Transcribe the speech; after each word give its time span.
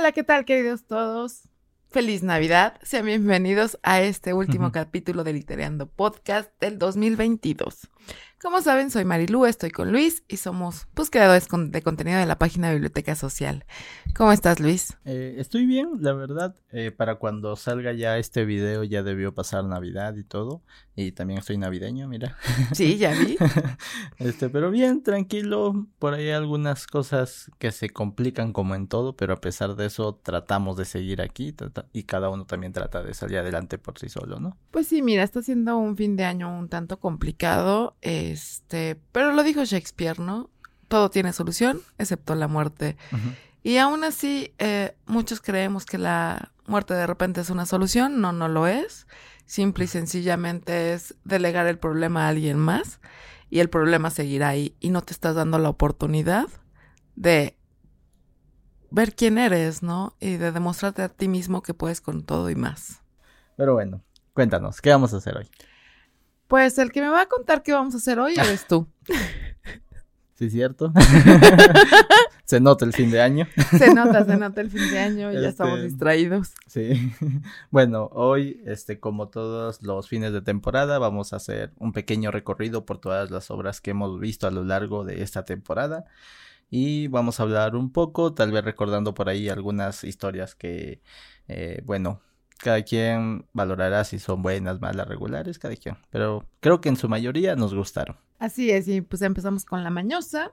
Hola, 0.00 0.12
¿qué 0.12 0.24
tal, 0.24 0.46
queridos 0.46 0.86
todos? 0.86 1.42
Feliz 1.90 2.22
Navidad. 2.22 2.80
Sean 2.82 3.04
bienvenidos 3.04 3.78
a 3.82 4.00
este 4.00 4.32
último 4.32 4.72
capítulo 4.72 5.24
de 5.24 5.34
Litereando 5.34 5.90
Podcast 5.90 6.50
del 6.58 6.78
2022. 6.78 7.86
Como 8.42 8.62
saben, 8.62 8.90
soy 8.90 9.04
Marilu, 9.04 9.44
estoy 9.44 9.70
con 9.70 9.92
Luis 9.92 10.24
y 10.26 10.38
somos 10.38 10.86
pues 10.94 11.10
creadores 11.10 11.46
de 11.50 11.82
contenido 11.82 12.18
de 12.18 12.24
la 12.24 12.38
página 12.38 12.68
de 12.68 12.74
Biblioteca 12.76 13.14
Social. 13.14 13.66
¿Cómo 14.16 14.32
estás, 14.32 14.60
Luis? 14.60 14.96
Eh, 15.04 15.34
estoy 15.36 15.66
bien, 15.66 15.90
la 16.00 16.14
verdad. 16.14 16.56
Eh, 16.72 16.90
para 16.90 17.16
cuando 17.16 17.54
salga 17.56 17.92
ya 17.92 18.16
este 18.16 18.46
video 18.46 18.82
ya 18.82 19.02
debió 19.02 19.34
pasar 19.34 19.64
Navidad 19.64 20.16
y 20.16 20.24
todo. 20.24 20.62
Y 20.96 21.12
también 21.12 21.40
estoy 21.40 21.58
navideño, 21.58 22.08
mira. 22.08 22.38
Sí, 22.72 22.96
ya 22.96 23.12
vi. 23.12 23.36
este, 24.18 24.48
pero 24.48 24.70
bien, 24.70 25.02
tranquilo. 25.02 25.86
Por 25.98 26.14
ahí 26.14 26.30
algunas 26.30 26.86
cosas 26.86 27.50
que 27.58 27.72
se 27.72 27.90
complican 27.90 28.52
como 28.54 28.74
en 28.74 28.88
todo, 28.88 29.16
pero 29.16 29.34
a 29.34 29.40
pesar 29.40 29.76
de 29.76 29.86
eso 29.86 30.18
tratamos 30.22 30.78
de 30.78 30.86
seguir 30.86 31.20
aquí 31.20 31.54
y 31.92 32.02
cada 32.04 32.30
uno 32.30 32.46
también 32.46 32.72
trata 32.72 33.02
de 33.02 33.12
salir 33.12 33.38
adelante 33.38 33.76
por 33.76 33.98
sí 33.98 34.08
solo, 34.08 34.40
¿no? 34.40 34.56
Pues 34.70 34.86
sí, 34.86 35.02
mira, 35.02 35.22
está 35.24 35.42
siendo 35.42 35.76
un 35.76 35.96
fin 35.96 36.16
de 36.16 36.24
año 36.24 36.58
un 36.58 36.68
tanto 36.68 37.00
complicado. 37.00 37.96
Eh, 38.00 38.29
este, 38.30 39.00
pero 39.12 39.32
lo 39.32 39.42
dijo 39.42 39.64
Shakespeare, 39.64 40.18
¿no? 40.18 40.50
Todo 40.88 41.10
tiene 41.10 41.32
solución, 41.32 41.80
excepto 41.98 42.34
la 42.34 42.48
muerte. 42.48 42.96
Y 43.62 43.76
aún 43.76 44.04
así, 44.04 44.54
eh, 44.58 44.96
muchos 45.06 45.40
creemos 45.40 45.84
que 45.84 45.98
la 45.98 46.52
muerte 46.66 46.94
de 46.94 47.06
repente 47.06 47.40
es 47.40 47.50
una 47.50 47.66
solución. 47.66 48.20
No, 48.20 48.32
no 48.32 48.48
lo 48.48 48.66
es. 48.66 49.06
Simple 49.44 49.84
y 49.84 49.88
sencillamente 49.88 50.92
es 50.92 51.14
delegar 51.24 51.66
el 51.66 51.78
problema 51.78 52.26
a 52.26 52.28
alguien 52.28 52.58
más 52.58 53.00
y 53.50 53.58
el 53.58 53.68
problema 53.68 54.10
seguirá 54.10 54.48
ahí 54.48 54.76
y 54.78 54.90
no 54.90 55.02
te 55.02 55.12
estás 55.12 55.34
dando 55.34 55.58
la 55.58 55.68
oportunidad 55.68 56.46
de 57.16 57.58
ver 58.90 59.14
quién 59.14 59.38
eres, 59.38 59.82
¿no? 59.82 60.16
Y 60.20 60.36
de 60.36 60.52
demostrarte 60.52 61.02
a 61.02 61.08
ti 61.08 61.28
mismo 61.28 61.62
que 61.62 61.74
puedes 61.74 62.00
con 62.00 62.22
todo 62.22 62.48
y 62.48 62.54
más. 62.54 63.02
Pero 63.56 63.74
bueno, 63.74 64.02
cuéntanos, 64.32 64.80
¿qué 64.80 64.90
vamos 64.90 65.12
a 65.12 65.16
hacer 65.18 65.36
hoy? 65.36 65.50
Pues 66.50 66.78
el 66.78 66.90
que 66.90 67.00
me 67.00 67.08
va 67.08 67.22
a 67.22 67.26
contar 67.26 67.62
qué 67.62 67.72
vamos 67.72 67.94
a 67.94 67.98
hacer 67.98 68.18
hoy 68.18 68.34
eres 68.34 68.66
tú. 68.66 68.86
Sí, 70.34 70.48
cierto. 70.48 70.90
se 72.46 72.60
nota 72.60 72.86
el 72.86 72.94
fin 72.94 73.10
de 73.10 73.20
año. 73.20 73.46
se 73.76 73.92
nota, 73.92 74.24
se 74.24 74.38
nota 74.38 74.62
el 74.62 74.70
fin 74.70 74.90
de 74.90 74.98
año, 74.98 75.30
ya 75.32 75.50
estamos 75.50 75.74
este, 75.74 75.88
distraídos. 75.88 76.54
Sí. 76.66 77.12
Bueno, 77.70 78.08
hoy, 78.14 78.62
este, 78.64 78.98
como 78.98 79.28
todos 79.28 79.82
los 79.82 80.08
fines 80.08 80.32
de 80.32 80.40
temporada, 80.40 80.98
vamos 80.98 81.34
a 81.34 81.36
hacer 81.36 81.74
un 81.76 81.92
pequeño 81.92 82.30
recorrido 82.30 82.86
por 82.86 82.96
todas 82.96 83.30
las 83.30 83.50
obras 83.50 83.82
que 83.82 83.90
hemos 83.90 84.18
visto 84.18 84.46
a 84.46 84.50
lo 84.50 84.64
largo 84.64 85.04
de 85.04 85.22
esta 85.22 85.44
temporada. 85.44 86.06
Y 86.70 87.08
vamos 87.08 87.38
a 87.38 87.42
hablar 87.42 87.76
un 87.76 87.92
poco, 87.92 88.32
tal 88.32 88.50
vez 88.50 88.64
recordando 88.64 89.12
por 89.12 89.28
ahí 89.28 89.50
algunas 89.50 90.04
historias 90.04 90.54
que, 90.54 91.02
eh, 91.48 91.82
bueno, 91.84 92.22
cada 92.60 92.82
quien 92.82 93.46
valorará 93.52 94.04
si 94.04 94.18
son 94.18 94.42
buenas, 94.42 94.80
malas, 94.80 95.08
regulares, 95.08 95.58
cada 95.58 95.76
quien. 95.76 95.96
Pero 96.10 96.44
creo 96.60 96.80
que 96.80 96.88
en 96.88 96.96
su 96.96 97.08
mayoría 97.08 97.56
nos 97.56 97.74
gustaron. 97.74 98.16
Así 98.40 98.70
es, 98.70 98.88
y 98.88 99.02
pues 99.02 99.20
empezamos 99.20 99.66
con 99.66 99.84
la 99.84 99.90
mañosa, 99.90 100.50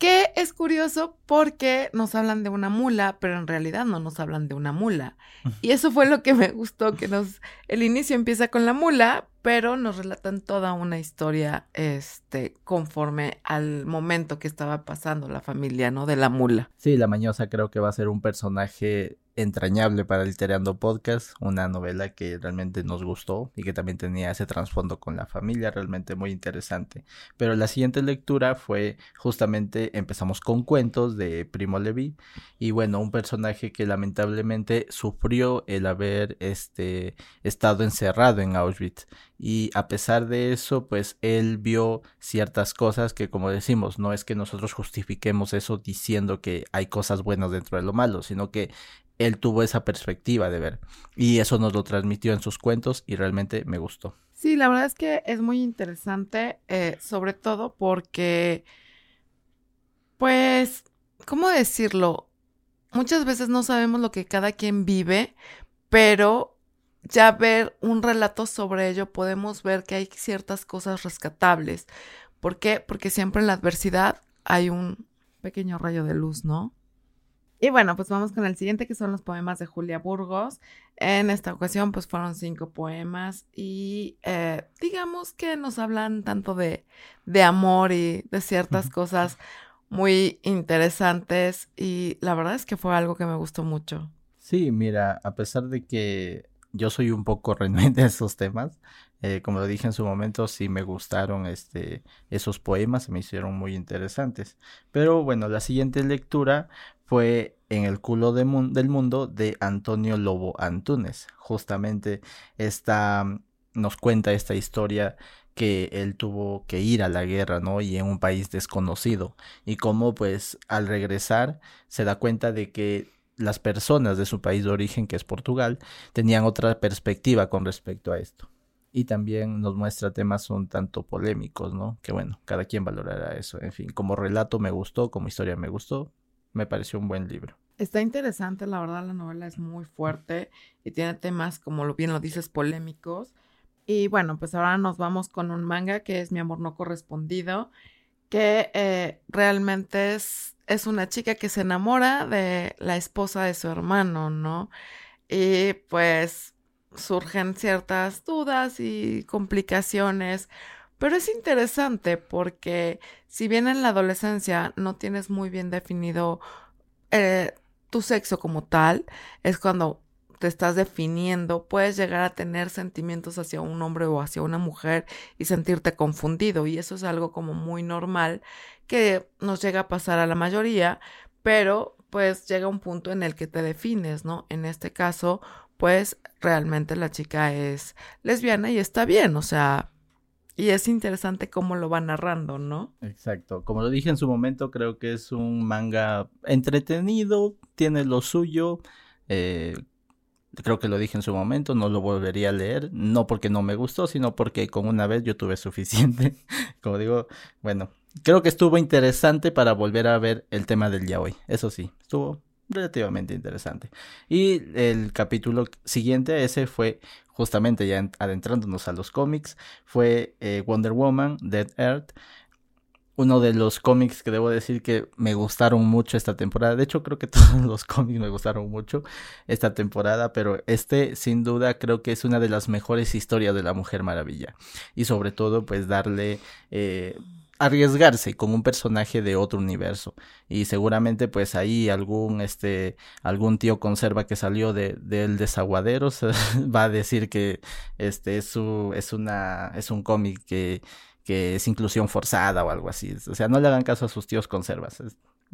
que 0.00 0.32
es 0.34 0.52
curioso 0.52 1.16
porque 1.24 1.88
nos 1.92 2.16
hablan 2.16 2.42
de 2.42 2.48
una 2.48 2.68
mula, 2.68 3.18
pero 3.20 3.38
en 3.38 3.46
realidad 3.46 3.84
no 3.84 4.00
nos 4.00 4.18
hablan 4.18 4.48
de 4.48 4.56
una 4.56 4.72
mula. 4.72 5.16
Y 5.62 5.70
eso 5.70 5.92
fue 5.92 6.06
lo 6.06 6.24
que 6.24 6.34
me 6.34 6.48
gustó, 6.48 6.96
que 6.96 7.06
nos, 7.06 7.40
el 7.68 7.84
inicio 7.84 8.16
empieza 8.16 8.48
con 8.48 8.66
la 8.66 8.72
mula, 8.72 9.28
pero 9.40 9.76
nos 9.76 9.98
relatan 9.98 10.40
toda 10.40 10.72
una 10.72 10.98
historia, 10.98 11.68
este, 11.74 12.54
conforme 12.64 13.38
al 13.44 13.86
momento 13.86 14.40
que 14.40 14.48
estaba 14.48 14.84
pasando 14.84 15.28
la 15.28 15.40
familia, 15.40 15.92
¿no? 15.92 16.06
De 16.06 16.16
la 16.16 16.28
mula. 16.28 16.70
Sí, 16.76 16.96
la 16.96 17.06
mañosa 17.06 17.48
creo 17.48 17.70
que 17.70 17.78
va 17.78 17.88
a 17.88 17.92
ser 17.92 18.08
un 18.08 18.20
personaje 18.20 19.16
entrañable 19.36 20.04
para 20.04 20.24
Litereando 20.24 20.78
Podcast, 20.78 21.34
una 21.40 21.68
novela 21.68 22.14
que 22.14 22.38
realmente 22.38 22.82
nos 22.84 23.04
gustó 23.04 23.52
y 23.54 23.62
que 23.62 23.72
también 23.72 23.98
tenía 23.98 24.30
ese 24.30 24.46
trasfondo 24.46 24.98
con 24.98 25.14
la 25.16 25.26
familia, 25.26 25.70
realmente 25.70 26.16
muy 26.16 26.30
interesante. 26.32 27.04
Pero 27.36 27.54
la 27.54 27.68
siguiente 27.68 28.02
lectura 28.02 28.54
fue 28.54 28.96
justamente 29.16 29.96
empezamos 29.96 30.40
con 30.40 30.62
cuentos 30.62 31.16
de 31.16 31.44
Primo 31.44 31.78
Levi 31.78 32.16
y 32.58 32.70
bueno, 32.70 32.98
un 32.98 33.10
personaje 33.10 33.72
que 33.72 33.86
lamentablemente 33.86 34.86
sufrió 34.88 35.64
el 35.66 35.86
haber 35.86 36.36
este 36.40 37.14
estado 37.42 37.84
encerrado 37.84 38.40
en 38.40 38.56
Auschwitz 38.56 39.06
y 39.38 39.70
a 39.74 39.86
pesar 39.86 40.28
de 40.28 40.52
eso, 40.52 40.88
pues 40.88 41.18
él 41.20 41.58
vio 41.58 42.00
ciertas 42.18 42.72
cosas 42.72 43.12
que 43.12 43.28
como 43.28 43.50
decimos, 43.50 43.98
no 43.98 44.14
es 44.14 44.24
que 44.24 44.34
nosotros 44.34 44.72
justifiquemos 44.72 45.52
eso 45.52 45.76
diciendo 45.76 46.40
que 46.40 46.64
hay 46.72 46.86
cosas 46.86 47.22
buenas 47.22 47.50
dentro 47.50 47.76
de 47.76 47.84
lo 47.84 47.92
malo, 47.92 48.22
sino 48.22 48.50
que 48.50 48.70
él 49.18 49.38
tuvo 49.38 49.62
esa 49.62 49.84
perspectiva 49.84 50.50
de 50.50 50.60
ver. 50.60 50.80
Y 51.14 51.38
eso 51.38 51.58
nos 51.58 51.72
lo 51.72 51.84
transmitió 51.84 52.32
en 52.32 52.40
sus 52.40 52.58
cuentos 52.58 53.04
y 53.06 53.16
realmente 53.16 53.64
me 53.64 53.78
gustó. 53.78 54.14
Sí, 54.32 54.56
la 54.56 54.68
verdad 54.68 54.84
es 54.84 54.94
que 54.94 55.22
es 55.26 55.40
muy 55.40 55.62
interesante, 55.62 56.60
eh, 56.68 56.98
sobre 57.00 57.32
todo 57.32 57.74
porque, 57.74 58.64
pues, 60.18 60.84
¿cómo 61.24 61.48
decirlo? 61.48 62.28
Muchas 62.92 63.24
veces 63.24 63.48
no 63.48 63.62
sabemos 63.62 64.00
lo 64.00 64.10
que 64.10 64.26
cada 64.26 64.52
quien 64.52 64.84
vive, 64.84 65.34
pero 65.88 66.58
ya 67.02 67.32
ver 67.32 67.76
un 67.80 68.02
relato 68.02 68.46
sobre 68.46 68.90
ello 68.90 69.12
podemos 69.12 69.62
ver 69.62 69.84
que 69.84 69.94
hay 69.94 70.08
ciertas 70.12 70.66
cosas 70.66 71.02
rescatables. 71.02 71.86
¿Por 72.40 72.58
qué? 72.58 72.80
Porque 72.80 73.10
siempre 73.10 73.40
en 73.40 73.46
la 73.46 73.54
adversidad 73.54 74.22
hay 74.44 74.70
un 74.70 75.06
pequeño 75.40 75.78
rayo 75.78 76.04
de 76.04 76.14
luz, 76.14 76.44
¿no? 76.44 76.74
Y 77.60 77.70
bueno, 77.70 77.96
pues 77.96 78.08
vamos 78.08 78.32
con 78.32 78.44
el 78.44 78.56
siguiente 78.56 78.86
que 78.86 78.94
son 78.94 79.12
los 79.12 79.22
poemas 79.22 79.58
de 79.58 79.66
Julia 79.66 79.98
Burgos. 79.98 80.60
En 80.96 81.30
esta 81.30 81.52
ocasión 81.52 81.92
pues 81.92 82.06
fueron 82.06 82.34
cinco 82.34 82.70
poemas 82.70 83.46
y 83.52 84.16
eh, 84.22 84.64
digamos 84.80 85.32
que 85.32 85.56
nos 85.56 85.78
hablan 85.78 86.22
tanto 86.22 86.54
de, 86.54 86.84
de 87.24 87.42
amor 87.42 87.92
y 87.92 88.24
de 88.30 88.40
ciertas 88.40 88.90
cosas 88.90 89.38
muy 89.88 90.40
interesantes 90.42 91.68
y 91.76 92.18
la 92.20 92.34
verdad 92.34 92.54
es 92.54 92.66
que 92.66 92.76
fue 92.76 92.94
algo 92.94 93.14
que 93.14 93.26
me 93.26 93.36
gustó 93.36 93.62
mucho. 93.62 94.10
Sí, 94.38 94.70
mira, 94.70 95.20
a 95.24 95.34
pesar 95.34 95.64
de 95.64 95.84
que 95.84 96.48
yo 96.72 96.90
soy 96.90 97.10
un 97.10 97.24
poco 97.24 97.54
renuente 97.56 98.02
a 98.02 98.06
esos 98.06 98.36
temas, 98.36 98.78
eh, 99.22 99.40
como 99.42 99.60
lo 99.60 99.66
dije 99.66 99.86
en 99.86 99.92
su 99.92 100.04
momento, 100.04 100.46
sí 100.46 100.68
me 100.68 100.82
gustaron 100.82 101.46
este, 101.46 102.02
esos 102.30 102.58
poemas, 102.58 103.04
se 103.04 103.12
me 103.12 103.20
hicieron 103.20 103.54
muy 103.54 103.74
interesantes. 103.74 104.56
Pero 104.92 105.24
bueno, 105.24 105.48
la 105.48 105.60
siguiente 105.60 106.04
lectura 106.04 106.68
fue 107.06 107.56
En 107.68 107.84
el 107.84 108.00
culo 108.00 108.32
del 108.32 108.46
mundo 108.88 109.26
de 109.26 109.56
Antonio 109.60 110.16
Lobo 110.18 110.54
Antunes. 110.60 111.26
Justamente 111.36 112.20
esta, 112.58 113.24
nos 113.74 113.96
cuenta 113.96 114.32
esta 114.32 114.54
historia 114.54 115.16
que 115.54 115.88
él 115.92 116.16
tuvo 116.16 116.64
que 116.68 116.80
ir 116.80 117.02
a 117.02 117.08
la 117.08 117.24
guerra, 117.24 117.58
¿no? 117.60 117.80
Y 117.80 117.96
en 117.96 118.06
un 118.06 118.20
país 118.20 118.50
desconocido. 118.50 119.36
Y 119.64 119.76
cómo 119.76 120.14
pues 120.14 120.58
al 120.68 120.86
regresar 120.86 121.60
se 121.88 122.04
da 122.04 122.16
cuenta 122.16 122.52
de 122.52 122.70
que 122.70 123.08
las 123.36 123.58
personas 123.58 124.18
de 124.18 124.26
su 124.26 124.40
país 124.40 124.64
de 124.64 124.70
origen, 124.70 125.06
que 125.08 125.16
es 125.16 125.24
Portugal, 125.24 125.78
tenían 126.12 126.44
otra 126.44 126.78
perspectiva 126.80 127.50
con 127.50 127.64
respecto 127.64 128.12
a 128.12 128.18
esto 128.18 128.48
y 128.92 129.04
también 129.04 129.60
nos 129.60 129.74
muestra 129.76 130.12
temas 130.12 130.48
un 130.50 130.68
tanto 130.68 131.02
polémicos, 131.02 131.74
¿no? 131.74 131.98
Que 132.02 132.12
bueno, 132.12 132.40
cada 132.46 132.64
quien 132.64 132.84
valorará 132.84 133.36
eso. 133.36 133.60
En 133.60 133.72
fin, 133.72 133.90
como 133.90 134.16
relato 134.16 134.58
me 134.58 134.70
gustó, 134.70 135.10
como 135.10 135.28
historia 135.28 135.56
me 135.56 135.68
gustó, 135.68 136.12
me 136.56 136.66
pareció 136.66 136.98
un 136.98 137.06
buen 137.06 137.28
libro. 137.28 137.56
Está 137.78 138.00
interesante, 138.00 138.66
la 138.66 138.80
verdad 138.80 139.06
la 139.06 139.12
novela 139.12 139.46
es 139.46 139.58
muy 139.58 139.84
fuerte 139.84 140.50
y 140.82 140.92
tiene 140.92 141.14
temas, 141.14 141.58
como 141.58 141.94
bien 141.94 142.12
lo 142.12 142.20
dices, 142.20 142.48
polémicos. 142.48 143.34
Y 143.84 144.08
bueno, 144.08 144.38
pues 144.38 144.54
ahora 144.54 144.78
nos 144.78 144.96
vamos 144.96 145.28
con 145.28 145.50
un 145.50 145.62
manga 145.62 146.00
que 146.00 146.20
es 146.20 146.32
Mi 146.32 146.40
amor 146.40 146.58
no 146.58 146.74
correspondido, 146.74 147.70
que 148.30 148.70
eh, 148.72 149.20
realmente 149.28 150.14
es, 150.14 150.56
es 150.66 150.86
una 150.86 151.08
chica 151.08 151.34
que 151.34 151.50
se 151.50 151.60
enamora 151.60 152.26
de 152.26 152.74
la 152.78 152.96
esposa 152.96 153.44
de 153.44 153.54
su 153.54 153.68
hermano, 153.68 154.30
¿no? 154.30 154.70
Y 155.28 155.74
pues 155.88 156.54
surgen 156.94 157.54
ciertas 157.54 158.24
dudas 158.24 158.80
y 158.80 159.24
complicaciones, 159.24 160.48
pero 160.98 161.16
es 161.16 161.28
interesante 161.28 162.16
porque 162.16 163.00
si 163.28 163.48
bien 163.48 163.68
en 163.68 163.82
la 163.82 163.88
adolescencia 163.88 164.72
no 164.76 164.96
tienes 164.96 165.30
muy 165.30 165.50
bien 165.50 165.70
definido 165.70 166.40
eh, 167.10 167.54
tu 167.90 168.02
sexo 168.02 168.38
como 168.38 168.64
tal, 168.64 169.04
es 169.42 169.58
cuando 169.58 170.00
te 170.38 170.48
estás 170.48 170.74
definiendo, 170.76 171.66
puedes 171.66 171.96
llegar 171.96 172.22
a 172.22 172.34
tener 172.34 172.70
sentimientos 172.70 173.38
hacia 173.38 173.60
un 173.60 173.80
hombre 173.82 174.06
o 174.06 174.20
hacia 174.20 174.42
una 174.42 174.58
mujer 174.58 175.06
y 175.38 175.46
sentirte 175.46 175.96
confundido. 175.96 176.66
Y 176.66 176.78
eso 176.78 176.94
es 176.94 177.04
algo 177.04 177.32
como 177.32 177.54
muy 177.54 177.82
normal 177.82 178.42
que 178.86 179.28
nos 179.40 179.62
llega 179.62 179.80
a 179.80 179.88
pasar 179.88 180.18
a 180.18 180.26
la 180.26 180.34
mayoría, 180.34 181.00
pero 181.42 181.96
pues 182.10 182.46
llega 182.46 182.68
un 182.68 182.80
punto 182.80 183.12
en 183.12 183.22
el 183.22 183.34
que 183.34 183.46
te 183.46 183.62
defines, 183.62 184.24
¿no? 184.24 184.46
En 184.48 184.64
este 184.64 184.92
caso, 184.92 185.40
pues 185.76 186.16
realmente 186.40 186.96
la 186.96 187.10
chica 187.10 187.52
es 187.52 187.96
lesbiana 188.22 188.70
y 188.70 188.78
está 188.78 189.04
bien, 189.04 189.36
o 189.36 189.42
sea, 189.42 189.90
y 190.56 190.70
es 190.70 190.88
interesante 190.88 191.50
cómo 191.50 191.76
lo 191.76 191.90
va 191.90 192.00
narrando, 192.00 192.58
¿no? 192.58 192.94
Exacto. 193.02 193.62
Como 193.64 193.82
lo 193.82 193.90
dije 193.90 194.08
en 194.08 194.16
su 194.16 194.26
momento, 194.26 194.70
creo 194.70 194.98
que 194.98 195.12
es 195.12 195.30
un 195.32 195.66
manga 195.66 196.30
entretenido, 196.44 197.56
tiene 197.74 198.04
lo 198.04 198.22
suyo. 198.22 198.80
Eh, 199.28 199.74
creo 200.62 200.78
que 200.78 200.88
lo 200.88 200.98
dije 200.98 201.18
en 201.18 201.22
su 201.22 201.34
momento, 201.34 201.74
no 201.74 201.90
lo 201.90 202.00
volvería 202.00 202.48
a 202.48 202.52
leer, 202.52 202.90
no 202.92 203.26
porque 203.26 203.50
no 203.50 203.62
me 203.62 203.74
gustó, 203.74 204.06
sino 204.06 204.34
porque 204.34 204.68
con 204.68 204.88
una 204.88 205.06
vez 205.06 205.22
yo 205.24 205.36
tuve 205.36 205.58
suficiente. 205.58 206.34
Como 206.80 206.96
digo, 206.96 207.26
bueno, 207.60 207.90
creo 208.22 208.42
que 208.42 208.48
estuvo 208.48 208.78
interesante 208.78 209.52
para 209.52 209.72
volver 209.72 210.06
a 210.06 210.18
ver 210.18 210.46
el 210.50 210.66
tema 210.66 210.88
del 210.88 211.06
yaoi. 211.06 211.34
Eso 211.48 211.70
sí, 211.70 211.92
estuvo 212.00 212.40
relativamente 212.68 213.34
interesante. 213.34 213.90
Y 214.28 214.62
el 214.74 215.12
capítulo 215.12 215.66
siguiente, 215.84 216.44
ese 216.44 216.66
fue 216.66 217.00
justamente 217.36 217.86
ya 217.86 218.10
adentrándonos 218.18 218.88
a 218.88 218.92
los 218.94 219.10
cómics, 219.10 219.58
fue 219.84 220.36
eh, 220.40 220.62
Wonder 220.66 220.92
Woman, 220.92 221.36
Dead 221.42 221.68
Earth. 221.76 222.12
Uno 223.18 223.40
de 223.40 223.54
los 223.54 223.78
cómics 223.78 224.22
que 224.22 224.30
debo 224.30 224.50
decir 224.50 224.82
que 224.82 225.08
me 225.16 225.34
gustaron 225.34 225.84
mucho 225.86 226.16
esta 226.16 226.36
temporada. 226.36 226.76
De 226.76 226.84
hecho, 226.84 227.02
creo 227.02 227.18
que 227.18 227.26
todos 227.26 227.60
los 227.62 227.84
cómics 227.84 228.20
me 228.20 228.28
gustaron 228.30 228.70
mucho 228.70 229.04
esta 229.46 229.74
temporada, 229.74 230.32
pero 230.32 230.62
este 230.66 231.14
sin 231.16 231.44
duda 231.44 231.78
creo 231.78 232.02
que 232.02 232.12
es 232.12 232.24
una 232.24 232.40
de 232.40 232.48
las 232.48 232.68
mejores 232.68 233.14
historias 233.14 233.54
de 233.54 233.62
la 233.62 233.74
Mujer 233.74 234.02
Maravilla. 234.02 234.54
Y 234.94 235.04
sobre 235.04 235.30
todo, 235.30 235.66
pues 235.66 235.88
darle 235.88 236.40
eh, 236.70 237.18
arriesgarse 237.58 238.34
con 238.34 238.52
un 238.52 238.62
personaje 238.62 239.22
de 239.22 239.36
otro 239.36 239.58
universo. 239.58 240.14
Y 240.48 240.66
seguramente 240.66 241.28
pues 241.28 241.54
ahí 241.54 241.88
algún 241.88 242.40
este 242.40 242.96
algún 243.22 243.58
tío 243.58 243.80
conserva 243.80 244.26
que 244.26 244.36
salió 244.36 244.72
de 244.72 244.94
del 245.00 245.36
desaguadero 245.38 246.10
va 246.74 246.84
a 246.84 246.88
decir 246.88 247.28
que 247.28 247.60
este 247.98 248.38
es 248.38 248.46
su 248.48 248.92
es 248.94 249.12
una 249.12 249.72
es 249.74 249.90
un 249.90 250.02
cómic 250.02 250.44
que 250.44 250.82
que 251.24 251.56
es 251.56 251.66
inclusión 251.66 252.08
forzada 252.08 252.64
o 252.64 252.70
algo 252.70 252.88
así. 252.88 253.16
O 253.26 253.34
sea 253.34 253.48
no 253.48 253.60
le 253.60 253.68
hagan 253.68 253.82
caso 253.82 254.04
a 254.06 254.08
sus 254.08 254.26
tíos 254.26 254.48
conservas 254.48 255.02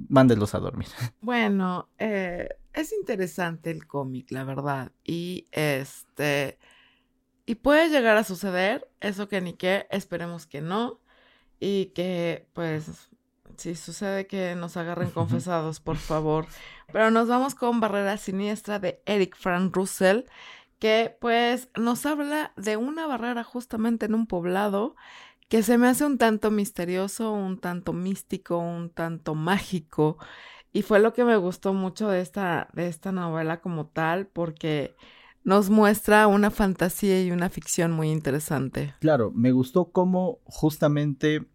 mándelos 0.08 0.54
a 0.54 0.58
dormir. 0.58 0.88
Bueno 1.20 1.88
eh, 1.98 2.48
es 2.72 2.92
interesante 2.92 3.70
el 3.70 3.86
cómic 3.86 4.30
la 4.30 4.44
verdad. 4.44 4.92
Y 5.04 5.46
este 5.52 6.58
y 7.44 7.56
puede 7.56 7.88
llegar 7.88 8.16
a 8.16 8.24
suceder 8.24 8.88
eso 9.00 9.28
que 9.28 9.40
ni 9.40 9.54
qué 9.54 9.86
esperemos 9.90 10.46
que 10.46 10.60
no 10.60 11.01
y 11.62 11.92
que 11.94 12.48
pues 12.54 13.08
si 13.56 13.76
sucede 13.76 14.26
que 14.26 14.56
nos 14.56 14.76
agarren 14.76 15.10
confesados, 15.10 15.78
por 15.78 15.96
favor. 15.96 16.46
Pero 16.92 17.12
nos 17.12 17.28
vamos 17.28 17.54
con 17.54 17.78
Barrera 17.78 18.16
Siniestra 18.16 18.80
de 18.80 19.00
Eric 19.06 19.36
Frank 19.36 19.74
Russell, 19.74 20.22
que 20.80 21.16
pues 21.20 21.68
nos 21.76 22.04
habla 22.04 22.52
de 22.56 22.76
una 22.76 23.06
barrera 23.06 23.44
justamente 23.44 24.06
en 24.06 24.14
un 24.14 24.26
poblado 24.26 24.96
que 25.48 25.62
se 25.62 25.78
me 25.78 25.86
hace 25.86 26.04
un 26.04 26.18
tanto 26.18 26.50
misterioso, 26.50 27.30
un 27.32 27.60
tanto 27.60 27.92
místico, 27.92 28.58
un 28.58 28.90
tanto 28.90 29.36
mágico. 29.36 30.18
Y 30.72 30.82
fue 30.82 30.98
lo 30.98 31.12
que 31.12 31.24
me 31.24 31.36
gustó 31.36 31.74
mucho 31.74 32.08
de 32.08 32.22
esta, 32.22 32.70
de 32.72 32.88
esta 32.88 33.12
novela 33.12 33.60
como 33.60 33.86
tal, 33.86 34.26
porque 34.26 34.96
nos 35.44 35.70
muestra 35.70 36.26
una 36.26 36.50
fantasía 36.50 37.22
y 37.22 37.30
una 37.30 37.50
ficción 37.50 37.92
muy 37.92 38.10
interesante. 38.10 38.94
Claro, 39.00 39.30
me 39.32 39.52
gustó 39.52 39.92
cómo 39.92 40.40
justamente 40.44 41.46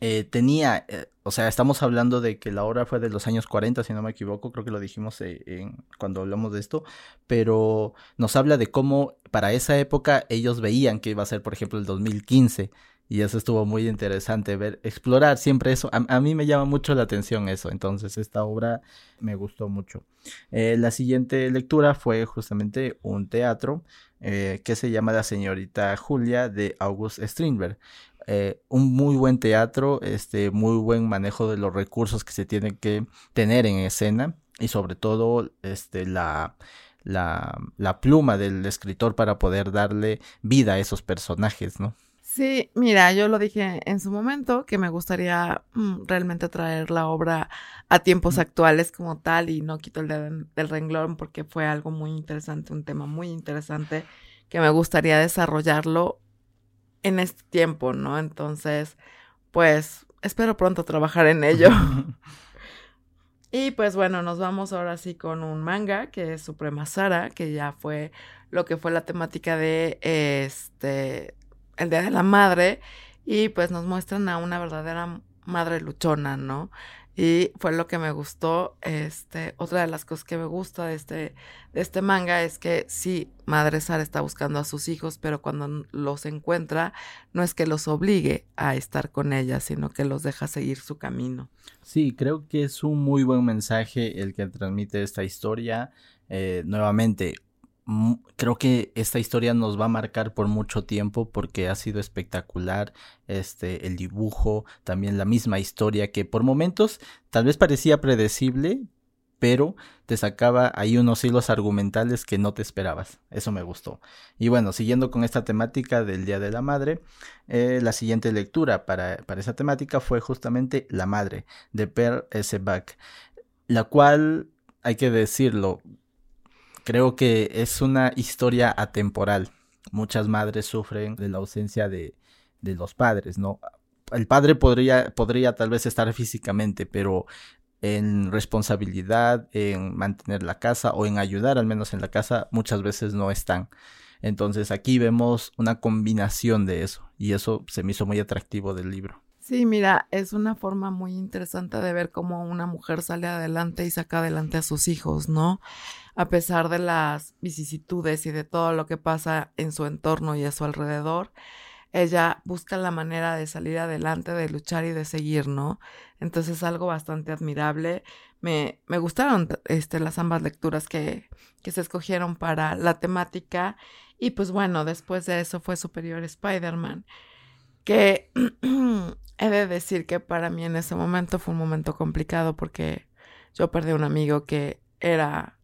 eh, 0.00 0.24
tenía, 0.24 0.86
eh, 0.88 1.06
o 1.24 1.30
sea, 1.30 1.46
estamos 1.46 1.82
hablando 1.82 2.22
de 2.22 2.38
que 2.38 2.50
la 2.50 2.64
obra 2.64 2.86
fue 2.86 3.00
de 3.00 3.10
los 3.10 3.26
años 3.26 3.46
40, 3.46 3.84
si 3.84 3.92
no 3.92 4.02
me 4.02 4.10
equivoco, 4.10 4.50
creo 4.50 4.64
que 4.64 4.70
lo 4.70 4.80
dijimos 4.80 5.20
eh, 5.20 5.70
cuando 5.98 6.22
hablamos 6.22 6.52
de 6.52 6.60
esto, 6.60 6.84
pero 7.26 7.94
nos 8.16 8.34
habla 8.34 8.56
de 8.56 8.70
cómo 8.70 9.16
para 9.30 9.52
esa 9.52 9.78
época 9.78 10.24
ellos 10.30 10.60
veían 10.62 11.00
que 11.00 11.10
iba 11.10 11.22
a 11.22 11.26
ser, 11.26 11.42
por 11.42 11.52
ejemplo, 11.52 11.78
el 11.78 11.84
2015. 11.84 12.70
Y 13.08 13.22
eso 13.22 13.38
estuvo 13.38 13.66
muy 13.66 13.88
interesante 13.88 14.56
ver, 14.56 14.78
explorar 14.84 15.36
siempre 15.36 15.72
eso. 15.72 15.90
A, 15.92 16.20
mí 16.20 16.36
me 16.36 16.46
llama 16.46 16.64
mucho 16.64 16.94
la 16.94 17.02
atención 17.02 17.48
eso. 17.48 17.68
Entonces, 17.72 18.16
esta 18.18 18.44
obra 18.44 18.82
me 19.18 19.34
gustó 19.34 19.68
mucho. 19.68 20.04
la 20.52 20.92
siguiente 20.92 21.50
lectura 21.50 21.96
fue 21.96 22.24
justamente 22.24 23.00
un 23.02 23.28
teatro 23.28 23.82
que 24.20 24.76
se 24.76 24.92
llama 24.92 25.12
La 25.12 25.24
señorita 25.24 25.96
Julia 25.96 26.48
de 26.48 26.76
August 26.78 27.18
Strindberg. 27.20 27.78
Eh, 28.26 28.62
un 28.68 28.92
muy 28.94 29.16
buen 29.16 29.38
teatro, 29.38 30.00
este, 30.02 30.50
muy 30.50 30.76
buen 30.78 31.08
manejo 31.08 31.50
de 31.50 31.56
los 31.56 31.72
recursos 31.72 32.24
que 32.24 32.32
se 32.32 32.46
tienen 32.46 32.76
que 32.76 33.06
tener 33.32 33.66
en 33.66 33.78
escena 33.78 34.36
y 34.58 34.68
sobre 34.68 34.94
todo 34.94 35.50
este, 35.62 36.06
la, 36.06 36.56
la, 37.02 37.58
la 37.76 38.00
pluma 38.00 38.36
del 38.38 38.64
escritor 38.66 39.14
para 39.14 39.38
poder 39.38 39.72
darle 39.72 40.20
vida 40.42 40.74
a 40.74 40.78
esos 40.78 41.02
personajes, 41.02 41.80
¿no? 41.80 41.94
Sí, 42.22 42.70
mira, 42.76 43.12
yo 43.12 43.26
lo 43.26 43.40
dije 43.40 43.80
en 43.86 43.98
su 43.98 44.12
momento 44.12 44.64
que 44.64 44.78
me 44.78 44.88
gustaría 44.88 45.64
mm, 45.74 46.04
realmente 46.06 46.48
traer 46.48 46.92
la 46.92 47.08
obra 47.08 47.50
a 47.88 47.98
tiempos 48.00 48.38
actuales 48.38 48.92
como 48.92 49.18
tal 49.18 49.50
y 49.50 49.62
no 49.62 49.78
quito 49.78 49.98
el 50.00 50.06
dedo 50.06 50.30
del 50.54 50.68
renglón 50.68 51.16
porque 51.16 51.42
fue 51.42 51.66
algo 51.66 51.90
muy 51.90 52.12
interesante, 52.12 52.72
un 52.72 52.84
tema 52.84 53.06
muy 53.06 53.28
interesante 53.28 54.04
que 54.48 54.60
me 54.60 54.70
gustaría 54.70 55.18
desarrollarlo 55.18 56.20
en 57.02 57.18
este 57.20 57.42
tiempo, 57.50 57.92
¿no? 57.92 58.18
Entonces, 58.18 58.96
pues 59.50 60.06
espero 60.22 60.56
pronto 60.56 60.84
trabajar 60.84 61.26
en 61.26 61.44
ello. 61.44 61.70
y 63.50 63.72
pues 63.72 63.96
bueno, 63.96 64.22
nos 64.22 64.38
vamos 64.38 64.72
ahora 64.72 64.96
sí 64.96 65.14
con 65.14 65.42
un 65.42 65.62
manga 65.62 66.10
que 66.10 66.34
es 66.34 66.42
Suprema 66.42 66.86
Sara, 66.86 67.30
que 67.30 67.52
ya 67.52 67.72
fue 67.72 68.12
lo 68.50 68.64
que 68.64 68.76
fue 68.76 68.90
la 68.90 69.02
temática 69.02 69.56
de 69.56 69.98
este 70.02 71.34
el 71.76 71.88
Día 71.88 72.02
de 72.02 72.10
la 72.10 72.22
Madre 72.22 72.80
y 73.24 73.48
pues 73.48 73.70
nos 73.70 73.84
muestran 73.84 74.28
a 74.28 74.38
una 74.38 74.58
verdadera 74.58 75.20
madre 75.46 75.80
luchona, 75.80 76.36
¿no? 76.36 76.70
Y 77.22 77.52
fue 77.58 77.72
lo 77.72 77.86
que 77.86 77.98
me 77.98 78.12
gustó. 78.12 78.78
Este, 78.80 79.54
otra 79.58 79.82
de 79.82 79.88
las 79.88 80.06
cosas 80.06 80.24
que 80.24 80.38
me 80.38 80.46
gusta 80.46 80.86
de 80.86 80.94
este, 80.94 81.34
de 81.74 81.80
este 81.82 82.00
manga 82.00 82.42
es 82.42 82.58
que 82.58 82.86
sí, 82.88 83.28
Madre 83.44 83.82
Sara 83.82 84.02
está 84.02 84.22
buscando 84.22 84.58
a 84.58 84.64
sus 84.64 84.88
hijos, 84.88 85.18
pero 85.18 85.42
cuando 85.42 85.84
los 85.90 86.24
encuentra, 86.24 86.94
no 87.34 87.42
es 87.42 87.52
que 87.52 87.66
los 87.66 87.88
obligue 87.88 88.46
a 88.56 88.74
estar 88.74 89.10
con 89.10 89.34
ella, 89.34 89.60
sino 89.60 89.90
que 89.90 90.06
los 90.06 90.22
deja 90.22 90.46
seguir 90.46 90.78
su 90.78 90.96
camino. 90.96 91.50
Sí, 91.82 92.14
creo 92.16 92.48
que 92.48 92.64
es 92.64 92.82
un 92.82 93.04
muy 93.04 93.22
buen 93.22 93.44
mensaje 93.44 94.22
el 94.22 94.32
que 94.32 94.46
transmite 94.46 95.02
esta 95.02 95.22
historia. 95.22 95.90
Eh, 96.30 96.62
nuevamente, 96.64 97.34
creo 98.36 98.56
que 98.56 98.92
esta 98.94 99.18
historia 99.18 99.54
nos 99.54 99.80
va 99.80 99.86
a 99.86 99.88
marcar 99.88 100.34
por 100.34 100.48
mucho 100.48 100.84
tiempo 100.84 101.30
porque 101.30 101.68
ha 101.68 101.74
sido 101.74 101.98
espectacular 102.00 102.92
este 103.26 103.86
el 103.86 103.96
dibujo 103.96 104.64
también 104.84 105.18
la 105.18 105.24
misma 105.24 105.58
historia 105.58 106.12
que 106.12 106.24
por 106.24 106.42
momentos 106.42 107.00
tal 107.30 107.44
vez 107.44 107.56
parecía 107.56 108.00
predecible 108.00 108.82
pero 109.40 109.74
te 110.06 110.16
sacaba 110.16 110.70
ahí 110.74 110.98
unos 110.98 111.24
hilos 111.24 111.50
argumentales 111.50 112.24
que 112.24 112.36
no 112.36 112.52
te 112.52 112.60
esperabas. 112.62 113.20
Eso 113.30 113.50
me 113.52 113.62
gustó. 113.62 113.98
Y 114.38 114.48
bueno, 114.48 114.72
siguiendo 114.72 115.10
con 115.10 115.24
esta 115.24 115.44
temática 115.44 116.04
del 116.04 116.26
Día 116.26 116.38
de 116.38 116.52
la 116.52 116.60
Madre, 116.60 117.00
eh, 117.48 117.80
la 117.82 117.92
siguiente 117.92 118.32
lectura 118.32 118.84
para, 118.84 119.16
para, 119.24 119.40
esa 119.40 119.56
temática 119.56 119.98
fue 120.00 120.20
justamente 120.20 120.86
La 120.90 121.06
Madre, 121.06 121.46
de 121.72 121.86
Per 121.86 122.28
S. 122.32 122.58
Bach, 122.58 122.84
la 123.66 123.84
cual, 123.84 124.48
hay 124.82 124.96
que 124.96 125.10
decirlo, 125.10 125.80
creo 126.90 127.14
que 127.14 127.48
es 127.52 127.82
una 127.82 128.12
historia 128.16 128.74
atemporal. 128.76 129.50
Muchas 129.92 130.26
madres 130.26 130.66
sufren 130.66 131.14
de 131.14 131.28
la 131.28 131.38
ausencia 131.38 131.88
de, 131.88 132.16
de 132.62 132.74
los 132.74 132.94
padres, 132.94 133.38
¿no? 133.38 133.60
El 134.10 134.26
padre 134.26 134.56
podría, 134.56 135.14
podría 135.14 135.54
tal 135.54 135.70
vez 135.70 135.86
estar 135.86 136.12
físicamente, 136.12 136.86
pero 136.86 137.26
en 137.80 138.32
responsabilidad, 138.32 139.48
en 139.52 139.96
mantener 139.96 140.42
la 140.42 140.58
casa 140.58 140.90
o 140.90 141.06
en 141.06 141.18
ayudar 141.18 141.58
al 141.58 141.66
menos 141.66 141.94
en 141.94 142.00
la 142.00 142.08
casa, 142.08 142.48
muchas 142.50 142.82
veces 142.82 143.14
no 143.14 143.30
están. 143.30 143.68
Entonces 144.20 144.72
aquí 144.72 144.98
vemos 144.98 145.52
una 145.56 145.78
combinación 145.78 146.66
de 146.66 146.82
eso 146.82 147.08
y 147.16 147.34
eso 147.34 147.64
se 147.68 147.84
me 147.84 147.92
hizo 147.92 148.04
muy 148.04 148.18
atractivo 148.18 148.74
del 148.74 148.90
libro. 148.90 149.22
Sí, 149.50 149.66
mira, 149.66 150.06
es 150.12 150.32
una 150.32 150.54
forma 150.54 150.92
muy 150.92 151.12
interesante 151.14 151.78
de 151.78 151.92
ver 151.92 152.12
cómo 152.12 152.44
una 152.44 152.66
mujer 152.66 153.02
sale 153.02 153.26
adelante 153.26 153.84
y 153.84 153.90
saca 153.90 154.20
adelante 154.20 154.58
a 154.58 154.62
sus 154.62 154.86
hijos, 154.86 155.28
¿no? 155.28 155.60
A 156.14 156.28
pesar 156.28 156.68
de 156.68 156.78
las 156.78 157.34
vicisitudes 157.40 158.26
y 158.26 158.30
de 158.30 158.44
todo 158.44 158.72
lo 158.74 158.86
que 158.86 158.96
pasa 158.96 159.50
en 159.56 159.72
su 159.72 159.86
entorno 159.86 160.36
y 160.36 160.44
a 160.44 160.52
su 160.52 160.64
alrededor, 160.64 161.32
ella 161.92 162.42
busca 162.44 162.76
la 162.76 162.92
manera 162.92 163.34
de 163.34 163.48
salir 163.48 163.78
adelante, 163.80 164.30
de 164.34 164.48
luchar 164.50 164.84
y 164.84 164.92
de 164.92 165.04
seguir, 165.04 165.48
¿no? 165.48 165.80
Entonces 166.20 166.58
es 166.58 166.62
algo 166.62 166.86
bastante 166.86 167.32
admirable. 167.32 168.04
Me, 168.40 168.80
me 168.86 168.98
gustaron 168.98 169.48
este, 169.64 169.98
las 169.98 170.18
ambas 170.20 170.42
lecturas 170.42 170.88
que, 170.88 171.28
que 171.64 171.72
se 171.72 171.80
escogieron 171.80 172.36
para 172.36 172.76
la 172.76 173.00
temática. 173.00 173.76
Y 174.16 174.30
pues 174.30 174.52
bueno, 174.52 174.84
después 174.84 175.26
de 175.26 175.40
eso 175.40 175.58
fue 175.58 175.76
Superior 175.76 176.22
Spider-Man 176.22 177.04
que 177.84 178.30
he 179.40 179.50
de 179.50 179.66
decir 179.66 180.06
que 180.06 180.20
para 180.20 180.50
mí 180.50 180.64
en 180.64 180.76
ese 180.76 180.94
momento 180.94 181.38
fue 181.38 181.52
un 181.52 181.58
momento 181.58 181.96
complicado 181.96 182.56
porque 182.56 183.06
yo 183.54 183.70
perdí 183.70 183.90
a 183.90 183.96
un 183.96 184.04
amigo 184.04 184.44
que 184.44 184.80
era 185.00 185.58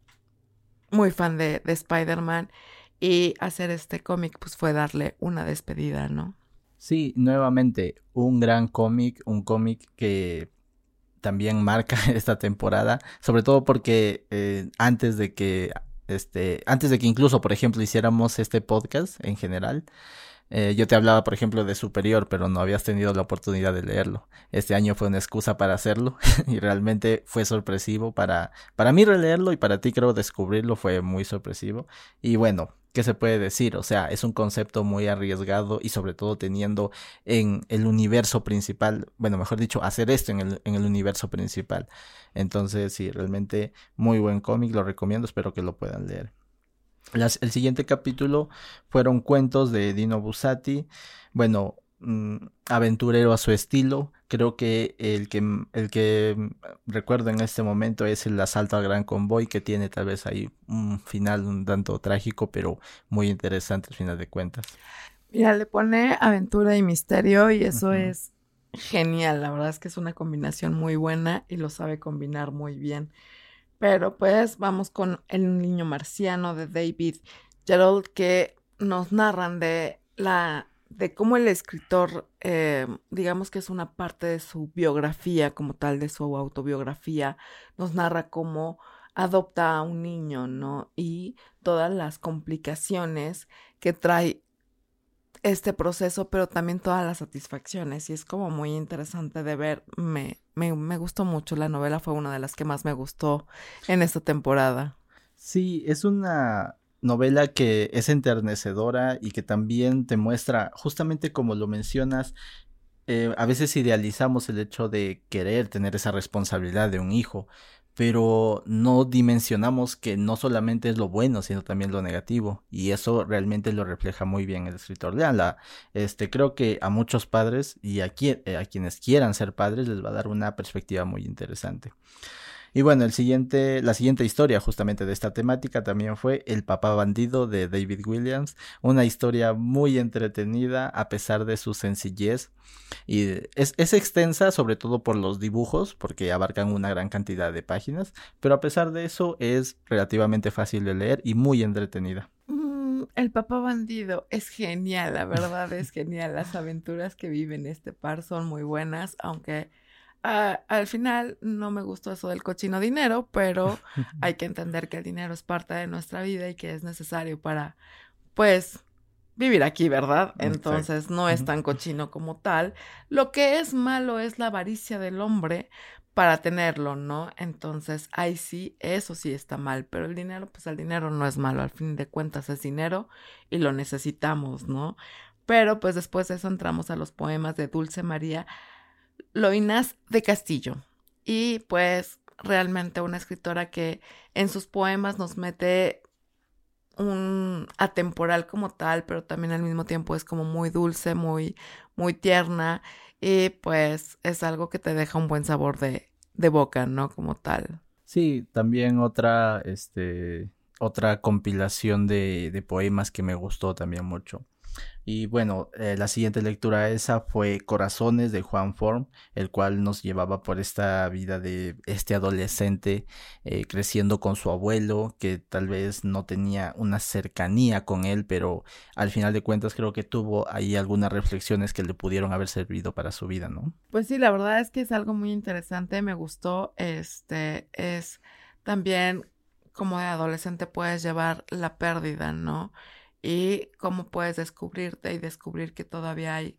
muy 0.91 1.11
fan 1.11 1.37
de, 1.37 1.61
de 1.65 1.73
Spider-Man 1.73 2.51
y 2.99 3.35
hacer 3.39 3.71
este 3.71 4.01
cómic 4.01 4.39
pues 4.41 4.57
fue 4.57 4.73
darle 4.73 5.15
una 5.21 5.45
despedida, 5.45 6.09
¿no? 6.09 6.35
Sí, 6.79 7.13
nuevamente, 7.17 7.97
un 8.13 8.41
gran 8.41 8.67
cómic, 8.69 9.21
un 9.27 9.43
cómic 9.43 9.87
que 9.95 10.51
también 11.21 11.63
marca 11.63 11.97
esta 12.15 12.39
temporada, 12.39 12.99
sobre 13.21 13.43
todo 13.43 13.65
porque 13.65 14.27
eh, 14.31 14.71
antes 14.79 15.17
de 15.17 15.35
que 15.35 15.73
este, 16.09 16.63
antes 16.67 16.91
de 16.91 16.99
que 16.99 17.07
incluso, 17.07 17.41
por 17.41 17.53
ejemplo, 17.53 17.83
hiciéramos 17.83 18.39
este 18.39 18.61
podcast 18.61 19.23
en 19.25 19.37
general, 19.37 19.85
eh, 20.51 20.75
yo 20.77 20.87
te 20.87 20.95
hablaba, 20.95 21.25
por 21.25 21.35
ejemplo, 21.35 21.65
de 21.65 21.75
Superior, 21.75 22.29
pero 22.29 22.49
no 22.49 22.61
habías 22.61 22.85
tenido 22.85 23.13
la 23.13 23.23
oportunidad 23.23 23.75
de 23.75 23.83
leerlo. 23.83 24.29
Este 24.53 24.75
año 24.75 24.95
fue 24.95 25.09
una 25.09 25.19
excusa 25.19 25.57
para 25.57 25.75
hacerlo 25.75 26.19
y 26.47 26.61
realmente 26.61 27.25
fue 27.27 27.45
sorpresivo 27.45 28.13
para, 28.13 28.53
para 28.77 28.93
mí 28.93 29.05
releerlo 29.05 29.53
y 29.53 29.57
para 29.57 29.81
ti 29.81 29.93
creo 29.93 30.13
descubrirlo 30.13 30.77
fue 30.77 31.01
muy 31.03 31.25
sorpresivo. 31.25 31.87
Y 32.23 32.37
bueno, 32.37 32.75
¿qué 32.93 33.03
se 33.03 33.15
puede 33.15 33.39
decir? 33.39 33.77
O 33.77 33.83
sea, 33.83 34.07
es 34.07 34.25
un 34.25 34.33
concepto 34.33 34.85
muy 34.85 35.09
arriesgado 35.09 35.81
y 35.83 35.89
sobre 35.91 36.15
todo 36.15 36.39
teniendo 36.39 36.93
en 37.25 37.63
el 37.69 37.87
universo 37.87 38.45
principal, 38.45 39.07
bueno, 39.19 39.39
mejor 39.39 39.59
dicho, 39.59 39.83
hacer 39.83 40.11
esto 40.11 40.33
en 40.33 40.41
el, 40.41 40.63
en 40.65 40.75
el 40.77 40.85
universo 40.85 41.29
principal. 41.29 41.89
Entonces, 42.35 42.93
sí, 42.95 43.11
realmente 43.11 43.73
muy 43.97 44.19
buen 44.21 44.41
cómic, 44.41 44.75
lo 44.75 44.85
recomiendo, 44.85 45.27
espero 45.27 45.53
que 45.55 45.63
lo 45.63 45.77
puedan 45.77 46.07
leer 46.07 46.36
el 47.15 47.51
siguiente 47.51 47.85
capítulo 47.87 48.49
fueron 48.89 49.21
cuentos 49.21 49.73
de 49.73 49.95
Dino 49.95 50.21
Bussati. 50.21 50.87
Bueno, 51.33 51.77
mm, 52.01 52.37
aventurero 52.69 53.33
a 53.33 53.39
su 53.39 53.53
estilo. 53.53 54.13
Creo 54.29 54.57
que 54.57 54.97
el 54.99 55.29
que 55.29 55.39
el 55.73 55.91
que 55.91 56.37
recuerdo 56.87 57.31
en 57.31 57.41
este 57.41 57.63
momento 57.63 58.07
es 58.07 58.27
el 58.27 58.41
asalto 58.41 58.77
al 58.77 58.83
gran 58.85 59.05
convoy 59.05 59.47
que 59.47 59.61
tiene 59.61 59.89
tal 59.89 60.07
vez 60.07 60.27
ahí 60.27 60.51
un 60.69 61.01
final 61.01 61.45
un 61.45 61.65
tanto 61.65 61.99
trágico, 62.01 62.51
pero 62.51 62.79
muy 63.09 63.29
interesante 63.29 63.89
al 63.91 63.97
final 63.97 64.19
de 64.19 64.29
cuentas. 64.29 64.67
Mira, 65.31 65.57
le 65.57 65.67
pone 65.67 66.17
aventura 66.21 66.77
y 66.77 66.83
misterio 66.83 67.51
y 67.51 67.65
eso 67.65 67.93
es 67.93 68.33
genial. 68.73 69.41
La 69.43 69.51
verdad 69.51 69.69
es 69.69 69.79
que 69.79 69.89
es 69.89 69.97
una 69.97 70.13
combinación 70.13 70.75
muy 70.75 70.97
buena 70.97 71.45
y 71.49 71.57
lo 71.57 71.69
sabe 71.69 71.99
combinar 71.99 72.53
muy 72.53 72.77
bien. 72.77 73.13
Pero 73.79 74.17
pues 74.17 74.59
vamos 74.59 74.91
con 74.91 75.21
El 75.29 75.59
niño 75.59 75.85
marciano 75.85 76.55
de 76.55 76.67
David 76.67 77.17
Gerald 77.67 78.07
que 78.15 78.57
nos 78.79 79.13
narran 79.13 79.61
de 79.61 80.01
la 80.17 80.69
de 80.89 81.15
cómo 81.15 81.37
el 81.37 81.49
escritor, 81.49 82.29
eh, 82.41 82.87
digamos 83.11 83.51
que 83.51 83.59
es 83.59 83.71
una 83.71 83.93
parte 83.97 84.27
de 84.27 84.41
su 84.41 84.71
biografía 84.75 85.55
como 85.55 85.75
tal, 85.75 85.99
de 85.99 86.09
su 86.09 86.37
autobiografía, 86.37 87.37
nos 87.77 87.95
narra 87.95 88.31
cómo 88.31 88.79
adopta 89.15 89.77
a 89.77 89.83
un 89.83 90.03
niño, 90.03 90.47
¿no? 90.47 90.93
Y 90.95 91.37
todas 91.63 91.93
las 91.93 92.19
complicaciones 92.19 93.49
que 93.81 93.93
trae 93.93 94.43
este 95.43 95.73
proceso, 95.73 96.29
pero 96.31 96.49
también 96.49 96.81
todas 96.81 97.05
las 97.05 97.19
satisfacciones. 97.19 98.11
Y 98.11 98.13
es 98.13 98.25
como 98.25 98.51
muy 98.51 98.75
interesante 98.75 99.43
de 99.43 99.57
ver. 99.57 99.85
Me, 99.97 100.39
me, 100.57 100.97
gustó 100.97 101.25
mucho. 101.25 101.55
La 101.55 101.69
novela 101.69 102.01
fue 102.01 102.15
una 102.15 102.33
de 102.33 102.39
las 102.39 102.57
que 102.57 102.65
más 102.65 102.85
me 102.85 102.93
gustó 102.93 103.47
en 103.87 104.03
esta 104.03 104.21
temporada. 104.21 104.97
Sí, 105.37 105.85
es 105.87 106.05
una 106.05 106.77
novela 107.03 107.49
que 107.49 107.91
es 107.93 108.09
enternecedora 108.09 109.19
y 109.21 109.31
que 109.31 109.43
también 109.43 110.07
te 110.07 110.17
muestra, 110.17 110.73
justamente 110.75 111.31
como 111.33 111.55
lo 111.55 111.69
mencionas, 111.69 112.35
eh, 113.07 113.33
a 113.37 113.47
veces 113.47 113.77
idealizamos 113.77 114.49
el 114.49 114.59
hecho 114.59 114.89
de 114.89 115.23
querer 115.29 115.69
tener 115.69 115.95
esa 115.95 116.11
responsabilidad 116.11 116.91
de 116.91 116.99
un 116.99 117.13
hijo, 117.13 117.47
pero 117.97 118.63
no 118.67 119.07
dimensionamos 119.07 119.97
que 119.97 120.19
no 120.19 120.37
solamente 120.37 120.91
es 120.91 120.99
lo 120.99 121.09
bueno, 121.09 121.41
sino 121.41 121.63
también 121.63 121.91
lo 121.91 122.03
negativo, 122.03 122.63
y 122.71 122.91
eso 122.91 123.25
realmente 123.25 123.73
lo 123.73 123.85
refleja 123.85 124.27
muy 124.27 124.45
bien 124.45 124.67
el 124.67 124.75
escritor. 124.75 125.15
Leanla, 125.15 125.57
este, 125.95 126.29
creo 126.29 126.55
que 126.55 126.79
a 126.83 126.91
muchos 126.91 127.27
padres 127.27 127.79
y 127.81 128.01
a, 128.01 128.13
eh, 128.21 128.57
a 128.61 128.67
quienes 128.67 129.01
quieran 129.01 129.33
ser 129.33 129.55
padres 129.55 129.89
les 129.89 130.05
va 130.05 130.11
a 130.11 130.13
dar 130.13 130.29
una 130.29 130.57
perspectiva 130.57 131.07
muy 131.07 131.25
interesante. 131.25 131.95
Y 132.77 132.83
bueno, 132.83 133.07
el 133.07 133.13
siguiente, 133.13 133.81
la 133.81 133.95
siguiente 133.95 134.23
historia 134.23 134.61
justamente 134.61 135.07
de 135.07 135.13
esta 135.15 135.33
temática 135.33 135.83
también 135.83 136.15
fue 136.19 136.43
El 136.47 136.63
papá 136.63 136.95
bandido 136.95 137.47
de 137.47 137.69
David 137.69 138.07
Williams, 138.07 138.55
una 138.83 139.07
historia 139.07 139.55
muy 139.55 139.99
entretenida 139.99 140.87
a 140.91 141.09
pesar 141.09 141.47
de 141.47 141.57
su 141.57 141.73
sencillez 141.73 142.51
y 143.07 143.29
es, 143.55 143.73
es 143.79 143.95
extensa 143.95 144.51
sobre 144.51 144.77
todo 144.77 145.03
por 145.03 145.17
los 145.17 145.41
dibujos 145.41 145.95
porque 145.95 146.33
abarcan 146.33 146.71
una 146.71 146.91
gran 146.91 147.09
cantidad 147.09 147.51
de 147.51 147.63
páginas, 147.63 148.13
pero 148.41 148.55
a 148.55 148.61
pesar 148.61 148.93
de 148.93 149.07
eso 149.07 149.39
es 149.41 149.79
relativamente 149.87 150.51
fácil 150.51 150.85
de 150.85 150.97
leer 150.97 151.23
y 151.25 151.33
muy 151.33 151.63
entretenida. 151.63 152.29
Mm, 152.47 153.05
el 153.15 153.31
papá 153.31 153.59
bandido 153.59 154.27
es 154.29 154.51
genial, 154.51 155.15
la 155.15 155.25
verdad 155.25 155.73
es 155.73 155.93
genial. 155.93 156.35
Las 156.35 156.55
aventuras 156.55 157.17
que 157.17 157.31
vive 157.31 157.55
en 157.55 157.65
este 157.65 157.95
par 157.95 158.23
son 158.23 158.45
muy 158.45 158.65
buenas, 158.65 159.17
aunque 159.19 159.71
al 160.27 160.87
final 160.87 161.39
no 161.41 161.71
me 161.71 161.83
gustó 161.83 162.13
eso 162.13 162.29
del 162.29 162.43
cochino 162.43 162.81
dinero, 162.81 163.29
pero 163.31 163.79
hay 164.21 164.35
que 164.35 164.47
entender 164.47 164.89
que 164.89 164.99
el 164.99 165.05
dinero 165.05 165.33
es 165.33 165.43
parte 165.43 165.75
de 165.75 165.87
nuestra 165.87 166.23
vida 166.23 166.49
y 166.49 166.55
que 166.55 166.75
es 166.75 166.83
necesario 166.83 167.41
para, 167.41 167.77
pues, 168.35 168.85
vivir 169.37 169.63
aquí, 169.63 169.89
¿verdad? 169.89 170.35
Entonces 170.39 171.11
no 171.11 171.29
es 171.29 171.45
tan 171.45 171.63
cochino 171.63 172.11
como 172.11 172.39
tal. 172.39 172.75
Lo 173.09 173.31
que 173.33 173.61
es 173.61 173.75
malo 173.75 174.19
es 174.19 174.39
la 174.39 174.47
avaricia 174.47 174.99
del 174.99 175.21
hombre 175.21 175.69
para 176.15 176.39
tenerlo, 176.39 176.97
¿no? 176.97 177.31
Entonces, 177.37 178.09
ahí 178.13 178.39
sí, 178.39 178.77
eso 178.81 179.15
sí 179.15 179.35
está 179.35 179.59
mal, 179.59 179.85
pero 179.85 180.07
el 180.07 180.15
dinero, 180.15 180.47
pues 180.47 180.67
el 180.67 180.77
dinero 180.77 181.11
no 181.11 181.27
es 181.27 181.37
malo, 181.37 181.61
al 181.61 181.69
fin 181.71 181.95
de 181.95 182.09
cuentas 182.09 182.49
es 182.49 182.63
dinero 182.63 183.11
y 183.51 183.59
lo 183.59 183.73
necesitamos, 183.73 184.67
¿no? 184.67 184.97
Pero 185.45 185.79
pues 185.79 185.95
después 185.95 186.29
de 186.29 186.37
eso 186.37 186.49
entramos 186.49 186.91
a 186.91 186.97
los 186.97 187.13
poemas 187.13 187.55
de 187.57 187.69
Dulce 187.69 188.03
María 188.03 188.47
Loinas 189.37 189.97
de 190.09 190.23
Castillo. 190.23 190.77
Y 191.25 191.61
pues 191.69 192.19
realmente 192.39 193.03
una 193.03 193.19
escritora 193.19 193.71
que 193.71 194.01
en 194.35 194.49
sus 194.49 194.67
poemas 194.67 195.19
nos 195.19 195.37
mete 195.37 196.03
un 196.97 197.67
atemporal 197.77 198.47
como 198.47 198.71
tal, 198.71 199.05
pero 199.05 199.25
también 199.25 199.53
al 199.53 199.63
mismo 199.63 199.85
tiempo 199.85 200.17
es 200.17 200.25
como 200.25 200.45
muy 200.45 200.71
dulce, 200.71 201.15
muy, 201.15 201.55
muy 201.97 202.15
tierna 202.15 202.83
y 203.21 203.51
pues 203.51 204.19
es 204.23 204.43
algo 204.43 204.71
que 204.71 204.79
te 204.79 204.95
deja 204.95 205.19
un 205.19 205.29
buen 205.29 205.45
sabor 205.45 205.79
de, 205.79 206.11
de 206.35 206.49
boca, 206.49 206.87
¿no? 206.87 207.11
Como 207.11 207.35
tal. 207.35 207.81
Sí, 208.07 208.47
también 208.53 209.01
otra, 209.01 209.61
este, 209.67 210.49
otra 210.81 211.21
compilación 211.21 212.07
de, 212.07 212.51
de 212.53 212.63
poemas 212.63 213.11
que 213.11 213.23
me 213.23 213.35
gustó 213.35 213.75
también 213.75 214.05
mucho. 214.07 214.47
Y 215.09 215.27
bueno, 215.27 215.71
eh, 215.79 215.95
la 215.97 216.09
siguiente 216.09 216.43
lectura 216.43 216.91
esa 216.91 217.21
fue 217.21 217.61
Corazones 217.61 218.33
de 218.33 218.43
Juan 218.43 218.75
Form, 218.75 219.07
el 219.37 219.53
cual 219.53 219.85
nos 219.85 220.03
llevaba 220.03 220.43
por 220.43 220.59
esta 220.59 221.09
vida 221.09 221.39
de 221.39 221.77
este 221.87 222.17
adolescente 222.17 223.07
eh, 223.45 223.67
creciendo 223.67 224.19
con 224.19 224.35
su 224.35 224.51
abuelo, 224.51 225.15
que 225.21 225.39
tal 225.39 225.69
vez 225.69 226.05
no 226.05 226.25
tenía 226.25 226.75
una 226.77 226.99
cercanía 226.99 227.85
con 227.85 228.05
él, 228.05 228.27
pero 228.27 228.65
al 228.97 229.11
final 229.11 229.33
de 229.33 229.43
cuentas 229.43 229.75
creo 229.77 229.93
que 229.93 230.03
tuvo 230.03 230.53
ahí 230.53 230.75
algunas 230.75 231.13
reflexiones 231.13 231.73
que 231.73 231.85
le 231.85 231.95
pudieron 231.95 232.33
haber 232.33 232.49
servido 232.49 232.93
para 232.93 233.13
su 233.13 233.29
vida, 233.29 233.49
¿no? 233.49 233.73
Pues 233.93 234.09
sí, 234.09 234.19
la 234.19 234.33
verdad 234.33 234.59
es 234.59 234.73
que 234.73 234.81
es 234.81 234.91
algo 234.91 235.15
muy 235.15 235.31
interesante, 235.31 236.03
me 236.03 236.15
gustó, 236.15 236.75
este, 236.79 237.69
es 237.75 238.21
también 238.65 239.25
como 239.73 240.01
de 240.01 240.07
adolescente 240.07 240.67
puedes 240.67 241.05
llevar 241.05 241.45
la 241.51 241.79
pérdida, 241.79 242.33
¿no? 242.33 242.73
Y 243.23 243.71
cómo 243.79 244.11
puedes 244.11 244.37
descubrirte 244.37 245.13
y 245.15 245.19
descubrir 245.19 245.75
que 245.75 245.85
todavía 245.85 246.37
hay 246.37 246.59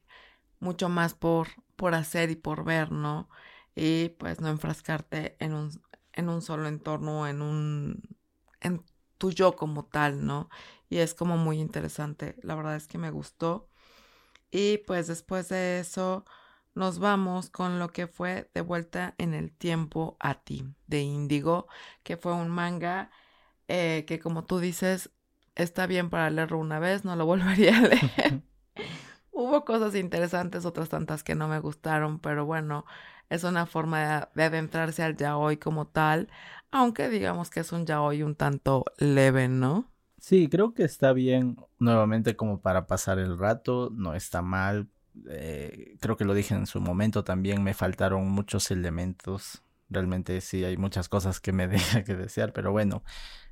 mucho 0.60 0.90
más 0.90 1.14
por, 1.14 1.50
por 1.76 1.96
hacer 1.96 2.30
y 2.32 2.36
por 2.36 2.64
ver, 2.66 2.92
¿no? 2.92 3.30
Y 3.76 4.10
pues 4.20 4.42
no 4.42 4.50
enfrascarte 4.50 5.38
en 5.40 5.54
un, 5.54 5.72
en 6.14 6.30
un 6.30 6.42
solo 6.42 6.68
entorno, 6.68 7.28
en 7.28 7.42
un, 7.42 8.04
en 8.62 8.84
tu 9.18 9.32
yo 9.32 9.56
como 9.56 9.86
tal, 9.86 10.26
¿no? 10.26 10.50
Y 10.90 10.98
es 11.00 11.14
como 11.14 11.38
muy 11.38 11.60
interesante, 11.60 12.36
la 12.44 12.56
verdad 12.56 12.76
es 12.76 12.88
que 12.88 12.98
me 12.98 13.12
gustó. 13.12 13.70
Y 14.52 14.80
pues 14.80 15.08
después 15.08 15.50
de 15.50 15.80
eso 15.80 16.26
nos 16.76 17.00
vamos 17.00 17.50
con 17.50 17.80
lo 17.80 17.90
que 17.92 18.08
fue 18.08 18.50
De 18.54 18.62
vuelta 18.62 19.16
en 19.18 19.34
el 19.34 19.52
tiempo 19.52 20.18
a 20.20 20.36
ti, 20.44 20.66
de 20.88 21.02
Índigo, 21.02 21.68
que 22.04 22.18
fue 22.18 22.34
un 22.34 22.50
manga 22.50 23.12
eh, 23.68 24.06
que 24.08 24.20
como 24.20 24.46
tú 24.46 24.60
dices 24.60 25.12
está 25.58 25.88
bien 25.88 26.10
para 26.10 26.30
leerlo 26.30 26.60
una 26.60 26.80
vez, 26.80 27.04
no 27.04 27.16
lo 27.16 27.26
volvería 27.26 27.78
a 27.78 27.82
leer. 27.82 28.42
Hubo 29.32 29.66
cosas 29.66 29.94
interesantes, 29.96 30.66
otras 30.66 30.90
tantas 30.90 31.24
que 31.24 31.36
no 31.36 31.48
me 31.48 31.60
gustaron, 31.60 32.20
pero 32.20 32.46
bueno, 32.46 32.86
es 33.30 33.44
una 33.44 33.66
forma 33.66 34.30
de, 34.34 34.44
adentrarse 34.44 35.04
al 35.04 35.16
yaoi 35.16 35.58
como 35.58 35.88
tal, 35.88 36.30
aunque 36.72 37.10
digamos 37.10 37.50
que 37.50 37.60
es 37.60 37.72
un 37.72 37.86
yaoi 37.86 38.24
un 38.24 38.36
tanto 38.36 38.86
leve, 38.98 39.48
¿no? 39.48 39.92
Sí, 40.20 40.50
creo 40.50 40.74
que 40.74 40.84
está 40.84 41.14
bien 41.14 41.58
nuevamente 41.78 42.36
como 42.36 42.62
para 42.62 42.88
pasar 42.88 43.20
el 43.20 43.38
rato, 43.38 43.92
no 43.94 44.16
está 44.16 44.42
mal. 44.42 44.88
Eh, 45.30 45.96
creo 46.00 46.18
que 46.18 46.26
lo 46.26 46.34
dije 46.34 46.56
en 46.56 46.66
su 46.66 46.82
momento 46.82 47.24
también, 47.24 47.64
me 47.64 47.76
faltaron 47.76 48.28
muchos 48.30 48.72
elementos 48.72 49.62
realmente 49.90 50.42
sí 50.42 50.64
hay 50.64 50.78
muchas 50.78 51.10
cosas 51.10 51.40
que 51.40 51.52
me 51.52 51.68
deja 51.68 52.04
que 52.04 52.16
desear, 52.16 52.54
pero 52.54 52.72
bueno, 52.72 53.04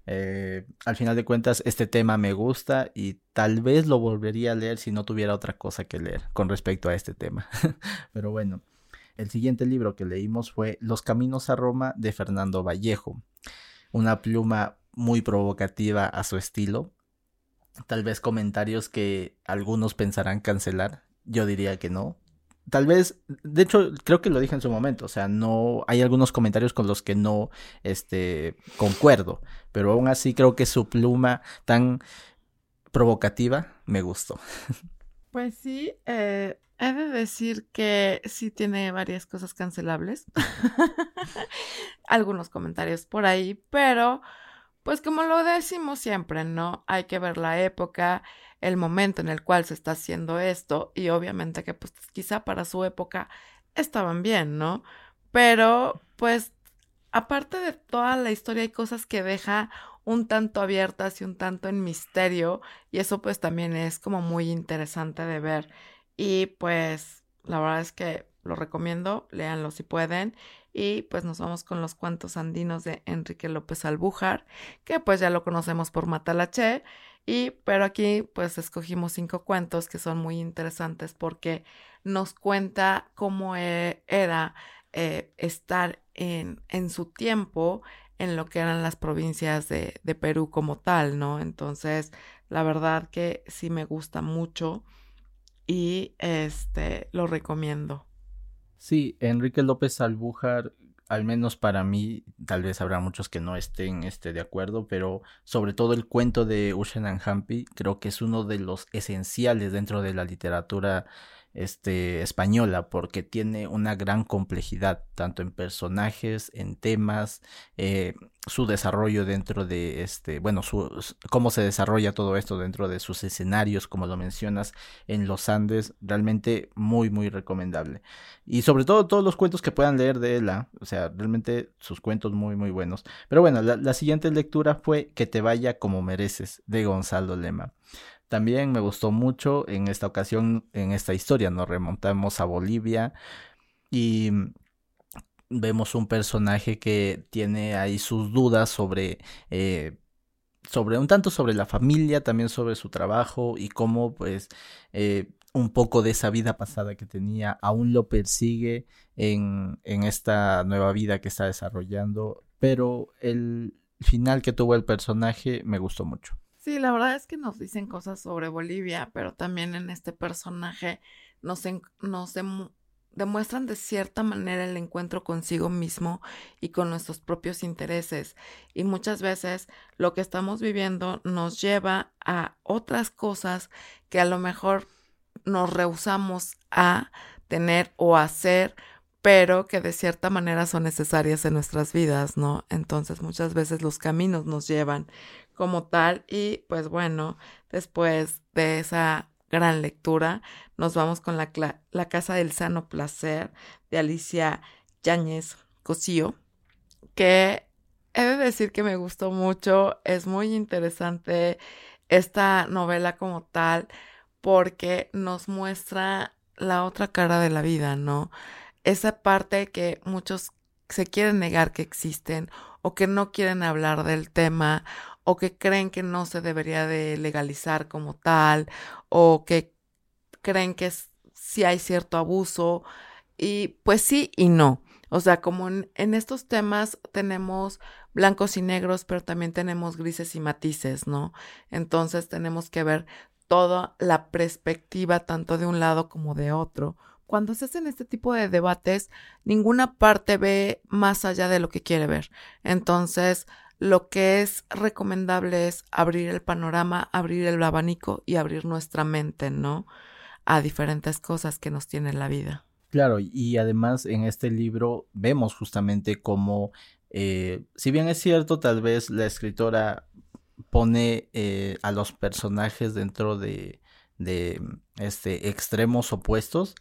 eh, 0.07 0.67
al 0.85 0.95
final 0.95 1.15
de 1.15 1.25
cuentas 1.25 1.63
este 1.65 1.87
tema 1.87 2.17
me 2.17 2.33
gusta 2.33 2.91
y 2.93 3.21
tal 3.33 3.61
vez 3.61 3.87
lo 3.87 3.99
volvería 3.99 4.51
a 4.51 4.55
leer 4.55 4.77
si 4.77 4.91
no 4.91 5.03
tuviera 5.03 5.33
otra 5.33 5.57
cosa 5.57 5.85
que 5.85 5.99
leer 5.99 6.23
con 6.33 6.49
respecto 6.49 6.89
a 6.89 6.95
este 6.95 7.13
tema. 7.13 7.47
pero 8.13 8.31
bueno, 8.31 8.61
el 9.17 9.29
siguiente 9.29 9.65
libro 9.65 9.95
que 9.95 10.05
leímos 10.05 10.51
fue 10.51 10.77
Los 10.81 11.01
Caminos 11.01 11.49
a 11.49 11.55
Roma 11.55 11.93
de 11.97 12.11
Fernando 12.11 12.63
Vallejo, 12.63 13.21
una 13.91 14.21
pluma 14.21 14.77
muy 14.91 15.21
provocativa 15.21 16.05
a 16.05 16.23
su 16.23 16.37
estilo. 16.37 16.91
Tal 17.87 18.03
vez 18.03 18.21
comentarios 18.21 18.89
que 18.89 19.37
algunos 19.45 19.93
pensarán 19.93 20.39
cancelar, 20.39 21.03
yo 21.25 21.45
diría 21.45 21.77
que 21.77 21.89
no, 21.89 22.17
tal 22.69 22.85
vez, 22.85 23.19
de 23.27 23.61
hecho, 23.61 23.91
creo 24.03 24.21
que 24.21 24.29
lo 24.29 24.39
dije 24.39 24.55
en 24.55 24.61
su 24.61 24.69
momento, 24.69 25.05
o 25.05 25.09
sea, 25.09 25.27
no, 25.27 25.83
hay 25.87 26.01
algunos 26.01 26.31
comentarios 26.31 26.73
con 26.73 26.87
los 26.87 27.01
que 27.01 27.15
no, 27.15 27.49
este, 27.83 28.55
concuerdo, 28.77 29.41
pero 29.71 29.91
aún 29.91 30.07
así 30.07 30.33
creo 30.33 30.55
que 30.55 30.65
su 30.65 30.89
pluma 30.89 31.41
tan 31.65 31.99
provocativa 32.91 33.73
me 33.85 34.01
gustó. 34.01 34.39
Pues 35.31 35.55
sí, 35.55 35.93
eh, 36.05 36.59
he 36.79 36.93
de 36.93 37.09
decir 37.09 37.67
que 37.71 38.21
sí 38.25 38.51
tiene 38.51 38.91
varias 38.91 39.25
cosas 39.25 39.53
cancelables, 39.53 40.25
algunos 42.07 42.49
comentarios 42.49 43.05
por 43.05 43.25
ahí, 43.25 43.61
pero 43.69 44.21
pues 44.83 45.01
como 45.01 45.23
lo 45.23 45.43
decimos 45.43 45.99
siempre, 45.99 46.43
¿no? 46.43 46.83
Hay 46.87 47.05
que 47.05 47.19
ver 47.19 47.37
la 47.37 47.61
época, 47.61 48.23
el 48.65 48.77
momento 48.77 49.21
en 49.21 49.29
el 49.29 49.43
cual 49.43 49.63
se 49.65 49.75
está 49.75 49.91
haciendo 49.91 50.39
esto 50.39 50.91
y 50.95 51.09
obviamente 51.09 51.63
que 51.63 51.75
pues 51.75 51.93
quizá 52.13 52.43
para 52.45 52.65
su 52.65 52.83
época 52.83 53.29
estaban 53.75 54.23
bien, 54.23 54.57
¿no? 54.57 54.83
Pero 55.31 56.01
pues 56.15 56.51
aparte 57.11 57.59
de 57.59 57.73
toda 57.73 58.15
la 58.17 58.31
historia 58.31 58.63
hay 58.63 58.69
cosas 58.69 59.05
que 59.05 59.21
deja 59.21 59.69
un 60.03 60.27
tanto 60.27 60.61
abiertas 60.61 61.21
y 61.21 61.25
un 61.25 61.35
tanto 61.35 61.69
en 61.69 61.83
misterio 61.83 62.61
y 62.91 62.97
eso 62.99 63.21
pues 63.21 63.39
también 63.39 63.75
es 63.75 63.99
como 63.99 64.21
muy 64.21 64.49
interesante 64.49 65.23
de 65.23 65.39
ver 65.39 65.69
y 66.17 66.47
pues 66.47 67.23
la 67.43 67.59
verdad 67.59 67.81
es 67.81 67.91
que 67.91 68.25
lo 68.43 68.55
recomiendo, 68.55 69.27
léanlo 69.31 69.69
si 69.69 69.83
pueden 69.83 70.35
y 70.73 71.03
pues 71.03 71.23
nos 71.23 71.39
vamos 71.39 71.63
con 71.63 71.81
los 71.81 71.93
cuentos 71.93 72.35
andinos 72.35 72.83
de 72.83 73.03
Enrique 73.05 73.47
López 73.47 73.85
Albújar 73.85 74.45
que 74.83 74.99
pues 74.99 75.19
ya 75.19 75.29
lo 75.29 75.43
conocemos 75.43 75.91
por 75.91 76.07
Matalache 76.07 76.83
y, 77.25 77.51
pero 77.63 77.85
aquí 77.85 78.23
pues 78.33 78.57
escogimos 78.57 79.13
cinco 79.13 79.43
cuentos 79.43 79.89
que 79.89 79.99
son 79.99 80.17
muy 80.17 80.39
interesantes 80.39 81.13
porque 81.13 81.63
nos 82.03 82.33
cuenta 82.33 83.09
cómo 83.15 83.55
e, 83.55 84.03
era 84.07 84.53
eh, 84.93 85.33
estar 85.37 85.99
en, 86.13 86.61
en 86.69 86.89
su 86.89 87.05
tiempo 87.05 87.81
en 88.19 88.35
lo 88.35 88.45
que 88.45 88.59
eran 88.59 88.83
las 88.83 88.95
provincias 88.95 89.67
de, 89.67 89.99
de, 90.03 90.15
Perú 90.15 90.49
como 90.49 90.77
tal, 90.77 91.19
¿no? 91.19 91.41
Entonces, 91.41 92.13
la 92.47 92.63
verdad 92.63 93.09
que 93.09 93.43
sí 93.47 93.69
me 93.69 93.83
gusta 93.83 94.21
mucho 94.21 94.83
y 95.67 96.15
este 96.19 97.09
lo 97.11 97.27
recomiendo. 97.27 98.05
Sí, 98.77 99.17
Enrique 99.19 99.63
López 99.63 99.99
Albújar 99.99 100.73
al 101.07 101.23
menos 101.23 101.55
para 101.55 101.83
mí, 101.83 102.23
tal 102.45 102.63
vez 102.63 102.81
habrá 102.81 102.99
muchos 102.99 103.29
que 103.29 103.39
no 103.39 103.55
estén 103.55 104.03
este, 104.03 104.33
de 104.33 104.41
acuerdo, 104.41 104.87
pero 104.87 105.21
sobre 105.43 105.73
todo 105.73 105.93
el 105.93 106.07
cuento 106.07 106.45
de 106.45 106.73
Ushen 106.73 107.05
Hampi 107.23 107.65
creo 107.65 107.99
que 107.99 108.09
es 108.09 108.21
uno 108.21 108.43
de 108.43 108.59
los 108.59 108.87
esenciales 108.91 109.71
dentro 109.71 110.01
de 110.01 110.13
la 110.13 110.25
literatura 110.25 111.05
este, 111.55 112.21
española 112.21 112.89
porque 112.89 113.23
tiene 113.23 113.67
una 113.67 113.95
gran 113.95 114.23
complejidad 114.23 115.03
tanto 115.15 115.41
en 115.41 115.51
personajes, 115.51 116.51
en 116.53 116.75
temas, 116.75 117.41
eh, 117.77 118.13
su 118.47 118.67
desarrollo 118.67 119.25
dentro 119.25 119.65
de 119.65 120.03
este, 120.03 120.39
bueno, 120.39 120.61
su, 120.61 121.03
cómo 121.29 121.49
se 121.49 121.61
desarrolla 121.61 122.13
todo 122.13 122.37
esto 122.37 122.59
dentro 122.59 122.87
de 122.87 122.99
sus 122.99 123.23
escenarios, 123.23 123.87
como 123.87 124.05
lo 124.05 124.17
mencionas 124.17 124.73
en 125.07 125.27
los 125.27 125.49
Andes, 125.49 125.95
realmente 126.01 126.69
muy, 126.75 127.09
muy 127.09 127.29
recomendable. 127.29 128.01
Y 128.45 128.61
sobre 128.61 128.85
todo 128.85 129.07
todos 129.07 129.23
los 129.23 129.35
cuentos 129.35 129.61
que 129.61 129.71
puedan 129.71 129.97
leer 129.97 130.19
de 130.19 130.37
ella, 130.37 130.69
o 130.79 130.85
sea, 130.85 131.09
realmente 131.09 131.71
sus 131.79 132.01
cuentos 132.01 132.33
muy, 132.33 132.55
muy 132.55 132.69
buenos. 132.69 133.03
Pero 133.29 133.41
bueno, 133.41 133.61
la, 133.61 133.77
la 133.77 133.93
siguiente 133.93 134.29
lectura 134.31 134.75
fue 134.75 135.11
Que 135.15 135.25
te 135.25 135.41
vaya 135.41 135.79
como 135.79 136.01
mereces, 136.01 136.61
de 136.67 136.85
Gonzalo 136.85 137.35
Lema. 137.35 137.73
También 138.27 138.71
me 138.71 138.79
gustó 138.79 139.11
mucho 139.11 139.67
en 139.67 139.87
esta 139.87 140.07
ocasión, 140.07 140.67
en 140.73 140.91
esta 140.91 141.13
historia, 141.13 141.51
nos 141.51 141.69
remontamos 141.69 142.39
a 142.39 142.45
Bolivia 142.45 143.13
y 143.91 144.31
vemos 145.49 145.95
un 145.95 146.07
personaje 146.07 146.79
que 146.79 147.27
tiene 147.29 147.75
ahí 147.75 147.99
sus 147.99 148.31
dudas 148.33 148.69
sobre, 148.69 149.19
eh, 149.49 149.97
sobre 150.69 150.97
un 150.97 151.07
tanto 151.07 151.29
sobre 151.29 151.53
la 151.53 151.65
familia, 151.65 152.23
también 152.23 152.49
sobre 152.49 152.75
su 152.75 152.89
trabajo 152.89 153.55
y 153.57 153.69
cómo 153.69 154.15
pues 154.15 154.49
eh, 154.93 155.31
un 155.53 155.69
poco 155.71 156.01
de 156.01 156.11
esa 156.11 156.29
vida 156.29 156.57
pasada 156.57 156.95
que 156.95 157.05
tenía 157.05 157.57
aún 157.61 157.93
lo 157.93 158.09
persigue 158.09 158.87
en, 159.15 159.79
en 159.83 160.03
esta 160.03 160.63
nueva 160.65 160.91
vida 160.93 161.21
que 161.21 161.29
está 161.29 161.45
desarrollando, 161.45 162.43
pero 162.59 163.09
el 163.21 163.75
final 164.01 164.41
que 164.41 164.53
tuvo 164.53 164.75
el 164.75 164.85
personaje 164.85 165.61
me 165.65 165.79
gustó 165.79 166.05
mucho. 166.05 166.37
Sí, 166.65 166.79
la 166.79 166.91
verdad 166.91 167.15
es 167.15 167.27
que 167.27 167.37
nos 167.37 167.59
dicen 167.59 167.85
cosas 167.85 168.19
sobre 168.19 168.47
Bolivia, 168.47 169.11
pero 169.13 169.35
también 169.35 169.75
en 169.75 169.91
este 169.91 170.13
personaje 170.13 170.99
nos, 171.43 171.61
demuestran 173.11 173.67
de 173.67 173.75
cierta 173.75 174.23
manera 174.23 174.65
el 174.65 174.75
encuentro 174.75 175.23
consigo 175.23 175.69
mismo 175.69 176.23
y 176.59 176.69
con 176.69 176.89
nuestros 176.89 177.19
propios 177.19 177.61
intereses. 177.61 178.35
Y 178.73 178.83
muchas 178.83 179.21
veces 179.21 179.67
lo 179.97 180.15
que 180.15 180.21
estamos 180.21 180.59
viviendo 180.59 181.21
nos 181.23 181.61
lleva 181.61 182.13
a 182.25 182.57
otras 182.63 183.11
cosas 183.11 183.69
que 184.09 184.19
a 184.19 184.25
lo 184.25 184.39
mejor 184.39 184.87
nos 185.45 185.71
rehusamos 185.71 186.57
a 186.71 187.11
tener 187.47 187.93
o 187.95 188.17
hacer 188.17 188.75
pero 189.25 189.65
que 189.65 189.81
de 189.81 189.91
cierta 189.91 190.29
manera 190.29 190.67
son 190.67 190.83
necesarias 190.83 191.45
en 191.45 191.55
nuestras 191.55 191.93
vidas, 191.93 192.37
¿no? 192.37 192.63
Entonces 192.69 193.23
muchas 193.23 193.55
veces 193.55 193.81
los 193.81 193.97
caminos 193.97 194.45
nos 194.45 194.67
llevan 194.67 195.07
como 195.55 195.85
tal 195.87 196.25
y 196.27 196.65
pues 196.69 196.87
bueno, 196.89 197.37
después 197.71 198.41
de 198.53 198.79
esa 198.79 199.29
gran 199.49 199.81
lectura 199.81 200.41
nos 200.77 200.93
vamos 200.95 201.21
con 201.21 201.37
la, 201.37 201.51
la 201.91 202.09
Casa 202.09 202.35
del 202.35 202.51
Sano 202.51 202.89
Placer 202.89 203.51
de 203.89 203.99
Alicia 203.99 204.61
Yáñez 205.03 205.57
Cosío, 205.83 206.35
que 207.15 207.67
he 208.13 208.23
de 208.23 208.37
decir 208.37 208.71
que 208.71 208.83
me 208.83 208.95
gustó 208.95 209.31
mucho, 209.31 209.99
es 210.03 210.27
muy 210.27 210.53
interesante 210.53 211.57
esta 212.09 212.67
novela 212.67 213.17
como 213.17 213.43
tal 213.43 213.87
porque 214.41 215.09
nos 215.13 215.47
muestra 215.47 216.33
la 216.57 216.83
otra 216.85 217.07
cara 217.07 217.39
de 217.39 217.49
la 217.49 217.61
vida, 217.61 217.95
¿no? 217.95 218.31
esa 218.85 219.21
parte 219.23 219.67
que 219.67 219.99
muchos 220.05 220.51
se 220.89 221.05
quieren 221.05 221.39
negar 221.39 221.73
que 221.73 221.81
existen 221.81 222.49
o 222.81 222.95
que 222.95 223.07
no 223.07 223.31
quieren 223.31 223.63
hablar 223.63 224.03
del 224.03 224.29
tema 224.29 224.85
o 225.25 225.35
que 225.35 225.57
creen 225.57 225.89
que 225.89 226.03
no 226.03 226.25
se 226.25 226.39
debería 226.39 226.87
de 226.87 227.17
legalizar 227.17 227.89
como 227.89 228.15
tal 228.15 228.69
o 229.09 229.43
que 229.45 229.73
creen 230.41 230.75
que 230.75 230.91
sí 231.33 231.65
hay 231.65 231.79
cierto 231.79 232.17
abuso 232.17 232.83
y 233.37 233.79
pues 233.83 234.01
sí 234.01 234.31
y 234.37 234.47
no. 234.47 234.81
O 235.09 235.19
sea, 235.19 235.41
como 235.41 235.67
en, 235.67 235.91
en, 235.95 236.13
estos 236.13 236.47
temas 236.47 236.97
tenemos 237.11 237.79
blancos 238.13 238.57
y 238.57 238.61
negros, 238.61 239.05
pero 239.05 239.21
también 239.21 239.53
tenemos 239.53 239.97
grises 239.97 240.35
y 240.35 240.39
matices, 240.39 241.07
¿no? 241.07 241.33
Entonces 241.69 242.29
tenemos 242.29 242.69
que 242.69 242.83
ver 242.83 243.05
toda 243.47 243.95
la 243.99 244.29
perspectiva 244.31 245.19
tanto 245.19 245.57
de 245.57 245.67
un 245.67 245.79
lado 245.79 246.09
como 246.09 246.33
de 246.33 246.51
otro 246.51 246.97
cuando 247.25 247.55
se 247.55 247.65
hacen 247.65 247.87
este 247.87 248.05
tipo 248.05 248.33
de 248.33 248.49
debates, 248.49 249.09
ninguna 249.43 249.95
parte 249.97 250.37
ve 250.37 250.81
más 250.87 251.25
allá 251.25 251.47
de 251.47 251.59
lo 251.59 251.69
que 251.69 251.81
quiere 251.81 252.07
ver. 252.07 252.29
Entonces, 252.63 253.47
lo 253.79 254.09
que 254.09 254.41
es 254.41 254.65
recomendable 254.69 255.67
es 255.67 255.83
abrir 255.91 256.29
el 256.29 256.41
panorama, 256.41 257.09
abrir 257.11 257.45
el 257.47 257.61
abanico 257.61 258.23
y 258.25 258.35
abrir 258.35 258.65
nuestra 258.65 259.03
mente, 259.03 259.49
¿no? 259.49 259.85
A 260.45 260.61
diferentes 260.61 261.19
cosas 261.19 261.59
que 261.59 261.71
nos 261.71 261.87
tiene 261.87 262.13
la 262.13 262.27
vida. 262.27 262.65
Claro, 262.89 263.17
y 263.19 263.57
además 263.57 264.05
en 264.05 264.23
este 264.23 264.49
libro 264.49 265.07
vemos 265.11 265.53
justamente 265.53 266.21
cómo, 266.21 266.71
eh, 267.09 267.65
si 267.75 267.91
bien 267.91 268.07
es 268.07 268.19
cierto, 268.19 268.59
tal 268.59 268.81
vez 268.81 269.09
la 269.09 269.25
escritora 269.25 270.07
pone 270.69 271.29
eh, 271.33 271.77
a 271.81 271.91
los 271.91 272.13
personajes 272.13 272.93
dentro 272.93 273.37
de, 273.37 273.81
de 274.17 274.61
este, 274.97 275.49
extremos 275.49 276.13
opuestos, 276.13 276.75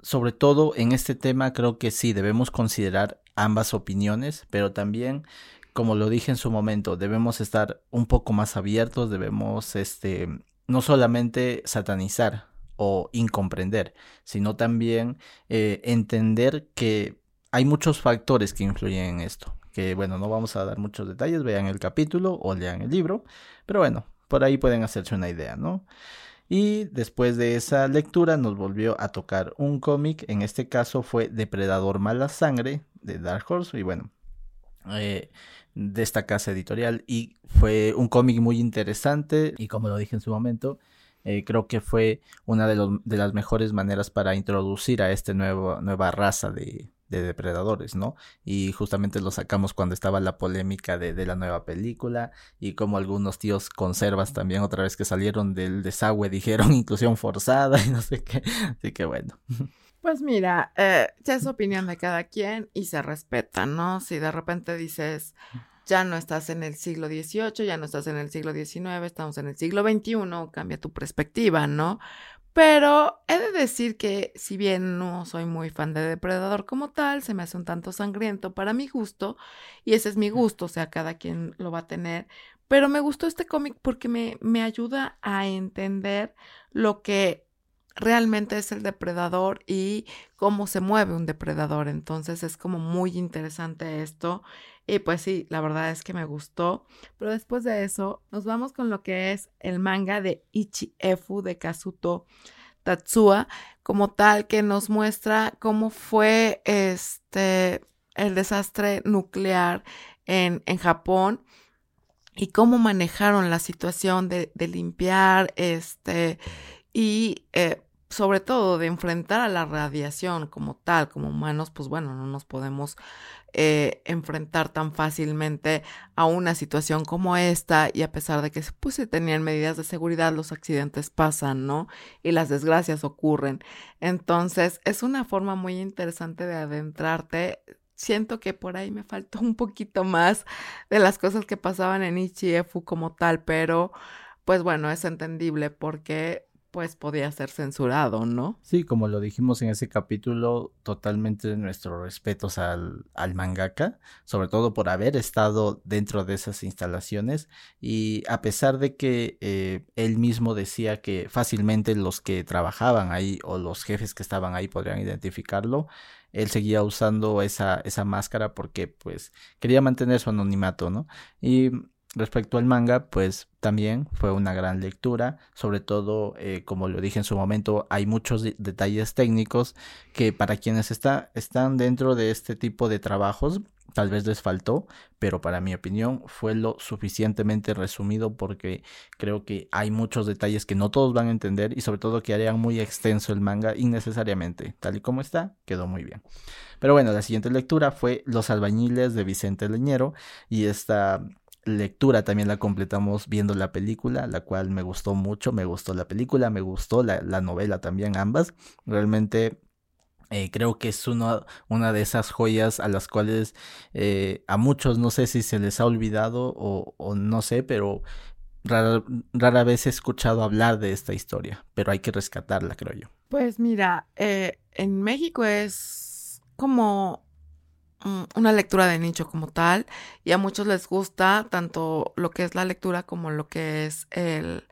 sobre 0.00 0.32
todo 0.32 0.74
en 0.76 0.92
este 0.92 1.14
tema 1.14 1.52
creo 1.52 1.78
que 1.78 1.90
sí 1.90 2.12
debemos 2.12 2.50
considerar 2.50 3.20
ambas 3.34 3.74
opiniones, 3.74 4.46
pero 4.50 4.72
también 4.72 5.24
como 5.78 5.94
lo 5.94 6.08
dije 6.08 6.32
en 6.32 6.36
su 6.36 6.50
momento, 6.50 6.96
debemos 6.96 7.40
estar 7.40 7.80
un 7.90 8.06
poco 8.06 8.32
más 8.32 8.56
abiertos, 8.56 9.10
debemos 9.10 9.76
este 9.76 10.28
no 10.66 10.82
solamente 10.82 11.62
satanizar 11.66 12.48
o 12.74 13.10
incomprender, 13.12 13.94
sino 14.24 14.56
también 14.56 15.18
eh, 15.48 15.80
entender 15.84 16.66
que 16.74 17.20
hay 17.52 17.64
muchos 17.64 18.00
factores 18.00 18.54
que 18.54 18.64
influyen 18.64 19.04
en 19.04 19.20
esto. 19.20 19.54
Que 19.70 19.94
bueno, 19.94 20.18
no 20.18 20.28
vamos 20.28 20.56
a 20.56 20.64
dar 20.64 20.78
muchos 20.78 21.06
detalles, 21.06 21.44
vean 21.44 21.66
el 21.66 21.78
capítulo 21.78 22.34
o 22.42 22.56
lean 22.56 22.82
el 22.82 22.90
libro. 22.90 23.22
Pero 23.64 23.78
bueno, 23.78 24.04
por 24.26 24.42
ahí 24.42 24.58
pueden 24.58 24.82
hacerse 24.82 25.14
una 25.14 25.28
idea, 25.28 25.54
¿no? 25.54 25.86
Y 26.48 26.86
después 26.86 27.36
de 27.36 27.54
esa 27.54 27.86
lectura 27.86 28.36
nos 28.36 28.56
volvió 28.56 29.00
a 29.00 29.10
tocar 29.10 29.54
un 29.58 29.78
cómic, 29.78 30.24
en 30.26 30.42
este 30.42 30.68
caso 30.68 31.04
fue 31.04 31.28
Depredador 31.28 32.00
Mala 32.00 32.28
Sangre 32.28 32.82
de 33.00 33.20
Dark 33.20 33.48
Horse 33.48 33.78
y 33.78 33.84
bueno, 33.84 34.10
eh, 34.96 35.30
de 35.78 36.02
esta 36.02 36.26
casa 36.26 36.50
editorial 36.50 37.04
y 37.06 37.36
fue 37.46 37.94
un 37.96 38.08
cómic 38.08 38.40
muy 38.40 38.58
interesante 38.58 39.54
y 39.58 39.68
como 39.68 39.88
lo 39.88 39.96
dije 39.96 40.16
en 40.16 40.20
su 40.20 40.30
momento, 40.30 40.78
eh, 41.24 41.44
creo 41.44 41.68
que 41.68 41.80
fue 41.80 42.20
una 42.46 42.66
de, 42.66 42.74
los, 42.74 43.00
de, 43.04 43.16
las 43.16 43.32
mejores 43.32 43.72
maneras 43.72 44.10
para 44.10 44.34
introducir 44.34 45.02
a 45.02 45.12
esta 45.12 45.34
nueva 45.34 46.10
raza 46.10 46.50
de, 46.50 46.90
de 47.08 47.22
depredadores, 47.22 47.94
¿no? 47.94 48.16
Y 48.44 48.72
justamente 48.72 49.20
lo 49.20 49.30
sacamos 49.30 49.74
cuando 49.74 49.94
estaba 49.94 50.20
la 50.20 50.38
polémica 50.38 50.98
de, 50.98 51.26
la 51.26 51.36
nueva 51.36 51.64
película 51.64 52.32
y 52.60 52.74
como 52.74 52.98
algunos 52.98 53.38
tíos 53.38 53.70
conservas 53.70 54.32
también 54.32 54.62
otra 54.62 54.82
vez 54.82 54.96
que 54.96 55.04
salieron 55.04 55.54
del 55.54 55.82
desagüe 55.82 56.28
dijeron 56.30 56.72
inclusión 56.72 57.16
forzada 57.16 57.82
y 57.84 57.90
no 57.90 58.02
sé 58.02 58.22
qué, 58.22 58.42
así 58.78 58.92
que 58.92 59.04
bueno. 59.04 59.38
Pues 60.00 60.22
mira, 60.22 60.72
eh, 60.76 61.08
ya 61.24 61.34
es 61.34 61.46
opinión 61.46 61.86
de 61.86 61.96
cada 61.96 62.24
quien 62.24 62.70
y 62.72 62.84
se 62.86 63.02
respeta, 63.02 63.66
¿no? 63.66 64.00
Si 64.00 64.18
de 64.18 64.30
repente 64.30 64.76
dices, 64.76 65.34
ya 65.86 66.04
no 66.04 66.16
estás 66.16 66.50
en 66.50 66.62
el 66.62 66.76
siglo 66.76 67.08
XVIII, 67.08 67.66
ya 67.66 67.76
no 67.76 67.86
estás 67.86 68.06
en 68.06 68.16
el 68.16 68.30
siglo 68.30 68.52
XIX, 68.52 69.04
estamos 69.04 69.38
en 69.38 69.48
el 69.48 69.56
siglo 69.56 69.82
XXI, 69.82 70.50
cambia 70.52 70.80
tu 70.80 70.92
perspectiva, 70.92 71.66
¿no? 71.66 71.98
Pero 72.52 73.22
he 73.28 73.38
de 73.38 73.52
decir 73.52 73.96
que 73.96 74.32
si 74.36 74.56
bien 74.56 74.98
no 74.98 75.26
soy 75.26 75.46
muy 75.46 75.70
fan 75.70 75.94
de 75.94 76.00
Depredador 76.00 76.66
como 76.66 76.90
tal, 76.90 77.22
se 77.22 77.34
me 77.34 77.42
hace 77.42 77.56
un 77.56 77.64
tanto 77.64 77.92
sangriento 77.92 78.54
para 78.54 78.72
mi 78.72 78.88
gusto, 78.88 79.36
y 79.84 79.94
ese 79.94 80.10
es 80.10 80.16
mi 80.16 80.30
gusto, 80.30 80.66
o 80.66 80.68
sea, 80.68 80.90
cada 80.90 81.14
quien 81.18 81.54
lo 81.58 81.70
va 81.70 81.80
a 81.80 81.86
tener, 81.88 82.28
pero 82.68 82.88
me 82.88 83.00
gustó 83.00 83.26
este 83.26 83.46
cómic 83.46 83.76
porque 83.82 84.08
me, 84.08 84.38
me 84.40 84.62
ayuda 84.62 85.18
a 85.22 85.46
entender 85.46 86.34
lo 86.70 87.02
que 87.02 87.47
realmente 87.98 88.56
es 88.56 88.72
el 88.72 88.82
depredador 88.82 89.60
y 89.66 90.06
cómo 90.36 90.66
se 90.66 90.80
mueve 90.80 91.14
un 91.14 91.26
depredador. 91.26 91.88
Entonces 91.88 92.42
es 92.42 92.56
como 92.56 92.78
muy 92.78 93.16
interesante 93.18 94.02
esto. 94.02 94.42
Y 94.86 95.00
pues 95.00 95.20
sí, 95.20 95.46
la 95.50 95.60
verdad 95.60 95.90
es 95.90 96.02
que 96.02 96.14
me 96.14 96.24
gustó. 96.24 96.86
Pero 97.18 97.32
después 97.32 97.64
de 97.64 97.84
eso, 97.84 98.22
nos 98.30 98.44
vamos 98.44 98.72
con 98.72 98.88
lo 98.88 99.02
que 99.02 99.32
es 99.32 99.50
el 99.60 99.78
manga 99.78 100.20
de 100.20 100.44
Ichi-Efu 100.52 101.42
de 101.42 101.58
Kazuto 101.58 102.24
Tatsua, 102.84 103.48
como 103.82 104.08
tal, 104.08 104.46
que 104.46 104.62
nos 104.62 104.88
muestra 104.88 105.54
cómo 105.58 105.90
fue 105.90 106.62
este 106.64 107.82
el 108.14 108.34
desastre 108.34 109.02
nuclear 109.04 109.84
en, 110.26 110.62
en 110.66 110.78
Japón 110.78 111.44
y 112.34 112.48
cómo 112.48 112.78
manejaron 112.78 113.50
la 113.50 113.58
situación 113.58 114.28
de, 114.28 114.50
de 114.54 114.68
limpiar 114.68 115.52
este 115.56 116.38
y 116.92 117.46
eh, 117.52 117.80
sobre 118.10 118.40
todo 118.40 118.78
de 118.78 118.86
enfrentar 118.86 119.40
a 119.40 119.48
la 119.48 119.66
radiación 119.66 120.46
como 120.46 120.76
tal, 120.76 121.08
como 121.08 121.28
humanos, 121.28 121.70
pues 121.70 121.88
bueno, 121.88 122.14
no 122.14 122.26
nos 122.26 122.44
podemos 122.44 122.96
eh, 123.52 124.02
enfrentar 124.04 124.70
tan 124.70 124.92
fácilmente 124.92 125.82
a 126.16 126.24
una 126.24 126.54
situación 126.54 127.04
como 127.04 127.36
esta 127.36 127.90
y 127.92 128.02
a 128.02 128.12
pesar 128.12 128.42
de 128.42 128.50
que 128.50 128.62
pues, 128.80 128.94
se 128.94 129.06
tenían 129.06 129.42
medidas 129.42 129.76
de 129.76 129.84
seguridad, 129.84 130.32
los 130.32 130.52
accidentes 130.52 131.10
pasan, 131.10 131.66
¿no? 131.66 131.88
Y 132.22 132.32
las 132.32 132.48
desgracias 132.48 133.04
ocurren. 133.04 133.60
Entonces, 134.00 134.80
es 134.84 135.02
una 135.02 135.24
forma 135.24 135.54
muy 135.54 135.78
interesante 135.80 136.46
de 136.46 136.56
adentrarte. 136.56 137.60
Siento 137.94 138.40
que 138.40 138.54
por 138.54 138.76
ahí 138.76 138.90
me 138.90 139.04
faltó 139.04 139.40
un 139.40 139.54
poquito 139.54 140.04
más 140.04 140.46
de 140.88 140.98
las 140.98 141.18
cosas 141.18 141.44
que 141.44 141.56
pasaban 141.56 142.02
en 142.02 142.18
Ichiefu 142.18 142.84
como 142.84 143.14
tal, 143.14 143.44
pero 143.44 143.92
pues 144.44 144.62
bueno, 144.62 144.90
es 144.90 145.04
entendible 145.04 145.68
porque 145.68 146.47
pues 146.78 146.94
podía 146.94 147.28
ser 147.32 147.50
censurado, 147.50 148.24
¿no? 148.24 148.60
Sí, 148.62 148.84
como 148.84 149.08
lo 149.08 149.18
dijimos 149.18 149.60
en 149.62 149.70
ese 149.70 149.88
capítulo, 149.88 150.72
totalmente 150.84 151.56
nuestros 151.56 152.00
respetos 152.00 152.56
al, 152.56 153.04
al 153.14 153.34
mangaka, 153.34 153.98
sobre 154.24 154.46
todo 154.46 154.74
por 154.74 154.88
haber 154.88 155.16
estado 155.16 155.82
dentro 155.84 156.24
de 156.24 156.34
esas 156.34 156.62
instalaciones 156.62 157.48
y 157.80 158.22
a 158.28 158.42
pesar 158.42 158.78
de 158.78 158.94
que 158.94 159.38
eh, 159.40 159.86
él 159.96 160.18
mismo 160.18 160.54
decía 160.54 161.00
que 161.00 161.26
fácilmente 161.28 161.96
los 161.96 162.20
que 162.20 162.44
trabajaban 162.44 163.10
ahí 163.10 163.40
o 163.42 163.58
los 163.58 163.82
jefes 163.82 164.14
que 164.14 164.22
estaban 164.22 164.54
ahí 164.54 164.68
podrían 164.68 165.00
identificarlo, 165.00 165.88
él 166.30 166.48
seguía 166.48 166.84
usando 166.84 167.42
esa, 167.42 167.80
esa 167.80 168.04
máscara 168.04 168.54
porque 168.54 168.86
pues 168.86 169.32
quería 169.58 169.80
mantener 169.80 170.20
su 170.20 170.30
anonimato, 170.30 170.90
¿no? 170.90 171.08
Y 171.40 171.72
Respecto 172.14 172.56
al 172.56 172.64
manga, 172.64 173.10
pues 173.10 173.48
también 173.60 174.08
fue 174.12 174.32
una 174.32 174.54
gran 174.54 174.80
lectura, 174.80 175.36
sobre 175.52 175.80
todo, 175.80 176.34
eh, 176.38 176.62
como 176.64 176.88
lo 176.88 177.02
dije 177.02 177.18
en 177.18 177.24
su 177.24 177.36
momento, 177.36 177.86
hay 177.90 178.06
muchos 178.06 178.42
detalles 178.56 179.12
técnicos 179.12 179.74
que 180.14 180.32
para 180.32 180.56
quienes 180.56 180.90
está, 180.90 181.30
están 181.34 181.76
dentro 181.76 182.14
de 182.14 182.30
este 182.30 182.56
tipo 182.56 182.88
de 182.88 182.98
trabajos, 182.98 183.60
tal 183.92 184.08
vez 184.08 184.26
les 184.26 184.40
faltó, 184.40 184.86
pero 185.18 185.42
para 185.42 185.60
mi 185.60 185.74
opinión 185.74 186.22
fue 186.26 186.54
lo 186.54 186.76
suficientemente 186.78 187.74
resumido 187.74 188.36
porque 188.36 188.82
creo 189.18 189.44
que 189.44 189.68
hay 189.70 189.90
muchos 189.90 190.26
detalles 190.26 190.64
que 190.64 190.74
no 190.74 190.90
todos 190.90 191.12
van 191.12 191.28
a 191.28 191.32
entender 191.32 191.76
y 191.76 191.82
sobre 191.82 191.98
todo 191.98 192.22
que 192.22 192.32
harían 192.32 192.58
muy 192.58 192.80
extenso 192.80 193.34
el 193.34 193.42
manga 193.42 193.76
innecesariamente, 193.76 194.74
tal 194.80 194.96
y 194.96 195.00
como 195.00 195.20
está, 195.20 195.56
quedó 195.66 195.86
muy 195.86 196.04
bien. 196.04 196.22
Pero 196.78 196.94
bueno, 196.94 197.12
la 197.12 197.22
siguiente 197.22 197.50
lectura 197.50 197.90
fue 197.90 198.22
Los 198.24 198.48
albañiles 198.48 199.12
de 199.12 199.24
Vicente 199.24 199.68
Leñero 199.68 200.14
y 200.48 200.64
esta 200.66 201.22
lectura 201.68 202.24
también 202.24 202.48
la 202.48 202.58
completamos 202.58 203.28
viendo 203.28 203.54
la 203.54 203.72
película, 203.72 204.26
la 204.26 204.40
cual 204.40 204.70
me 204.70 204.82
gustó 204.82 205.14
mucho, 205.14 205.52
me 205.52 205.64
gustó 205.64 205.94
la 205.94 206.08
película, 206.08 206.50
me 206.50 206.60
gustó 206.60 207.02
la, 207.02 207.40
novela 207.40 207.80
también, 207.80 208.16
ambas. 208.16 208.54
Realmente 208.86 209.60
eh, 210.30 210.50
creo 210.50 210.78
que 210.78 210.88
es 210.88 211.06
una 211.06 211.92
de 211.92 212.00
esas 212.00 212.30
joyas 212.30 212.80
a 212.80 212.88
las 212.88 213.08
cuales 213.08 213.54
eh, 213.94 214.44
a 214.48 214.56
muchos 214.56 214.98
no 214.98 215.10
sé 215.10 215.26
si 215.26 215.42
se 215.42 215.58
les 215.58 215.80
ha 215.80 215.86
olvidado 215.86 216.54
o, 216.56 217.14
no 217.14 217.42
sé, 217.42 217.62
pero 217.62 218.02
rara, 218.64 219.64
vez 219.64 219.86
he 219.86 219.90
escuchado 219.90 220.42
hablar 220.42 220.78
de 220.78 220.92
esta 220.92 221.14
historia, 221.14 221.64
pero 221.74 221.92
hay 221.92 222.00
que 222.00 222.10
rescatarla, 222.10 222.74
creo 222.74 222.98
yo. 222.98 223.08
Pues 223.28 223.58
mira, 223.58 224.08
eh, 224.16 224.58
en 224.72 225.02
México 225.02 225.44
es 225.44 226.42
como 226.56 227.27
una 228.34 228.52
lectura 228.52 228.86
de 228.86 228.98
nicho 228.98 229.28
como 229.28 229.48
tal 229.48 229.86
y 230.24 230.32
a 230.32 230.38
muchos 230.38 230.66
les 230.66 230.86
gusta 230.86 231.46
tanto 231.50 232.12
lo 232.16 232.30
que 232.30 232.44
es 232.44 232.54
la 232.54 232.64
lectura 232.64 233.02
como 233.02 233.30
lo 233.30 233.48
que 233.48 233.86
es 233.86 234.06
el, 234.10 234.68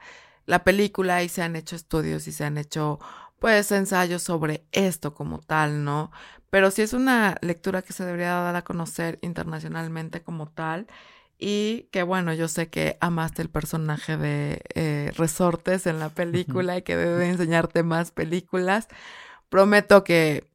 la 0.46 0.62
película 0.64 1.22
y 1.22 1.28
se 1.28 1.42
han 1.42 1.56
hecho 1.56 1.76
estudios 1.76 2.28
y 2.28 2.32
se 2.32 2.44
han 2.44 2.58
hecho 2.58 3.00
pues 3.38 3.70
ensayos 3.72 4.22
sobre 4.22 4.64
esto 4.72 5.12
como 5.14 5.40
tal, 5.40 5.84
¿no? 5.84 6.10
Pero 6.50 6.70
sí 6.70 6.82
es 6.82 6.92
una 6.92 7.36
lectura 7.42 7.82
que 7.82 7.92
se 7.92 8.04
debería 8.04 8.32
dar 8.34 8.56
a 8.56 8.62
conocer 8.62 9.18
internacionalmente 9.22 10.22
como 10.22 10.48
tal 10.48 10.86
y 11.38 11.88
que 11.92 12.02
bueno, 12.02 12.32
yo 12.32 12.48
sé 12.48 12.68
que 12.70 12.96
amaste 13.00 13.42
el 13.42 13.50
personaje 13.50 14.16
de 14.16 14.62
eh, 14.74 15.12
Resortes 15.16 15.86
en 15.86 15.98
la 15.98 16.08
película 16.08 16.78
y 16.78 16.82
que 16.82 16.96
debe 16.96 17.28
enseñarte 17.28 17.82
más 17.82 18.10
películas. 18.10 18.88
Prometo 19.48 20.02
que 20.02 20.48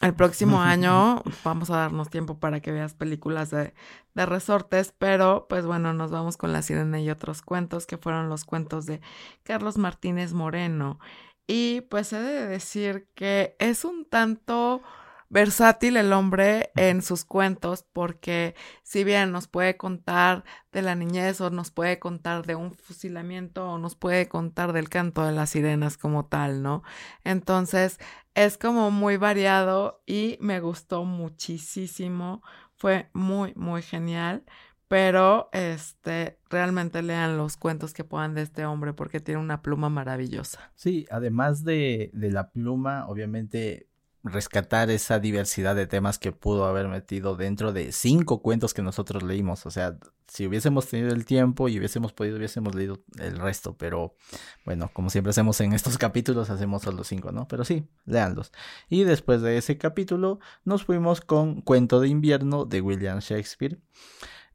el 0.00 0.14
próximo 0.14 0.60
año 0.60 1.22
vamos 1.44 1.70
a 1.70 1.76
darnos 1.76 2.10
tiempo 2.10 2.38
para 2.38 2.60
que 2.60 2.72
veas 2.72 2.94
películas 2.94 3.50
de, 3.50 3.74
de, 4.14 4.26
resortes, 4.26 4.92
pero 4.96 5.46
pues 5.48 5.66
bueno, 5.66 5.92
nos 5.92 6.10
vamos 6.10 6.36
con 6.36 6.52
La 6.52 6.62
Sirena 6.62 7.00
y 7.00 7.10
otros 7.10 7.42
cuentos 7.42 7.86
que 7.86 7.96
fueron 7.96 8.28
los 8.28 8.44
cuentos 8.44 8.86
de 8.86 9.00
Carlos 9.44 9.78
Martínez 9.78 10.32
Moreno. 10.32 10.98
Y 11.46 11.82
pues 11.82 12.12
he 12.12 12.20
de 12.20 12.46
decir 12.46 13.08
que 13.14 13.56
es 13.58 13.84
un 13.84 14.04
tanto 14.04 14.82
versátil 15.28 15.96
el 15.96 16.12
hombre 16.12 16.70
en 16.76 17.02
sus 17.02 17.24
cuentos 17.24 17.84
porque 17.92 18.54
si 18.82 19.04
bien 19.04 19.32
nos 19.32 19.48
puede 19.48 19.76
contar 19.76 20.44
de 20.72 20.82
la 20.82 20.94
niñez 20.94 21.40
o 21.40 21.50
nos 21.50 21.70
puede 21.70 21.98
contar 21.98 22.46
de 22.46 22.54
un 22.54 22.72
fusilamiento 22.72 23.68
o 23.68 23.78
nos 23.78 23.96
puede 23.96 24.28
contar 24.28 24.72
del 24.72 24.88
canto 24.88 25.24
de 25.24 25.32
las 25.32 25.50
sirenas 25.50 25.96
como 25.96 26.26
tal, 26.26 26.62
¿no? 26.62 26.82
Entonces 27.24 27.98
es 28.34 28.58
como 28.58 28.90
muy 28.90 29.16
variado 29.16 30.02
y 30.06 30.38
me 30.40 30.60
gustó 30.60 31.04
muchísimo, 31.04 32.42
fue 32.76 33.10
muy, 33.12 33.52
muy 33.54 33.82
genial. 33.82 34.44
Pero 34.86 35.48
este 35.52 36.38
realmente 36.50 37.02
lean 37.02 37.38
los 37.38 37.56
cuentos 37.56 37.94
que 37.94 38.04
puedan 38.04 38.34
de 38.34 38.42
este 38.42 38.66
hombre 38.66 38.92
porque 38.92 39.18
tiene 39.18 39.40
una 39.40 39.62
pluma 39.62 39.88
maravillosa. 39.88 40.70
Sí, 40.74 41.06
además 41.10 41.64
de, 41.64 42.10
de 42.12 42.30
la 42.30 42.50
pluma, 42.50 43.08
obviamente 43.08 43.88
rescatar 44.24 44.90
esa 44.90 45.18
diversidad 45.18 45.76
de 45.76 45.86
temas 45.86 46.18
que 46.18 46.32
pudo 46.32 46.64
haber 46.64 46.88
metido 46.88 47.36
dentro 47.36 47.72
de 47.72 47.92
cinco 47.92 48.40
cuentos 48.40 48.72
que 48.72 48.80
nosotros 48.80 49.22
leímos. 49.22 49.66
O 49.66 49.70
sea, 49.70 49.98
si 50.26 50.46
hubiésemos 50.46 50.88
tenido 50.88 51.12
el 51.12 51.26
tiempo 51.26 51.68
y 51.68 51.78
hubiésemos 51.78 52.14
podido, 52.14 52.38
hubiésemos 52.38 52.74
leído 52.74 53.04
el 53.18 53.38
resto. 53.38 53.76
Pero 53.76 54.16
bueno, 54.64 54.90
como 54.94 55.10
siempre 55.10 55.30
hacemos 55.30 55.60
en 55.60 55.74
estos 55.74 55.98
capítulos, 55.98 56.48
hacemos 56.48 56.82
solo 56.82 57.04
cinco, 57.04 57.32
¿no? 57.32 57.46
Pero 57.46 57.64
sí, 57.66 57.86
léanlos. 58.06 58.50
Y 58.88 59.04
después 59.04 59.42
de 59.42 59.58
ese 59.58 59.76
capítulo, 59.76 60.40
nos 60.64 60.84
fuimos 60.84 61.20
con 61.20 61.60
Cuento 61.60 62.00
de 62.00 62.08
invierno 62.08 62.64
de 62.64 62.80
William 62.80 63.18
Shakespeare. 63.18 63.78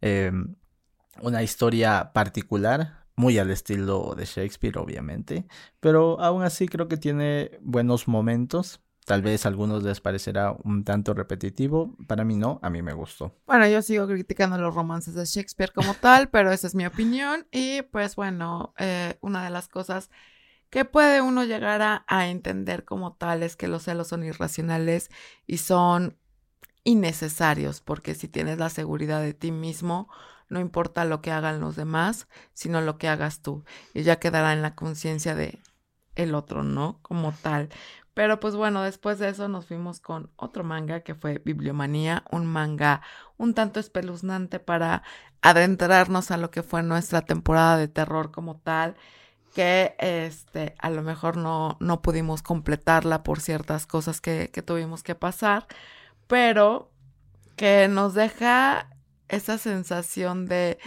Em, 0.01 0.55
una 1.21 1.43
historia 1.43 2.11
particular, 2.11 3.05
muy 3.15 3.37
al 3.37 3.51
estilo 3.51 4.15
de 4.15 4.25
Shakespeare, 4.25 4.77
obviamente, 4.79 5.45
pero 5.79 6.19
aún 6.21 6.41
así 6.41 6.67
creo 6.67 6.87
que 6.87 6.97
tiene 6.97 7.51
buenos 7.61 8.07
momentos. 8.07 8.81
Tal 9.05 9.21
vez 9.21 9.45
a 9.45 9.49
algunos 9.49 9.83
les 9.83 10.01
parecerá 10.01 10.55
un 10.63 10.83
tanto 10.83 11.13
repetitivo, 11.13 11.95
para 12.07 12.23
mí 12.23 12.35
no, 12.35 12.59
a 12.61 12.69
mí 12.69 12.81
me 12.81 12.93
gustó. 12.93 13.35
Bueno, 13.47 13.67
yo 13.67 13.81
sigo 13.81 14.05
criticando 14.07 14.57
los 14.57 14.75
romances 14.75 15.15
de 15.15 15.25
Shakespeare 15.25 15.71
como 15.73 15.95
tal, 15.95 16.29
pero 16.31 16.51
esa 16.51 16.67
es 16.67 16.75
mi 16.75 16.85
opinión 16.85 17.47
y 17.51 17.81
pues 17.83 18.15
bueno, 18.15 18.73
eh, 18.77 19.17
una 19.21 19.43
de 19.43 19.49
las 19.49 19.67
cosas 19.67 20.11
que 20.69 20.85
puede 20.85 21.21
uno 21.21 21.43
llegar 21.43 21.81
a, 21.81 22.05
a 22.07 22.27
entender 22.27 22.85
como 22.85 23.13
tal 23.13 23.41
es 23.41 23.55
que 23.55 23.67
los 23.67 23.83
celos 23.83 24.07
son 24.07 24.23
irracionales 24.23 25.09
y 25.47 25.57
son 25.57 26.17
innecesarios, 26.83 27.81
porque 27.81 28.15
si 28.15 28.27
tienes 28.27 28.57
la 28.57 28.69
seguridad 28.69 29.21
de 29.21 29.33
ti 29.33 29.51
mismo, 29.51 30.09
no 30.49 30.59
importa 30.59 31.05
lo 31.05 31.21
que 31.21 31.31
hagan 31.31 31.59
los 31.59 31.75
demás, 31.75 32.27
sino 32.53 32.81
lo 32.81 32.97
que 32.97 33.07
hagas 33.07 33.41
tú. 33.41 33.63
Y 33.93 34.03
ya 34.03 34.19
quedará 34.19 34.53
en 34.53 34.61
la 34.61 34.75
conciencia 34.75 35.35
de 35.35 35.61
el 36.15 36.35
otro, 36.35 36.63
¿no? 36.63 36.99
Como 37.01 37.31
tal. 37.31 37.69
Pero 38.19 38.41
pues 38.41 38.53
bueno, 38.53 38.83
después 38.83 39.17
de 39.17 39.29
eso 39.29 39.47
nos 39.47 39.67
fuimos 39.67 40.01
con 40.01 40.29
otro 40.35 40.65
manga 40.65 40.99
que 40.99 41.15
fue 41.15 41.41
Bibliomanía, 41.45 42.25
un 42.29 42.45
manga 42.45 43.01
un 43.37 43.53
tanto 43.53 43.79
espeluznante 43.79 44.59
para 44.59 45.03
adentrarnos 45.41 46.29
a 46.29 46.35
lo 46.35 46.51
que 46.51 46.61
fue 46.61 46.83
nuestra 46.83 47.21
temporada 47.21 47.77
de 47.77 47.87
terror 47.87 48.31
como 48.31 48.57
tal, 48.57 48.97
que 49.55 49.95
este 49.99 50.75
a 50.79 50.89
lo 50.89 51.01
mejor 51.01 51.37
no, 51.37 51.77
no 51.79 52.01
pudimos 52.01 52.41
completarla 52.41 53.23
por 53.23 53.39
ciertas 53.39 53.87
cosas 53.87 54.19
que, 54.19 54.51
que 54.51 54.63
tuvimos 54.63 55.01
que 55.01 55.15
pasar, 55.15 55.65
pero 56.27 56.91
que 57.55 57.87
nos 57.87 58.15
deja 58.15 58.89
esa 59.29 59.57
sensación 59.57 60.45
de, 60.45 60.77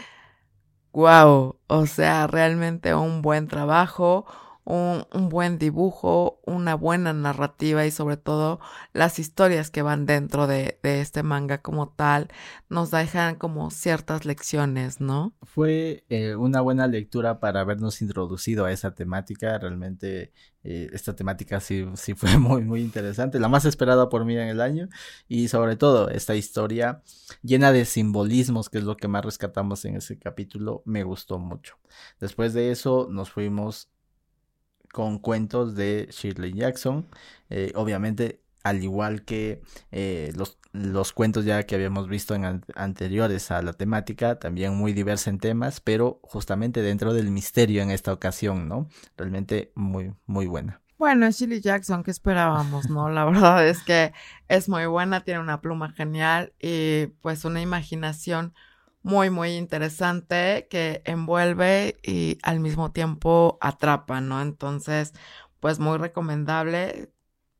wow, 0.92 1.56
o 1.66 1.86
sea, 1.86 2.26
realmente 2.26 2.94
un 2.94 3.22
buen 3.22 3.48
trabajo, 3.48 4.26
un, 4.64 5.28
buen 5.28 5.58
dibujo, 5.58 6.40
una 6.46 6.74
buena 6.74 7.12
narrativa 7.12 7.84
y 7.84 7.90
sobre 7.90 8.16
todo 8.16 8.60
las 8.92 9.18
historias 9.18 9.70
que 9.70 9.82
van 9.82 10.06
dentro 10.06 10.46
de, 10.46 10.78
de, 10.82 11.00
este 11.00 11.22
manga 11.22 11.58
como 11.58 11.88
tal 11.88 12.28
nos 12.68 12.90
dejan 12.90 13.36
como 13.36 13.70
ciertas 13.70 14.24
lecciones, 14.24 15.00
¿no? 15.00 15.34
Fue 15.42 16.04
eh, 16.08 16.36
una 16.36 16.60
buena 16.60 16.86
lectura 16.86 17.40
para 17.40 17.60
habernos 17.60 18.00
introducido 18.02 18.64
a 18.64 18.72
esa 18.72 18.94
temática, 18.94 19.58
realmente 19.58 20.32
eh, 20.64 20.88
esta 20.92 21.16
temática 21.16 21.58
sí, 21.58 21.84
sí 21.94 22.14
fue 22.14 22.36
muy, 22.38 22.62
muy 22.62 22.82
interesante, 22.82 23.40
la 23.40 23.48
más 23.48 23.64
esperada 23.64 24.08
por 24.08 24.24
mí 24.24 24.34
en 24.36 24.48
el 24.48 24.60
año 24.60 24.88
y 25.28 25.48
sobre 25.48 25.76
todo 25.76 26.08
esta 26.08 26.36
historia 26.36 27.02
llena 27.42 27.72
de 27.72 27.84
simbolismos, 27.84 28.70
que 28.70 28.78
es 28.78 28.84
lo 28.84 28.96
que 28.96 29.08
más 29.08 29.24
rescatamos 29.24 29.84
en 29.84 29.96
ese 29.96 30.18
capítulo, 30.18 30.82
me 30.84 31.02
gustó 31.02 31.38
mucho. 31.38 31.78
Después 32.20 32.54
de 32.54 32.70
eso 32.70 33.08
nos 33.10 33.30
fuimos 33.30 33.90
con 34.92 35.18
cuentos 35.18 35.74
de 35.74 36.08
Shirley 36.12 36.52
Jackson. 36.52 37.08
Eh, 37.50 37.72
obviamente, 37.74 38.42
al 38.62 38.84
igual 38.84 39.24
que 39.24 39.62
eh, 39.90 40.32
los, 40.36 40.58
los, 40.72 41.12
cuentos 41.12 41.44
ya 41.44 41.64
que 41.64 41.74
habíamos 41.74 42.08
visto 42.08 42.34
en 42.34 42.62
anteriores 42.76 43.50
a 43.50 43.62
la 43.62 43.72
temática, 43.72 44.38
también 44.38 44.76
muy 44.76 44.92
diversa 44.92 45.30
en 45.30 45.38
temas, 45.38 45.80
pero 45.80 46.20
justamente 46.22 46.82
dentro 46.82 47.12
del 47.12 47.30
misterio 47.30 47.82
en 47.82 47.90
esta 47.90 48.12
ocasión, 48.12 48.68
¿no? 48.68 48.88
Realmente 49.16 49.72
muy, 49.74 50.14
muy 50.26 50.46
buena. 50.46 50.80
Bueno, 50.98 51.28
Shirley 51.28 51.60
Jackson, 51.60 52.04
¿qué 52.04 52.12
esperábamos, 52.12 52.88
no? 52.88 53.10
La 53.10 53.24
verdad 53.24 53.66
es 53.66 53.82
que 53.82 54.12
es 54.46 54.68
muy 54.68 54.86
buena, 54.86 55.22
tiene 55.22 55.40
una 55.40 55.60
pluma 55.60 55.90
genial 55.90 56.52
y 56.60 57.06
pues 57.22 57.44
una 57.44 57.60
imaginación 57.60 58.54
muy, 59.02 59.30
muy 59.30 59.56
interesante 59.56 60.68
que 60.70 61.02
envuelve 61.04 61.98
y 62.02 62.38
al 62.42 62.60
mismo 62.60 62.92
tiempo 62.92 63.58
atrapa, 63.60 64.20
¿no? 64.20 64.40
Entonces, 64.40 65.12
pues 65.60 65.78
muy 65.78 65.98
recomendable. 65.98 67.12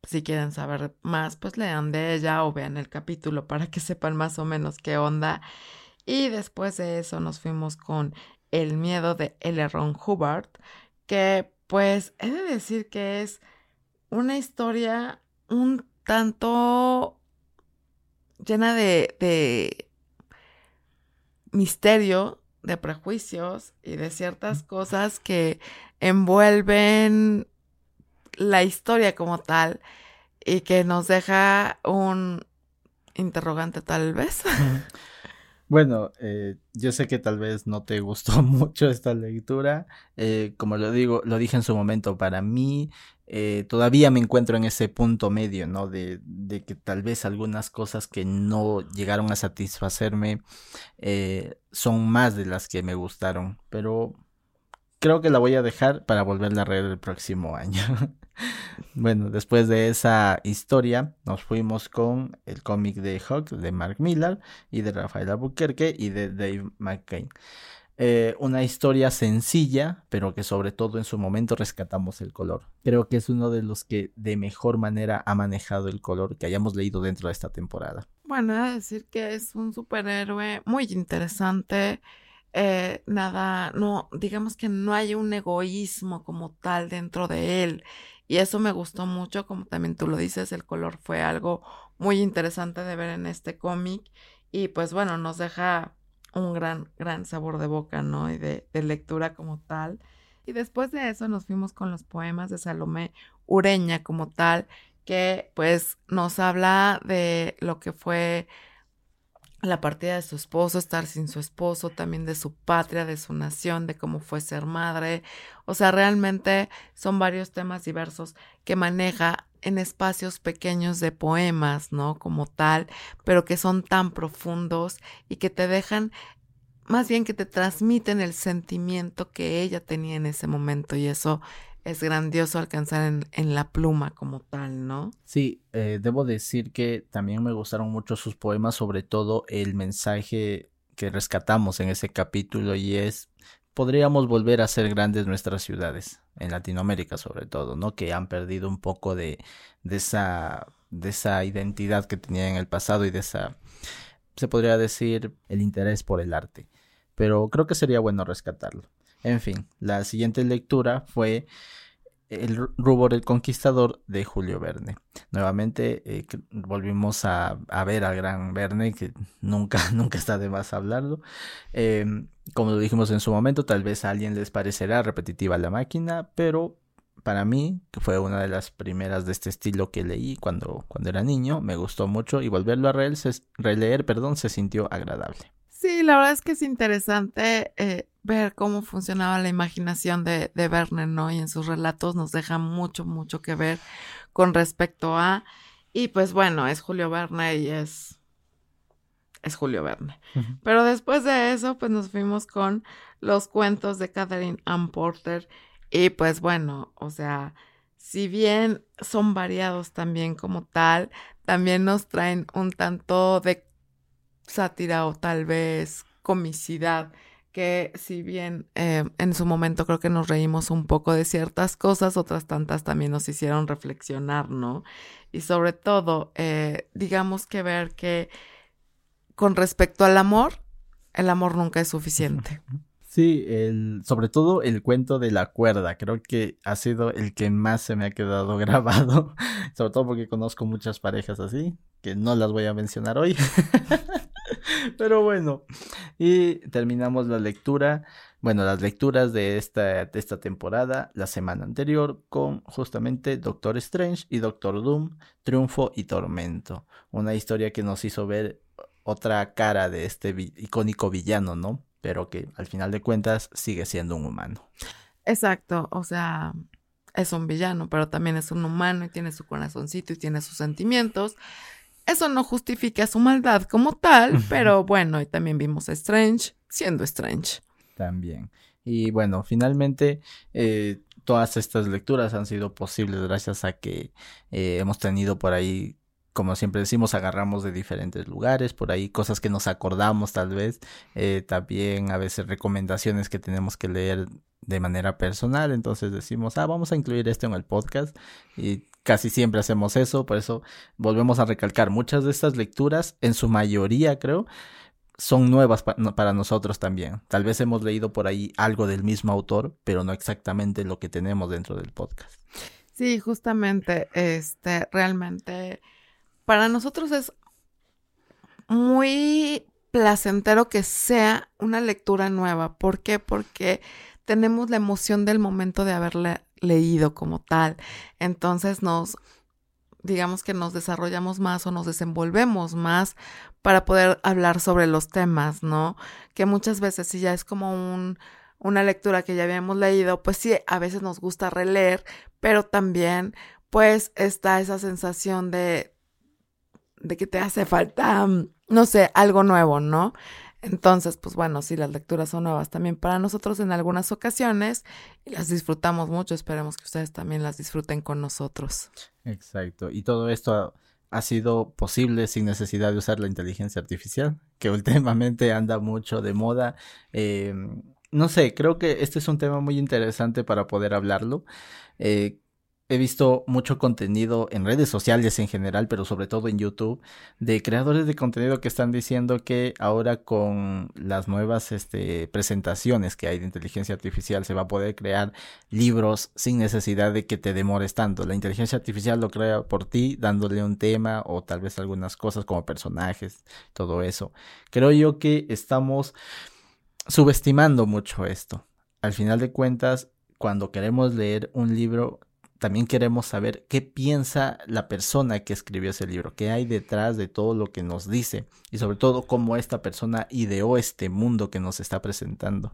Si 0.03 0.23
quieren 0.23 0.51
saber 0.51 0.95
más, 1.01 1.37
pues 1.37 1.57
lean 1.57 1.91
de 1.91 2.13
ella 2.15 2.43
o 2.43 2.53
vean 2.53 2.77
el 2.77 2.89
capítulo 2.89 3.47
para 3.47 3.67
que 3.67 3.79
sepan 3.81 4.15
más 4.15 4.39
o 4.39 4.45
menos 4.45 4.77
qué 4.77 4.97
onda. 4.97 5.41
Y 6.05 6.29
después 6.29 6.77
de 6.77 6.99
eso 6.99 7.19
nos 7.19 7.39
fuimos 7.39 7.77
con 7.77 8.13
El 8.51 8.77
miedo 8.77 9.15
de 9.15 9.37
L. 9.41 9.67
Ron 9.69 9.95
Hubbard, 10.05 10.49
que 11.07 11.51
pues 11.67 12.13
he 12.19 12.29
de 12.29 12.43
decir 12.43 12.89
que 12.89 13.21
es 13.21 13.41
una 14.09 14.37
historia 14.37 15.21
un 15.49 15.85
tanto 16.05 17.19
llena 18.45 18.75
de, 18.75 19.15
de 19.19 19.82
misterio, 21.53 22.39
de 22.63 22.77
prejuicios 22.77 23.73
y 23.83 23.97
de 23.97 24.09
ciertas 24.09 24.63
cosas 24.63 25.19
que 25.19 25.59
envuelven 25.99 27.47
la 28.37 28.63
historia 28.63 29.15
como 29.15 29.37
tal 29.37 29.81
y 30.43 30.61
que 30.61 30.83
nos 30.83 31.07
deja 31.07 31.79
un 31.83 32.45
interrogante 33.15 33.81
tal 33.81 34.13
vez. 34.13 34.43
Bueno, 35.73 36.11
eh, 36.19 36.57
yo 36.73 36.91
sé 36.91 37.07
que 37.07 37.17
tal 37.17 37.39
vez 37.39 37.65
no 37.65 37.81
te 37.81 37.99
gustó 37.99 38.43
mucho 38.43 38.91
esta 38.91 39.15
lectura. 39.15 39.87
Eh, 40.17 40.53
como 40.55 40.77
lo 40.77 40.91
digo, 40.91 41.23
lo 41.25 41.39
dije 41.39 41.57
en 41.57 41.63
su 41.63 41.75
momento, 41.75 42.15
para 42.15 42.43
mí 42.43 42.91
eh, 43.25 43.65
todavía 43.67 44.11
me 44.11 44.19
encuentro 44.19 44.55
en 44.55 44.65
ese 44.65 44.87
punto 44.87 45.31
medio, 45.31 45.65
¿no? 45.65 45.87
De, 45.87 46.19
de, 46.25 46.63
que 46.63 46.75
tal 46.75 47.01
vez 47.01 47.25
algunas 47.25 47.71
cosas 47.71 48.07
que 48.07 48.23
no 48.23 48.81
llegaron 48.91 49.31
a 49.31 49.35
satisfacerme 49.35 50.43
eh, 50.99 51.57
son 51.71 52.07
más 52.07 52.35
de 52.35 52.45
las 52.45 52.67
que 52.67 52.83
me 52.83 52.93
gustaron, 52.93 53.57
pero 53.71 54.13
creo 54.99 55.21
que 55.21 55.31
la 55.31 55.39
voy 55.39 55.55
a 55.55 55.63
dejar 55.63 56.05
para 56.05 56.21
volverla 56.23 56.61
a 56.63 56.65
leer 56.65 56.85
el 56.85 56.99
próximo 56.99 57.55
año. 57.55 57.81
bueno, 58.95 59.29
después 59.29 59.67
de 59.67 59.89
esa 59.89 60.39
historia, 60.43 61.15
nos 61.25 61.43
fuimos 61.43 61.89
con 61.89 62.37
el 62.45 62.63
cómic 62.63 62.97
de 62.97 63.19
Hawk 63.19 63.49
de 63.49 63.71
Mark 63.71 63.97
Millar 63.99 64.39
y 64.71 64.81
de 64.81 64.91
Rafael 64.91 65.29
Albuquerque 65.29 65.95
y 65.97 66.09
de 66.09 66.29
Dave 66.29 66.69
McCain. 66.77 67.29
Eh, 67.97 68.35
una 68.39 68.63
historia 68.63 69.11
sencilla, 69.11 70.03
pero 70.09 70.33
que 70.33 70.43
sobre 70.43 70.71
todo 70.71 70.97
en 70.97 71.03
su 71.03 71.19
momento 71.19 71.55
rescatamos 71.55 72.21
el 72.21 72.33
color. 72.33 72.63
Creo 72.83 73.07
que 73.07 73.17
es 73.17 73.29
uno 73.29 73.51
de 73.51 73.61
los 73.61 73.83
que 73.83 74.11
de 74.15 74.35
mejor 74.35 74.79
manera 74.79 75.21
ha 75.27 75.35
manejado 75.35 75.89
el 75.89 76.01
color 76.01 76.37
que 76.37 76.47
hayamos 76.47 76.75
leído 76.75 77.01
dentro 77.01 77.27
de 77.27 77.33
esta 77.33 77.49
temporada. 77.49 78.07
Bueno, 78.23 78.73
decir 78.73 79.05
que 79.05 79.35
es 79.35 79.53
un 79.53 79.73
superhéroe 79.73 80.63
muy 80.65 80.85
interesante. 80.85 82.01
Eh, 82.53 83.03
nada, 83.07 83.71
no, 83.71 84.09
digamos 84.13 84.55
que 84.55 84.69
no 84.69 84.93
hay 84.93 85.15
un 85.15 85.33
egoísmo 85.33 86.23
como 86.23 86.51
tal 86.61 86.89
dentro 86.89 87.27
de 87.27 87.63
él. 87.63 87.83
Y 88.27 88.37
eso 88.37 88.59
me 88.59 88.71
gustó 88.71 89.05
mucho, 89.05 89.45
como 89.47 89.65
también 89.65 89.95
tú 89.95 90.07
lo 90.07 90.17
dices, 90.17 90.51
el 90.51 90.65
color 90.65 90.97
fue 91.03 91.21
algo 91.21 91.61
muy 91.97 92.19
interesante 92.21 92.81
de 92.81 92.95
ver 92.95 93.09
en 93.09 93.25
este 93.25 93.57
cómic. 93.57 94.03
Y 94.51 94.69
pues 94.69 94.93
bueno, 94.93 95.17
nos 95.17 95.37
deja 95.37 95.95
un 96.33 96.53
gran, 96.53 96.91
gran 96.97 97.25
sabor 97.25 97.57
de 97.57 97.67
boca, 97.67 98.01
¿no? 98.03 98.31
Y 98.31 98.37
de, 98.37 98.67
de, 98.73 98.83
lectura 98.83 99.33
como 99.35 99.59
tal. 99.67 99.99
Y 100.45 100.53
después 100.53 100.91
de 100.91 101.09
eso 101.09 101.27
nos 101.27 101.45
fuimos 101.47 101.73
con 101.73 101.91
los 101.91 102.03
poemas 102.03 102.49
de 102.49 102.57
Salomé 102.57 103.13
Ureña 103.45 104.03
como 104.03 104.29
tal, 104.29 104.67
que 105.05 105.51
pues 105.55 105.97
nos 106.07 106.39
habla 106.39 107.01
de 107.05 107.55
lo 107.59 107.79
que 107.79 107.93
fue 107.93 108.47
la 109.63 109.79
partida 109.79 110.15
de 110.15 110.21
su 110.21 110.35
esposo, 110.35 110.77
estar 110.77 111.05
sin 111.05 111.27
su 111.27 111.39
esposo, 111.39 111.89
también 111.89 112.25
de 112.25 112.35
su 112.35 112.53
patria, 112.53 113.05
de 113.05 113.17
su 113.17 113.33
nación, 113.33 113.87
de 113.87 113.95
cómo 113.95 114.19
fue 114.19 114.41
ser 114.41 114.65
madre. 114.65 115.23
O 115.65 115.73
sea, 115.73 115.91
realmente 115.91 116.69
son 116.93 117.17
varios 117.17 117.51
temas 117.51 117.85
diversos 117.85 118.35
que 118.65 118.75
maneja 118.75 119.47
en 119.61 119.77
espacios 119.77 120.39
pequeños 120.39 120.99
de 120.99 121.13
poemas, 121.13 121.93
¿no? 121.93 122.15
Como 122.19 122.45
tal, 122.45 122.87
pero 123.23 123.45
que 123.45 123.55
son 123.55 123.83
tan 123.83 124.11
profundos 124.11 124.97
y 125.29 125.37
que 125.37 125.49
te 125.49 125.69
dejan, 125.69 126.11
más 126.85 127.07
bien 127.07 127.23
que 127.23 127.33
te 127.33 127.45
transmiten 127.45 128.19
el 128.19 128.33
sentimiento 128.33 129.31
que 129.31 129.61
ella 129.61 129.79
tenía 129.79 130.15
en 130.15 130.25
ese 130.25 130.47
momento 130.47 130.97
y 130.97 131.07
eso 131.07 131.41
es 131.83 132.01
grandioso 132.01 132.59
alcanzar 132.59 133.03
en, 133.07 133.25
en 133.31 133.55
la 133.55 133.71
pluma 133.71 134.11
como 134.11 134.39
tal, 134.39 134.87
¿no? 134.87 135.11
Sí, 135.25 135.61
eh, 135.73 135.99
debo 136.01 136.23
decir 136.25 136.71
que 136.71 137.05
también 137.09 137.43
me 137.43 137.51
gustaron 137.51 137.91
mucho 137.91 138.15
sus 138.15 138.35
poemas, 138.35 138.75
sobre 138.75 139.03
todo 139.03 139.45
el 139.49 139.75
mensaje 139.75 140.69
que 140.95 141.09
rescatamos 141.09 141.79
en 141.79 141.89
ese 141.89 142.09
capítulo 142.09 142.75
y 142.75 142.95
es 142.95 143.29
podríamos 143.73 144.27
volver 144.27 144.61
a 144.61 144.67
ser 144.67 144.89
grandes 144.89 145.25
nuestras 145.25 145.63
ciudades, 145.63 146.21
en 146.39 146.51
Latinoamérica 146.51 147.17
sobre 147.17 147.45
todo, 147.47 147.75
¿no? 147.75 147.95
Que 147.95 148.13
han 148.13 148.27
perdido 148.27 148.67
un 148.69 148.79
poco 148.79 149.15
de, 149.15 149.39
de 149.83 149.95
esa 149.95 150.67
de 150.91 151.09
esa 151.09 151.43
identidad 151.43 152.05
que 152.05 152.17
tenía 152.17 152.47
en 152.49 152.55
el 152.55 152.67
pasado 152.67 153.03
y 153.05 153.09
de 153.09 153.19
esa, 153.19 153.57
se 154.35 154.47
podría 154.47 154.77
decir, 154.77 155.33
el 155.49 155.61
interés 155.61 156.03
por 156.03 156.21
el 156.21 156.33
arte. 156.33 156.67
Pero 157.15 157.49
creo 157.49 157.67
que 157.67 157.75
sería 157.75 157.99
bueno 157.99 158.25
rescatarlo. 158.25 158.83
En 159.23 159.39
fin, 159.39 159.67
la 159.79 160.03
siguiente 160.03 160.43
lectura 160.43 161.01
fue 161.07 161.47
el 162.29 162.57
rubor 162.77 163.13
el 163.13 163.23
conquistador 163.23 164.01
de 164.07 164.23
Julio 164.23 164.59
Verne. 164.59 164.97
Nuevamente 165.31 166.01
eh, 166.05 166.25
volvimos 166.51 167.25
a, 167.25 167.59
ver 167.85 168.03
al 168.03 168.15
gran 168.15 168.53
Verne, 168.53 168.93
que 168.93 169.13
nunca, 169.41 169.79
nunca 169.93 170.17
está 170.17 170.37
de 170.37 170.49
más 170.49 170.73
hablarlo. 170.73 171.21
Em, 171.71 172.27
como 172.53 172.71
lo 172.71 172.79
dijimos 172.79 173.11
en 173.11 173.19
su 173.19 173.31
momento, 173.31 173.65
tal 173.65 173.83
vez 173.83 174.05
a 174.05 174.09
alguien 174.09 174.35
les 174.35 174.51
parecerá 174.51 175.03
repetitiva 175.03 175.57
la 175.57 175.69
máquina, 175.69 176.29
pero 176.35 176.77
para 177.23 177.45
mí, 177.45 177.81
que 177.91 178.01
fue 178.01 178.19
una 178.19 178.41
de 178.41 178.49
las 178.49 178.71
primeras 178.71 179.25
de 179.25 179.31
este 179.31 179.49
estilo 179.49 179.91
que 179.91 180.03
leí 180.03 180.35
cuando, 180.35 180.85
cuando 180.87 181.09
era 181.09 181.23
niño, 181.23 181.61
me 181.61 181.75
gustó 181.75 182.07
mucho 182.07 182.41
y 182.41 182.49
volverlo 182.49 182.89
a 182.89 182.93
releer, 183.57 184.05
perdón, 184.05 184.35
se 184.35 184.49
sintió 184.49 184.91
agradable. 184.91 185.53
Sí, 185.83 186.01
la 186.01 186.15
verdad 186.15 186.31
es 186.31 186.39
que 186.39 186.53
es 186.53 186.61
interesante 186.61 187.73
eh, 187.75 188.07
ver 188.21 188.55
cómo 188.55 188.83
funcionaba 188.83 189.37
la 189.39 189.49
imaginación 189.49 190.23
de, 190.23 190.49
de 190.55 190.69
Verne, 190.69 191.07
¿no? 191.07 191.29
Y 191.29 191.39
en 191.39 191.49
sus 191.49 191.67
relatos 191.67 192.15
nos 192.15 192.31
deja 192.31 192.57
mucho, 192.57 193.03
mucho 193.03 193.41
que 193.41 193.53
ver 193.53 193.79
con 194.31 194.53
respecto 194.53 195.17
a... 195.17 195.43
Y 195.91 196.07
pues 196.07 196.31
bueno, 196.31 196.69
es 196.69 196.79
Julio 196.79 197.09
Verne 197.09 197.57
y 197.57 197.67
es... 197.67 198.17
Es 199.41 199.55
Julio 199.55 199.83
Verne. 199.83 200.21
Pero 200.63 200.85
después 200.85 201.25
de 201.25 201.51
eso, 201.51 201.77
pues 201.77 201.91
nos 201.91 202.09
fuimos 202.09 202.47
con 202.47 202.85
los 203.19 203.49
cuentos 203.49 203.99
de 203.99 204.09
Catherine 204.09 204.59
Ann 204.63 204.89
Porter. 204.89 205.49
Y 205.89 206.11
pues 206.11 206.39
bueno, 206.39 206.93
o 206.95 207.09
sea, 207.09 207.55
si 207.97 208.29
bien 208.29 208.85
son 209.01 209.33
variados 209.33 209.91
también 209.91 210.35
como 210.35 210.63
tal, 210.63 211.09
también 211.43 211.83
nos 211.83 212.07
traen 212.07 212.47
un 212.53 212.71
tanto 212.71 213.41
de 213.41 213.67
sátira 214.47 215.05
o 215.05 215.13
tal 215.13 215.45
vez 215.45 216.05
comicidad 216.21 217.11
que 217.53 217.91
si 217.93 218.23
bien 218.23 218.67
eh, 218.73 219.03
en 219.19 219.33
su 219.35 219.45
momento 219.45 219.85
creo 219.85 219.99
que 219.99 220.09
nos 220.09 220.27
reímos 220.27 220.71
un 220.71 220.87
poco 220.87 221.13
de 221.13 221.23
ciertas 221.23 221.77
cosas, 221.77 222.17
otras 222.17 222.47
tantas 222.47 222.83
también 222.83 223.11
nos 223.11 223.29
hicieron 223.29 223.67
reflexionar, 223.67 224.49
¿no? 224.49 224.83
Y 225.31 225.41
sobre 225.41 225.71
todo, 225.71 226.31
eh, 226.35 226.89
digamos 226.95 227.45
que 227.45 227.61
ver 227.61 227.91
que 227.91 228.29
con 229.35 229.55
respecto 229.55 230.03
al 230.03 230.17
amor, 230.17 230.53
el 231.13 231.29
amor 231.29 231.55
nunca 231.55 231.79
es 231.79 231.87
suficiente. 231.87 232.61
Sí, 233.07 233.45
el, 233.47 234.01
sobre 234.03 234.29
todo 234.29 234.63
el 234.63 234.81
cuento 234.81 235.19
de 235.19 235.29
la 235.29 235.51
cuerda, 235.51 235.99
creo 235.99 236.23
que 236.23 236.57
ha 236.63 236.75
sido 236.75 237.11
el 237.11 237.35
que 237.35 237.51
más 237.51 237.83
se 237.83 237.95
me 237.95 238.05
ha 238.05 238.11
quedado 238.11 238.57
grabado, 238.57 239.35
sobre 239.77 239.91
todo 239.91 240.07
porque 240.07 240.27
conozco 240.27 240.65
muchas 240.65 240.99
parejas 240.99 241.39
así, 241.39 241.77
que 242.01 242.15
no 242.15 242.35
las 242.35 242.51
voy 242.51 242.65
a 242.65 242.73
mencionar 242.73 243.19
hoy. 243.19 243.37
Pero 244.97 245.23
bueno, 245.23 245.63
y 246.17 246.55
terminamos 246.69 247.27
la 247.27 247.39
lectura, 247.39 248.03
bueno, 248.41 248.63
las 248.65 248.81
lecturas 248.81 249.33
de 249.33 249.57
esta, 249.57 250.05
de 250.05 250.19
esta 250.19 250.39
temporada, 250.39 251.11
la 251.13 251.27
semana 251.27 251.63
anterior, 251.63 252.21
con 252.29 252.61
justamente 252.65 253.37
Doctor 253.37 253.77
Strange 253.77 254.25
y 254.29 254.39
Doctor 254.39 254.83
Doom, 254.83 255.17
Triunfo 255.43 255.91
y 255.95 256.05
Tormento. 256.05 256.85
Una 257.11 257.33
historia 257.33 257.71
que 257.71 257.83
nos 257.83 258.03
hizo 258.05 258.27
ver 258.27 258.61
otra 259.03 259.53
cara 259.53 259.89
de 259.89 260.05
este 260.05 260.35
icónico 260.57 261.09
villano, 261.09 261.55
¿no? 261.55 261.83
Pero 262.01 262.29
que 262.29 262.49
al 262.55 262.67
final 262.67 262.91
de 262.91 263.01
cuentas 263.01 263.49
sigue 263.53 263.85
siendo 263.85 264.15
un 264.15 264.25
humano. 264.25 264.69
Exacto, 265.25 265.87
o 265.91 266.03
sea, 266.03 266.53
es 267.13 267.31
un 267.31 267.47
villano, 267.47 267.89
pero 267.89 268.09
también 268.09 268.35
es 268.37 268.51
un 268.51 268.65
humano 268.65 269.05
y 269.05 269.09
tiene 269.09 269.31
su 269.31 269.45
corazoncito 269.45 270.13
y 270.13 270.17
tiene 270.17 270.41
sus 270.41 270.57
sentimientos. 270.57 271.35
Eso 272.05 272.29
no 272.29 272.43
justifica 272.43 273.07
su 273.07 273.19
maldad 273.19 273.63
como 273.63 273.93
tal, 273.93 274.43
pero 274.49 274.83
bueno, 274.83 275.21
y 275.21 275.25
también 275.25 275.57
vimos 275.57 275.89
a 275.89 275.93
Strange 275.93 276.53
siendo 276.69 277.03
Strange. 277.03 277.61
También. 277.95 278.51
Y 278.83 279.11
bueno, 279.11 279.43
finalmente 279.43 280.21
eh, 280.53 281.01
todas 281.23 281.57
estas 281.57 281.87
lecturas 281.87 282.33
han 282.33 282.45
sido 282.45 282.73
posibles 282.75 283.21
gracias 283.21 283.63
a 283.63 283.73
que 283.73 284.11
eh, 284.51 284.77
hemos 284.79 284.99
tenido 284.99 285.39
por 285.39 285.53
ahí, 285.53 285.97
como 286.33 286.55
siempre 286.55 286.81
decimos, 286.81 287.13
agarramos 287.13 287.63
de 287.63 287.71
diferentes 287.71 288.27
lugares, 288.27 288.73
por 288.73 288.91
ahí 288.91 289.09
cosas 289.09 289.39
que 289.39 289.49
nos 289.49 289.67
acordamos 289.67 290.33
tal 290.33 290.49
vez, 290.49 290.79
eh, 291.15 291.43
también 291.47 292.11
a 292.11 292.17
veces 292.17 292.47
recomendaciones 292.47 293.29
que 293.29 293.39
tenemos 293.39 293.77
que 293.77 293.87
leer 293.87 294.27
de 294.61 294.79
manera 294.79 295.17
personal, 295.17 295.71
entonces 295.71 296.11
decimos, 296.11 296.57
ah, 296.57 296.65
vamos 296.65 296.91
a 296.91 296.95
incluir 296.95 297.27
esto 297.27 297.45
en 297.45 297.53
el 297.53 297.63
podcast 297.63 298.17
y 298.57 298.83
casi 299.03 299.29
siempre 299.29 299.59
hacemos 299.59 299.95
eso, 299.95 300.25
por 300.25 300.37
eso 300.37 300.63
volvemos 300.97 301.39
a 301.39 301.45
recalcar, 301.45 301.89
muchas 301.89 302.23
de 302.23 302.31
estas 302.31 302.55
lecturas, 302.55 303.17
en 303.21 303.33
su 303.33 303.49
mayoría 303.49 304.17
creo, 304.19 304.45
son 305.17 305.51
nuevas 305.51 305.83
para 305.83 306.33
nosotros 306.33 306.79
también. 306.79 307.21
Tal 307.27 307.43
vez 307.43 307.61
hemos 307.61 307.83
leído 307.83 308.13
por 308.13 308.27
ahí 308.27 308.51
algo 308.57 308.87
del 308.87 309.03
mismo 309.03 309.31
autor, 309.31 309.77
pero 309.83 310.03
no 310.03 310.11
exactamente 310.11 310.83
lo 310.83 310.99
que 310.99 311.09
tenemos 311.09 311.49
dentro 311.49 311.75
del 311.75 311.91
podcast. 311.91 312.33
Sí, 312.93 313.19
justamente, 313.19 314.07
este, 314.13 314.87
realmente, 314.91 315.81
para 316.45 316.67
nosotros 316.67 317.11
es 317.11 317.33
muy 318.67 319.65
placentero 319.91 320.69
que 320.69 320.83
sea 320.83 321.49
una 321.59 321.79
lectura 321.79 322.29
nueva. 322.29 322.77
¿Por 322.77 322.99
qué? 322.99 323.19
Porque 323.19 323.81
tenemos 324.25 324.69
la 324.69 324.77
emoción 324.77 325.25
del 325.25 325.39
momento 325.39 325.85
de 325.85 325.93
haberla 325.93 326.43
leído 326.63 327.13
como 327.13 327.39
tal. 327.39 327.77
Entonces 328.19 328.81
nos, 328.81 329.17
digamos 330.01 330.43
que 330.43 330.53
nos 330.53 330.73
desarrollamos 330.73 331.39
más 331.39 331.65
o 331.67 331.71
nos 331.71 331.85
desenvolvemos 331.85 332.75
más 332.75 333.15
para 333.61 333.85
poder 333.85 334.19
hablar 334.23 334.59
sobre 334.59 334.87
los 334.87 335.07
temas, 335.07 335.63
¿no? 335.63 335.95
Que 336.33 336.45
muchas 336.45 336.79
veces 336.79 337.07
si 337.07 337.19
ya 337.19 337.33
es 337.33 337.45
como 337.45 337.73
un, 337.73 338.19
una 338.59 338.83
lectura 338.83 339.23
que 339.23 339.35
ya 339.35 339.43
habíamos 339.43 339.77
leído, 339.77 340.23
pues 340.23 340.37
sí, 340.37 340.55
a 340.67 340.79
veces 340.79 341.01
nos 341.01 341.19
gusta 341.19 341.49
releer, 341.49 342.03
pero 342.39 342.63
también 342.63 343.35
pues 343.69 344.11
está 344.15 344.59
esa 344.61 344.79
sensación 344.79 345.49
de, 345.49 345.95
de 347.01 347.17
que 347.17 347.27
te 347.27 347.39
hace 347.39 347.65
falta, 347.65 348.27
no 348.69 348.85
sé, 348.85 349.11
algo 349.13 349.43
nuevo, 349.43 349.79
¿no? 349.79 350.13
Entonces, 350.63 351.17
pues 351.17 351.35
bueno, 351.35 351.61
sí, 351.61 351.75
las 351.75 351.91
lecturas 351.91 352.29
son 352.29 352.45
nuevas 352.45 352.69
también 352.69 352.95
para 352.95 353.19
nosotros 353.19 353.59
en 353.59 353.73
algunas 353.73 354.13
ocasiones 354.13 354.85
y 355.25 355.31
las 355.31 355.49
disfrutamos 355.49 356.07
mucho. 356.07 356.33
Esperemos 356.33 356.77
que 356.77 356.85
ustedes 356.85 357.11
también 357.11 357.43
las 357.43 357.57
disfruten 357.57 357.99
con 357.99 358.21
nosotros. 358.21 358.89
Exacto. 359.25 359.89
Y 359.89 360.03
todo 360.03 360.29
esto 360.29 360.73
ha, 361.09 361.21
sido 361.21 361.73
posible 361.75 362.27
sin 362.27 362.45
necesidad 362.45 362.93
de 362.93 362.97
usar 362.97 363.19
la 363.19 363.27
inteligencia 363.27 363.81
artificial, 363.81 364.39
que 364.57 364.71
últimamente 364.71 365.51
anda 365.51 365.79
mucho 365.79 366.21
de 366.21 366.33
moda. 366.33 366.75
Em, 367.11 367.83
no 368.11 368.29
sé, 368.29 368.53
creo 368.53 368.79
que 368.79 369.03
este 369.03 369.19
es 369.19 369.27
un 369.27 369.37
tema 369.37 369.59
muy 369.59 369.77
interesante 369.77 370.45
para 370.45 370.67
poder 370.67 370.93
hablarlo. 370.93 371.43
Eh, 371.99 372.39
he 372.93 372.97
visto 372.97 373.43
mucho 373.47 373.79
contenido 373.79 374.47
en 374.51 374.65
redes 374.65 374.89
sociales 374.89 375.39
en 375.39 375.47
general, 375.47 375.87
pero 375.87 376.05
sobre 376.05 376.27
todo 376.27 376.47
en 376.47 376.59
YouTube, 376.59 377.01
de 377.39 377.61
creadores 377.61 378.05
de 378.05 378.15
contenido 378.15 378.61
que 378.61 378.67
están 378.67 378.91
diciendo 378.91 379.43
que 379.43 379.73
ahora 379.79 380.17
con 380.17 380.91
las 380.95 381.27
nuevas 381.27 381.71
este, 381.71 382.27
presentaciones 382.27 383.15
que 383.15 383.27
hay 383.27 383.39
de 383.39 383.45
inteligencia 383.45 383.95
artificial 383.95 384.45
se 384.45 384.53
va 384.53 384.61
a 384.61 384.67
poder 384.67 384.95
crear 384.95 385.33
libros 385.69 386.31
sin 386.35 386.59
necesidad 386.59 387.13
de 387.13 387.25
que 387.25 387.37
te 387.37 387.53
demores 387.53 387.93
tanto. 387.93 388.25
La 388.25 388.35
inteligencia 388.35 388.77
artificial 388.77 389.19
lo 389.19 389.29
crea 389.29 389.63
por 389.63 389.85
ti, 389.85 390.15
dándole 390.19 390.63
un 390.63 390.77
tema 390.77 391.23
o 391.25 391.43
tal 391.43 391.61
vez 391.61 391.79
algunas 391.79 392.15
cosas 392.17 392.45
como 392.45 392.65
personajes, 392.65 393.43
todo 393.73 394.03
eso. 394.03 394.31
Creo 394.69 394.91
yo 394.91 395.19
que 395.19 395.45
estamos 395.49 396.13
subestimando 397.07 397.85
mucho 397.85 398.25
esto. 398.25 398.65
Al 399.01 399.13
final 399.13 399.39
de 399.39 399.51
cuentas, 399.51 400.09
cuando 400.37 400.71
queremos 400.71 401.15
leer 401.15 401.49
un 401.53 401.75
libro, 401.75 402.19
también 402.63 402.87
queremos 402.87 403.25
saber 403.25 403.65
qué 403.67 403.81
piensa 403.81 404.57
la 404.67 404.87
persona 404.87 405.41
que 405.41 405.51
escribió 405.51 405.89
ese 405.89 406.07
libro, 406.07 406.33
qué 406.33 406.49
hay 406.49 406.65
detrás 406.65 407.17
de 407.17 407.27
todo 407.27 407.53
lo 407.53 407.73
que 407.73 407.83
nos 407.83 408.09
dice 408.09 408.45
y 408.71 408.77
sobre 408.77 408.95
todo 408.95 409.23
cómo 409.23 409.57
esta 409.57 409.81
persona 409.81 410.27
ideó 410.29 410.77
este 410.77 411.09
mundo 411.09 411.49
que 411.49 411.59
nos 411.59 411.81
está 411.81 412.01
presentando. 412.01 412.71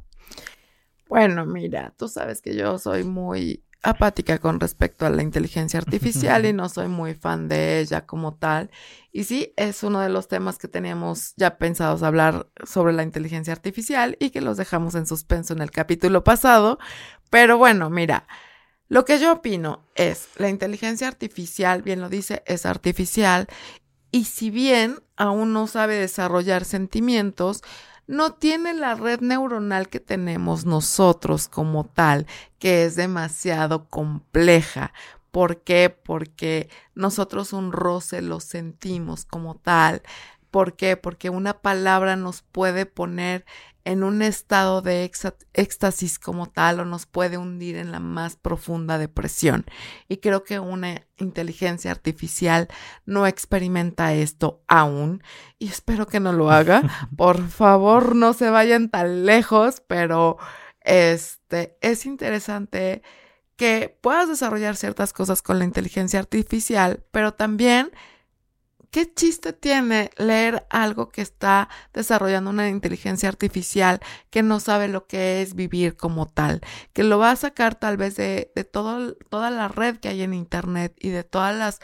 Bueno, 1.07 1.43
mira, 1.47 1.95
tú 1.97 2.07
sabes 2.07 2.39
que 2.39 2.55
yo 2.55 2.77
soy 2.77 3.03
muy 3.03 3.63
apática 3.81 4.37
con 4.37 4.59
respecto 4.59 5.07
a 5.07 5.09
la 5.09 5.23
inteligencia 5.23 5.79
artificial 5.79 6.45
y 6.45 6.53
no 6.53 6.69
soy 6.69 6.87
muy 6.87 7.15
fan 7.15 7.47
de 7.47 7.79
ella 7.79 8.05
como 8.05 8.35
tal. 8.35 8.69
Y 9.11 9.23
sí, 9.23 9.55
es 9.57 9.81
uno 9.81 10.01
de 10.01 10.09
los 10.09 10.27
temas 10.27 10.59
que 10.59 10.67
teníamos 10.67 11.33
ya 11.35 11.57
pensados 11.57 12.03
hablar 12.03 12.45
sobre 12.63 12.93
la 12.93 13.01
inteligencia 13.01 13.53
artificial 13.53 14.17
y 14.19 14.29
que 14.29 14.41
los 14.41 14.55
dejamos 14.55 14.93
en 14.93 15.07
suspenso 15.07 15.53
en 15.53 15.63
el 15.63 15.71
capítulo 15.71 16.23
pasado. 16.23 16.77
Pero 17.31 17.57
bueno, 17.57 17.89
mira, 17.89 18.27
lo 18.89 19.05
que 19.05 19.19
yo 19.19 19.31
opino 19.33 19.85
es, 19.95 20.29
la 20.35 20.49
inteligencia 20.49 21.07
artificial, 21.07 21.83
bien 21.83 22.01
lo 22.01 22.09
dice, 22.09 22.43
es 22.45 22.65
artificial 22.65 23.47
y 24.11 24.25
si 24.25 24.49
bien 24.49 24.99
aún 25.15 25.53
no 25.53 25.67
sabe 25.67 25.95
desarrollar 25.95 26.65
sentimientos, 26.65 27.61
no 28.07 28.33
tiene 28.33 28.73
la 28.73 28.95
red 28.95 29.19
neuronal 29.21 29.87
que 29.89 29.99
tenemos 29.99 30.65
nosotros 30.65 31.47
como 31.47 31.85
tal, 31.85 32.25
que 32.57 32.85
es 32.85 32.95
demasiado 32.95 33.87
compleja. 33.87 34.93
¿Por 35.29 35.61
qué? 35.61 35.91
Porque 35.91 36.69
nosotros 36.95 37.53
un 37.53 37.71
roce 37.71 38.23
lo 38.23 38.39
sentimos 38.39 39.25
como 39.25 39.53
tal. 39.55 40.01
¿Por 40.49 40.75
qué? 40.75 40.97
Porque 40.97 41.29
una 41.29 41.61
palabra 41.61 42.15
nos 42.15 42.41
puede 42.41 42.87
poner 42.87 43.45
en 43.85 44.03
un 44.03 44.21
estado 44.21 44.81
de 44.81 45.09
éxtasis 45.53 46.19
como 46.19 46.47
tal 46.47 46.79
o 46.79 46.85
nos 46.85 47.05
puede 47.05 47.37
hundir 47.37 47.77
en 47.77 47.91
la 47.91 47.99
más 47.99 48.35
profunda 48.35 48.97
depresión. 48.97 49.65
Y 50.07 50.17
creo 50.17 50.43
que 50.43 50.59
una 50.59 51.07
inteligencia 51.17 51.91
artificial 51.91 52.67
no 53.05 53.25
experimenta 53.27 54.13
esto 54.13 54.61
aún 54.67 55.23
y 55.57 55.67
espero 55.67 56.07
que 56.07 56.19
no 56.19 56.33
lo 56.33 56.51
haga. 56.51 56.83
Por 57.15 57.47
favor, 57.49 58.15
no 58.15 58.33
se 58.33 58.49
vayan 58.49 58.89
tan 58.89 59.25
lejos, 59.25 59.81
pero 59.87 60.37
este 60.81 61.77
es 61.81 62.05
interesante 62.05 63.01
que 63.55 63.97
puedas 64.01 64.29
desarrollar 64.29 64.77
ciertas 64.77 65.11
cosas 65.11 65.41
con 65.41 65.59
la 65.59 65.65
inteligencia 65.65 66.19
artificial, 66.19 67.03
pero 67.11 67.33
también 67.33 67.91
¿qué 68.91 69.11
chiste 69.13 69.53
tiene 69.53 70.11
leer 70.17 70.65
algo 70.69 71.09
que 71.09 71.21
está 71.21 71.69
desarrollando 71.93 72.49
una 72.49 72.69
inteligencia 72.69 73.29
artificial 73.29 73.99
que 74.29 74.43
no 74.43 74.59
sabe 74.59 74.87
lo 74.87 75.07
que 75.07 75.41
es 75.41 75.55
vivir 75.55 75.95
como 75.97 76.27
tal? 76.27 76.61
Que 76.93 77.03
lo 77.03 77.19
va 77.19 77.31
a 77.31 77.35
sacar 77.35 77.75
tal 77.75 77.97
vez 77.97 78.15
de, 78.15 78.51
de 78.55 78.63
toda 78.63 79.51
la 79.51 79.67
red 79.67 79.97
que 79.97 80.09
hay 80.09 80.21
en 80.21 80.33
Internet 80.33 80.95
y 80.99 81.09
de 81.09 81.23
todas 81.23 81.55
las 81.55 81.79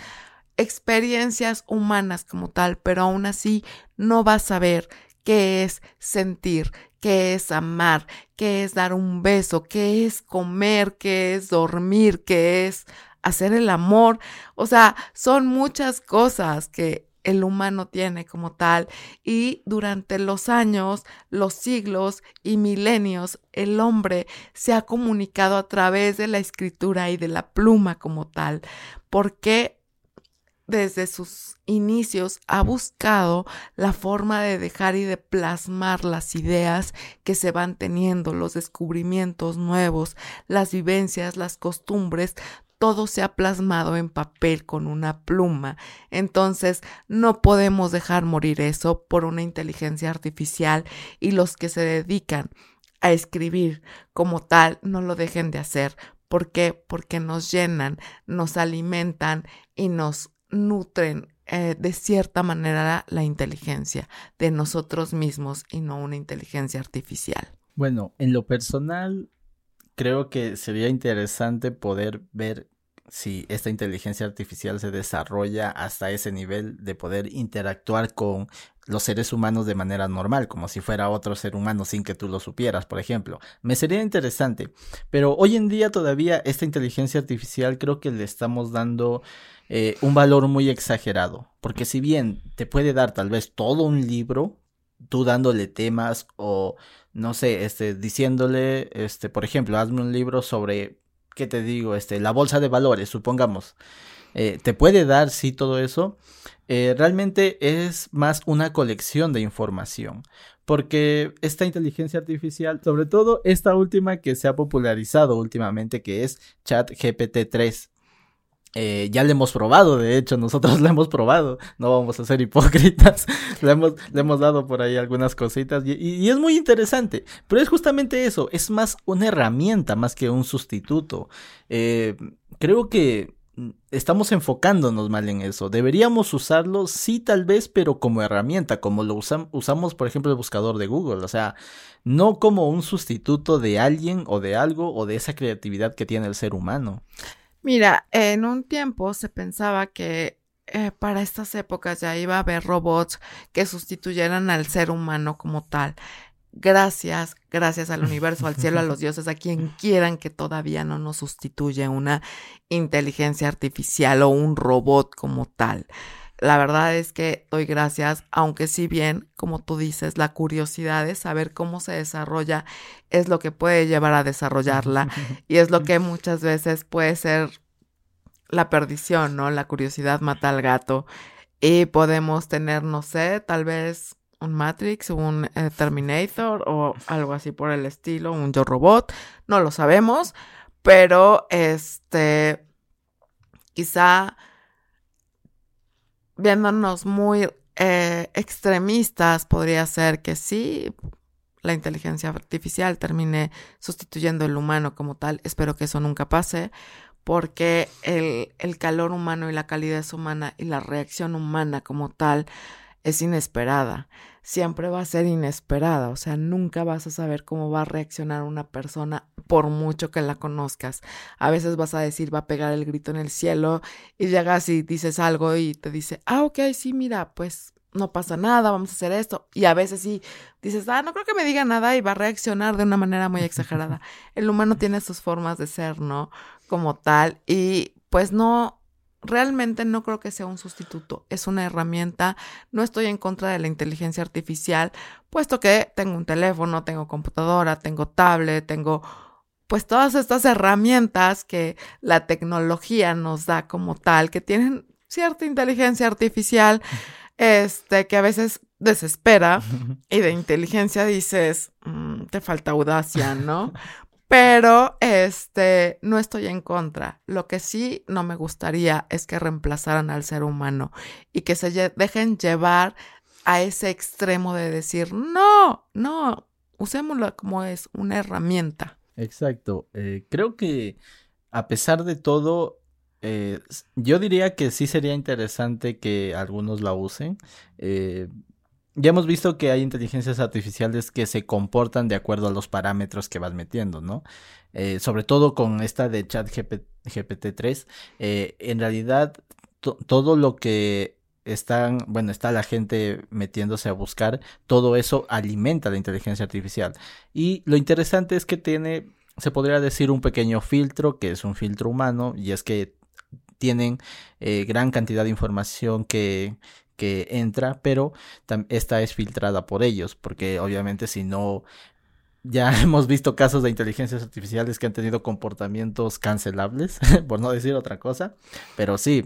experiencias 0.57 1.63
humanas 1.67 2.23
como 2.23 2.49
tal, 2.49 2.77
pero 2.77 3.03
aún 3.03 3.25
así 3.25 3.63
no 3.97 4.23
va 4.23 4.35
a 4.35 4.39
saber 4.39 4.87
qué 5.23 5.63
es 5.63 5.81
sentir, 5.99 6.71
qué 6.99 7.33
es 7.33 7.51
amar, 7.51 8.07
qué 8.35 8.63
es 8.63 8.73
dar 8.73 8.93
un 8.93 9.21
beso, 9.21 9.63
qué 9.63 10.05
es 10.05 10.21
comer, 10.21 10.97
qué 10.97 11.35
es 11.35 11.49
dormir, 11.49 12.23
qué 12.23 12.67
es 12.67 12.85
hacer 13.25 13.51
el 13.53 13.69
amor. 13.69 14.19
O 14.55 14.65
sea, 14.67 14.95
son 15.13 15.47
muchas 15.47 15.99
cosas 15.99 16.69
que 16.69 17.09
el 17.25 17.43
humano 17.43 17.87
tiene 17.87 18.25
como 18.25 18.51
tal 18.51 18.87
y 19.23 19.63
durante 19.65 20.19
los 20.19 20.47
años, 20.47 21.03
los 21.31 21.55
siglos 21.55 22.21
y 22.43 22.57
milenios, 22.57 23.39
el 23.51 23.79
hombre 23.79 24.27
se 24.53 24.73
ha 24.73 24.83
comunicado 24.83 25.57
a 25.57 25.67
través 25.67 26.17
de 26.17 26.27
la 26.27 26.37
escritura 26.37 27.09
y 27.09 27.17
de 27.17 27.27
la 27.27 27.49
pluma 27.49 27.95
como 27.95 28.27
tal. 28.27 28.61
porque 29.09 29.75
desde 30.67 31.05
sus 31.05 31.57
inicios 31.65 32.39
ha 32.47 32.61
buscado 32.61 33.45
la 33.75 33.93
forma 33.93 34.41
de 34.41 34.57
dejar 34.57 34.95
y 34.95 35.03
de 35.03 35.17
plasmar 35.17 36.03
las 36.05 36.35
ideas 36.35 36.93
que 37.23 37.35
se 37.35 37.51
van 37.51 37.75
teniendo, 37.75 38.33
los 38.33 38.53
descubrimientos 38.53 39.57
nuevos, 39.57 40.15
las 40.47 40.71
vivencias, 40.71 41.37
las 41.37 41.57
costumbres, 41.57 42.35
todo 42.77 43.07
se 43.07 43.21
ha 43.21 43.35
plasmado 43.35 43.95
en 43.95 44.09
papel 44.09 44.65
con 44.65 44.87
una 44.87 45.21
pluma. 45.23 45.77
Entonces, 46.11 46.81
no 47.07 47.41
podemos 47.41 47.91
dejar 47.91 48.25
morir 48.25 48.61
eso 48.61 49.05
por 49.07 49.25
una 49.25 49.41
inteligencia 49.41 50.09
artificial 50.09 50.83
y 51.19 51.31
los 51.31 51.55
que 51.55 51.69
se 51.69 51.81
dedican 51.81 52.49
a 53.01 53.11
escribir 53.11 53.81
como 54.13 54.41
tal 54.41 54.79
no 54.81 55.01
lo 55.01 55.15
dejen 55.15 55.51
de 55.51 55.59
hacer. 55.59 55.95
¿Por 56.27 56.51
qué? 56.51 56.73
Porque 56.87 57.19
nos 57.19 57.51
llenan, 57.51 57.97
nos 58.25 58.57
alimentan 58.57 59.45
y 59.75 59.89
nos 59.89 60.31
nutren 60.49 61.27
eh, 61.45 61.75
de 61.77 61.93
cierta 61.93 62.41
manera 62.41 63.05
la 63.07 63.23
inteligencia 63.23 64.09
de 64.39 64.49
nosotros 64.49 65.13
mismos 65.13 65.63
y 65.69 65.81
no 65.81 65.99
una 65.99 66.15
inteligencia 66.15 66.79
artificial. 66.79 67.55
Bueno, 67.75 68.15
en 68.17 68.33
lo 68.33 68.47
personal, 68.47 69.29
creo 69.95 70.29
que 70.29 70.57
sería 70.57 70.89
interesante 70.89 71.71
poder 71.71 72.21
ver 72.31 72.69
si 73.07 73.45
esta 73.49 73.69
inteligencia 73.69 74.25
artificial 74.25 74.79
se 74.79 74.91
desarrolla 74.91 75.69
hasta 75.69 76.09
ese 76.11 76.31
nivel 76.31 76.83
de 76.83 76.95
poder 76.95 77.31
interactuar 77.31 78.13
con 78.13 78.47
los 78.87 79.03
seres 79.03 79.33
humanos 79.33 79.65
de 79.65 79.75
manera 79.75 80.07
normal, 80.07 80.47
como 80.47 80.67
si 80.67 80.79
fuera 80.79 81.09
otro 81.09 81.35
ser 81.35 81.55
humano 81.55 81.85
sin 81.85 82.03
que 82.03 82.15
tú 82.15 82.27
lo 82.27 82.39
supieras, 82.39 82.85
por 82.85 82.99
ejemplo. 82.99 83.39
Me 83.61 83.75
sería 83.75 84.01
interesante, 84.01 84.73
pero 85.09 85.35
hoy 85.35 85.55
en 85.55 85.67
día 85.69 85.91
todavía 85.91 86.37
esta 86.45 86.65
inteligencia 86.65 87.19
artificial 87.19 87.77
creo 87.77 87.99
que 87.99 88.11
le 88.11 88.23
estamos 88.23 88.71
dando 88.71 89.21
eh, 89.69 89.97
un 90.01 90.13
valor 90.13 90.47
muy 90.47 90.69
exagerado, 90.69 91.47
porque 91.61 91.85
si 91.85 91.99
bien 91.99 92.41
te 92.55 92.65
puede 92.65 92.93
dar 92.93 93.11
tal 93.11 93.29
vez 93.29 93.53
todo 93.53 93.83
un 93.83 94.05
libro, 94.05 94.59
tú 95.09 95.23
dándole 95.23 95.67
temas 95.67 96.27
o 96.35 96.75
no 97.15 97.33
sé, 97.33 97.63
este, 97.65 97.95
diciéndole, 97.95 98.89
este, 98.91 99.29
por 99.29 99.45
ejemplo, 99.45 99.77
hazme 99.77 100.01
un 100.01 100.11
libro 100.11 100.41
sobre, 100.41 100.99
¿qué 101.33 101.47
te 101.47 101.63
digo? 101.63 101.95
Este, 101.95 102.19
la 102.19 102.31
bolsa 102.31 102.59
de 102.59 102.67
valores, 102.67 103.09
supongamos. 103.09 103.75
Eh, 104.33 104.59
te 104.61 104.73
puede 104.73 105.05
dar, 105.05 105.29
sí, 105.29 105.53
todo 105.53 105.79
eso. 105.79 106.17
Eh, 106.67 106.93
realmente 106.97 107.57
es 107.61 108.09
más 108.11 108.41
una 108.45 108.73
colección 108.73 109.31
de 109.31 109.39
información. 109.41 110.23
Porque 110.65 111.33
esta 111.41 111.65
inteligencia 111.65 112.19
artificial, 112.19 112.81
sobre 112.83 113.05
todo 113.05 113.39
esta 113.45 113.75
última 113.75 114.17
que 114.17 114.35
se 114.35 114.47
ha 114.49 114.55
popularizado 114.55 115.37
últimamente, 115.37 116.01
que 116.01 116.23
es 116.23 116.41
ChatGPT 116.65 117.49
3, 117.49 117.91
eh, 118.77 119.07
ya 119.09 119.23
le 119.23 119.31
hemos 119.31 119.53
probado, 119.53 119.97
de 119.97 120.17
hecho, 120.17 120.35
nosotros 120.35 120.79
le 120.81 120.89
hemos 120.89 121.07
probado, 121.07 121.57
no 121.77 121.97
vamos 121.97 122.19
a 122.19 122.25
ser 122.25 122.41
hipócritas, 122.41 123.25
le, 123.61 123.71
hemos, 123.71 123.93
le 124.11 124.19
hemos 124.19 124.41
dado 124.41 124.67
por 124.67 124.81
ahí 124.81 124.97
algunas 124.97 125.33
cositas 125.33 125.83
y, 125.85 126.29
es 126.29 126.37
muy 126.37 126.57
interesante, 126.57 127.23
pero 127.47 127.61
es 127.61 127.69
justamente 127.69 128.25
eso, 128.25 128.49
es 128.51 128.69
más 128.69 128.97
una 129.05 129.27
herramienta 129.27 129.95
más 129.95 130.13
que 130.13 130.29
un 130.29 130.43
sustituto. 130.43 131.29
Eh, 131.69 132.17
creo 132.59 132.89
que 132.89 133.33
estamos 133.91 134.33
enfocándonos 134.33 135.09
mal 135.09 135.29
en 135.29 135.41
eso, 135.41 135.69
deberíamos 135.69 136.33
usarlo, 136.33 136.87
sí 136.87 137.21
tal 137.21 137.45
vez, 137.45 137.69
pero 137.69 137.99
como 137.99 138.21
herramienta, 138.21 138.81
como 138.81 139.03
lo 139.03 139.15
usamos, 139.15 139.95
por 139.95 140.07
ejemplo, 140.07 140.31
el 140.31 140.37
buscador 140.37 140.77
de 140.77 140.87
Google, 140.87 141.23
o 141.23 141.27
sea, 141.29 141.55
no 142.03 142.39
como 142.39 142.69
un 142.69 142.83
sustituto 142.83 143.57
de 143.57 143.79
alguien 143.79 144.25
o 144.27 144.41
de 144.41 144.57
algo 144.57 144.93
o 144.93 145.05
de 145.05 145.15
esa 145.15 145.33
creatividad 145.33 145.95
que 145.95 146.05
tiene 146.05 146.27
el 146.27 146.35
ser 146.35 146.53
humano. 146.53 147.03
Mira, 147.65 148.07
en 148.11 148.45
un 148.45 148.63
tiempo 148.63 149.15
se 149.15 149.27
pensaba 149.27 149.87
que 149.87 150.39
eh, 150.67 150.91
para 150.91 151.23
estas 151.23 151.55
épocas 151.55 151.99
ya 151.99 152.15
iba 152.15 152.35
a 152.35 152.39
haber 152.41 152.63
robots 152.63 153.19
que 153.53 153.65
sustituyeran 153.65 154.51
al 154.51 154.67
ser 154.67 154.91
humano 154.91 155.35
como 155.35 155.63
tal. 155.63 155.95
Gracias, 156.51 157.35
gracias 157.49 157.89
al 157.89 158.03
universo, 158.03 158.45
al 158.45 158.55
cielo, 158.55 158.79
a 158.79 158.83
los 158.83 158.99
dioses, 158.99 159.27
a 159.27 159.33
quien 159.33 159.69
quieran 159.79 160.17
que 160.17 160.29
todavía 160.29 160.83
no 160.83 160.99
nos 160.99 161.17
sustituye 161.17 161.87
una 161.89 162.21
inteligencia 162.69 163.47
artificial 163.47 164.21
o 164.21 164.29
un 164.29 164.55
robot 164.55 165.15
como 165.15 165.47
tal. 165.47 165.87
La 166.39 166.57
verdad 166.57 166.95
es 166.95 167.13
que 167.13 167.47
doy 167.49 167.65
gracias, 167.65 168.25
aunque 168.29 168.67
si 168.67 168.87
bien, 168.87 169.29
como 169.35 169.59
tú 169.59 169.77
dices, 169.77 170.17
la 170.17 170.33
curiosidad 170.33 171.05
de 171.05 171.15
saber 171.15 171.53
cómo 171.53 171.79
se 171.79 171.93
desarrolla 171.93 172.65
es 173.09 173.29
lo 173.29 173.39
que 173.39 173.51
puede 173.51 173.87
llevar 173.87 174.13
a 174.13 174.23
desarrollarla 174.23 175.07
y 175.47 175.57
es 175.57 175.69
lo 175.71 175.83
que 175.83 175.99
muchas 175.99 176.41
veces 176.41 176.83
puede 176.83 177.15
ser 177.15 177.61
la 178.49 178.69
perdición, 178.69 179.35
¿no? 179.35 179.49
La 179.49 179.67
curiosidad 179.67 180.21
mata 180.21 180.49
al 180.49 180.61
gato 180.61 181.05
y 181.61 181.85
podemos 181.85 182.47
tener, 182.47 182.83
no 182.83 183.01
sé, 183.01 183.39
tal 183.39 183.65
vez 183.65 184.17
un 184.39 184.53
Matrix, 184.53 185.09
un 185.09 185.49
eh, 185.55 185.69
Terminator 185.75 186.63
o 186.67 186.95
algo 187.07 187.33
así 187.33 187.51
por 187.51 187.71
el 187.71 187.85
estilo, 187.85 188.33
un 188.33 188.51
Yo 188.53 188.63
Robot, 188.63 189.13
no 189.47 189.59
lo 189.61 189.71
sabemos, 189.71 190.35
pero 190.81 191.47
este, 191.49 192.65
quizá 193.73 194.37
viéndonos 196.37 197.05
muy 197.05 197.49
eh, 197.75 198.29
extremistas, 198.33 199.45
podría 199.45 199.85
ser 199.85 200.21
que 200.21 200.35
sí, 200.35 200.93
la 201.61 201.73
inteligencia 201.73 202.29
artificial 202.29 202.97
termine 202.97 203.51
sustituyendo 203.79 204.45
el 204.45 204.55
humano 204.55 204.95
como 204.95 205.15
tal. 205.15 205.41
Espero 205.43 205.75
que 205.75 205.85
eso 205.85 205.99
nunca 205.99 206.29
pase, 206.29 206.71
porque 207.23 207.89
el, 208.03 208.53
el 208.59 208.77
calor 208.77 209.11
humano 209.11 209.49
y 209.49 209.53
la 209.53 209.67
calidez 209.67 210.13
humana 210.13 210.53
y 210.57 210.65
la 210.65 210.79
reacción 210.79 211.35
humana 211.35 211.81
como 211.81 212.09
tal 212.09 212.45
es 213.03 213.21
inesperada. 213.21 214.07
Siempre 214.41 214.89
va 214.89 214.99
a 214.99 215.05
ser 215.05 215.25
inesperada, 215.25 216.09
o 216.09 216.15
sea, 216.15 216.37
nunca 216.37 216.83
vas 216.83 217.07
a 217.07 217.11
saber 217.11 217.45
cómo 217.45 217.71
va 217.71 217.81
a 217.81 217.85
reaccionar 217.85 218.43
una 218.43 218.67
persona 218.67 219.25
por 219.47 219.67
mucho 219.67 220.11
que 220.11 220.21
la 220.21 220.35
conozcas. 220.35 221.01
A 221.37 221.51
veces 221.51 221.75
vas 221.75 221.93
a 221.93 221.99
decir, 221.99 222.33
va 222.33 222.39
a 222.39 222.47
pegar 222.47 222.73
el 222.73 222.85
grito 222.85 223.11
en 223.11 223.17
el 223.17 223.29
cielo 223.29 223.81
y 224.17 224.27
llegas 224.27 224.69
y 224.69 224.81
dices 224.81 225.19
algo 225.19 225.55
y 225.55 225.73
te 225.73 225.91
dice, 225.91 226.21
ah, 226.25 226.43
ok, 226.43 226.59
sí, 226.73 226.93
mira, 226.93 227.33
pues 227.33 227.73
no 227.95 228.11
pasa 228.11 228.37
nada, 228.37 228.71
vamos 228.71 228.89
a 228.89 228.93
hacer 228.93 229.11
esto. 229.11 229.47
Y 229.53 229.65
a 229.65 229.73
veces 229.73 230.01
sí 230.01 230.21
dices, 230.61 230.87
ah, 230.89 231.01
no 231.01 231.13
creo 231.13 231.25
que 231.25 231.33
me 231.33 231.45
diga 231.45 231.65
nada 231.65 231.95
y 231.95 232.01
va 232.01 232.11
a 232.11 232.15
reaccionar 232.15 232.77
de 232.77 232.83
una 232.83 232.97
manera 232.97 233.29
muy 233.29 233.41
exagerada. 233.41 234.01
El 234.35 234.49
humano 234.49 234.75
tiene 234.77 235.01
sus 235.01 235.21
formas 235.21 235.57
de 235.57 235.67
ser, 235.67 235.99
¿no? 235.99 236.29
Como 236.67 236.95
tal. 236.95 237.41
Y 237.45 237.93
pues 238.09 238.31
no, 238.31 238.81
realmente 239.21 239.85
no 239.85 240.03
creo 240.03 240.19
que 240.19 240.31
sea 240.31 240.45
un 240.45 240.57
sustituto, 240.57 241.25
es 241.29 241.47
una 241.47 241.65
herramienta. 241.65 242.37
No 242.71 242.83
estoy 242.83 243.07
en 243.07 243.17
contra 243.17 243.49
de 243.49 243.59
la 243.59 243.67
inteligencia 243.67 244.21
artificial, 244.23 244.91
puesto 245.29 245.59
que 245.59 245.91
tengo 245.95 246.15
un 246.15 246.25
teléfono, 246.25 246.83
tengo 246.83 247.07
computadora, 247.07 247.79
tengo 247.79 248.07
tablet, 248.07 248.65
tengo 248.65 249.01
pues 249.67 249.85
todas 249.85 250.15
estas 250.15 250.45
herramientas 250.45 251.43
que 251.43 251.77
la 252.01 252.27
tecnología 252.27 253.15
nos 253.15 253.45
da 253.45 253.67
como 253.67 253.95
tal, 253.95 254.29
que 254.29 254.41
tienen 254.41 254.85
cierta 255.07 255.45
inteligencia 255.45 256.07
artificial, 256.07 256.81
este, 257.37 258.07
que 258.07 258.17
a 258.17 258.21
veces 258.21 258.61
desespera 258.79 259.61
y 260.09 260.19
de 260.19 260.31
inteligencia 260.31 261.05
dices, 261.05 261.71
mm, 261.85 262.25
te 262.25 262.41
falta 262.41 262.71
audacia, 262.71 263.35
¿no? 263.35 263.73
Pero, 264.27 264.97
este, 265.01 265.99
no 266.01 266.17
estoy 266.17 266.47
en 266.47 266.61
contra. 266.61 267.21
Lo 267.27 267.47
que 267.47 267.59
sí 267.59 268.03
no 268.07 268.23
me 268.23 268.35
gustaría 268.35 269.05
es 269.09 269.27
que 269.27 269.37
reemplazaran 269.37 270.09
al 270.09 270.23
ser 270.23 270.43
humano 270.43 270.91
y 271.31 271.41
que 271.41 271.55
se 271.55 271.91
dejen 271.95 272.37
llevar 272.37 272.95
a 273.45 273.61
ese 273.61 273.91
extremo 273.91 274.55
de 274.55 274.71
decir, 274.71 275.13
no, 275.13 275.87
no, 275.93 276.47
usémoslo 276.77 277.35
como 277.35 277.63
es 277.63 277.87
una 277.93 278.17
herramienta. 278.17 278.97
Exacto. 279.17 279.87
Eh, 279.93 280.25
creo 280.29 280.55
que 280.55 280.97
a 281.51 281.67
pesar 281.67 282.03
de 282.03 282.15
todo, 282.15 282.81
eh, 283.21 283.59
yo 283.95 284.19
diría 284.19 284.55
que 284.55 284.71
sí 284.71 284.87
sería 284.87 285.13
interesante 285.13 285.99
que 285.99 286.35
algunos 286.35 286.81
la 286.81 286.93
usen. 286.93 287.37
Eh, 287.77 288.27
ya 288.95 289.09
hemos 289.09 289.27
visto 289.27 289.57
que 289.57 289.71
hay 289.71 289.81
inteligencias 289.81 290.39
artificiales 290.39 291.11
que 291.11 291.25
se 291.27 291.45
comportan 291.45 292.07
de 292.07 292.15
acuerdo 292.15 292.47
a 292.47 292.51
los 292.51 292.67
parámetros 292.69 293.29
que 293.29 293.39
vas 293.39 293.53
metiendo, 293.53 294.01
¿no? 294.01 294.23
Sobre 294.99 295.23
todo 295.23 295.55
con 295.55 295.81
esta 295.81 296.09
de 296.09 296.27
chat 296.27 296.49
GPT-3, 296.49 297.87
eh, 298.19 298.55
en 298.59 298.79
realidad 298.79 299.33
todo 299.81 300.35
lo 300.35 300.55
que 300.55 301.14
están, 301.45 301.99
bueno, 302.07 302.31
está 302.31 302.51
la 302.51 302.63
gente 302.63 303.21
metiéndose 303.29 303.89
a 303.89 303.93
buscar, 303.93 304.41
todo 304.67 304.95
eso 304.95 305.25
alimenta 305.29 305.89
la 305.89 305.97
inteligencia 305.97 306.43
artificial. 306.43 306.93
Y 307.33 307.63
lo 307.65 307.77
interesante 307.77 308.35
es 308.35 308.45
que 308.45 308.57
tiene, 308.57 309.07
se 309.37 309.51
podría 309.51 309.79
decir, 309.79 310.11
un 310.11 310.21
pequeño 310.21 310.61
filtro, 310.61 311.19
que 311.19 311.31
es 311.31 311.43
un 311.45 311.55
filtro 311.55 311.89
humano, 311.89 312.33
y 312.35 312.51
es 312.51 312.63
que 312.63 312.95
tienen 313.57 313.99
eh, 314.39 314.65
gran 314.67 314.91
cantidad 314.91 315.23
de 315.23 315.29
información 315.29 316.03
que, 316.03 316.55
que 316.95 317.27
entra, 317.31 317.79
pero 317.81 318.13
esta 318.69 319.01
es 319.01 319.13
filtrada 319.13 319.65
por 319.65 319.83
ellos, 319.83 320.15
porque 320.15 320.59
obviamente 320.59 321.07
si 321.07 321.23
no, 321.23 321.63
ya 322.43 322.71
hemos 322.81 323.07
visto 323.07 323.35
casos 323.35 323.63
de 323.63 323.69
inteligencias 323.69 324.23
artificiales 324.23 324.79
que 324.79 324.87
han 324.87 324.93
tenido 324.93 325.23
comportamientos 325.23 326.19
cancelables, 326.19 326.99
por 327.27 327.39
no 327.39 327.51
decir 327.51 327.75
otra 327.75 327.99
cosa, 327.99 328.35
pero 328.75 328.97
sí, 328.97 329.25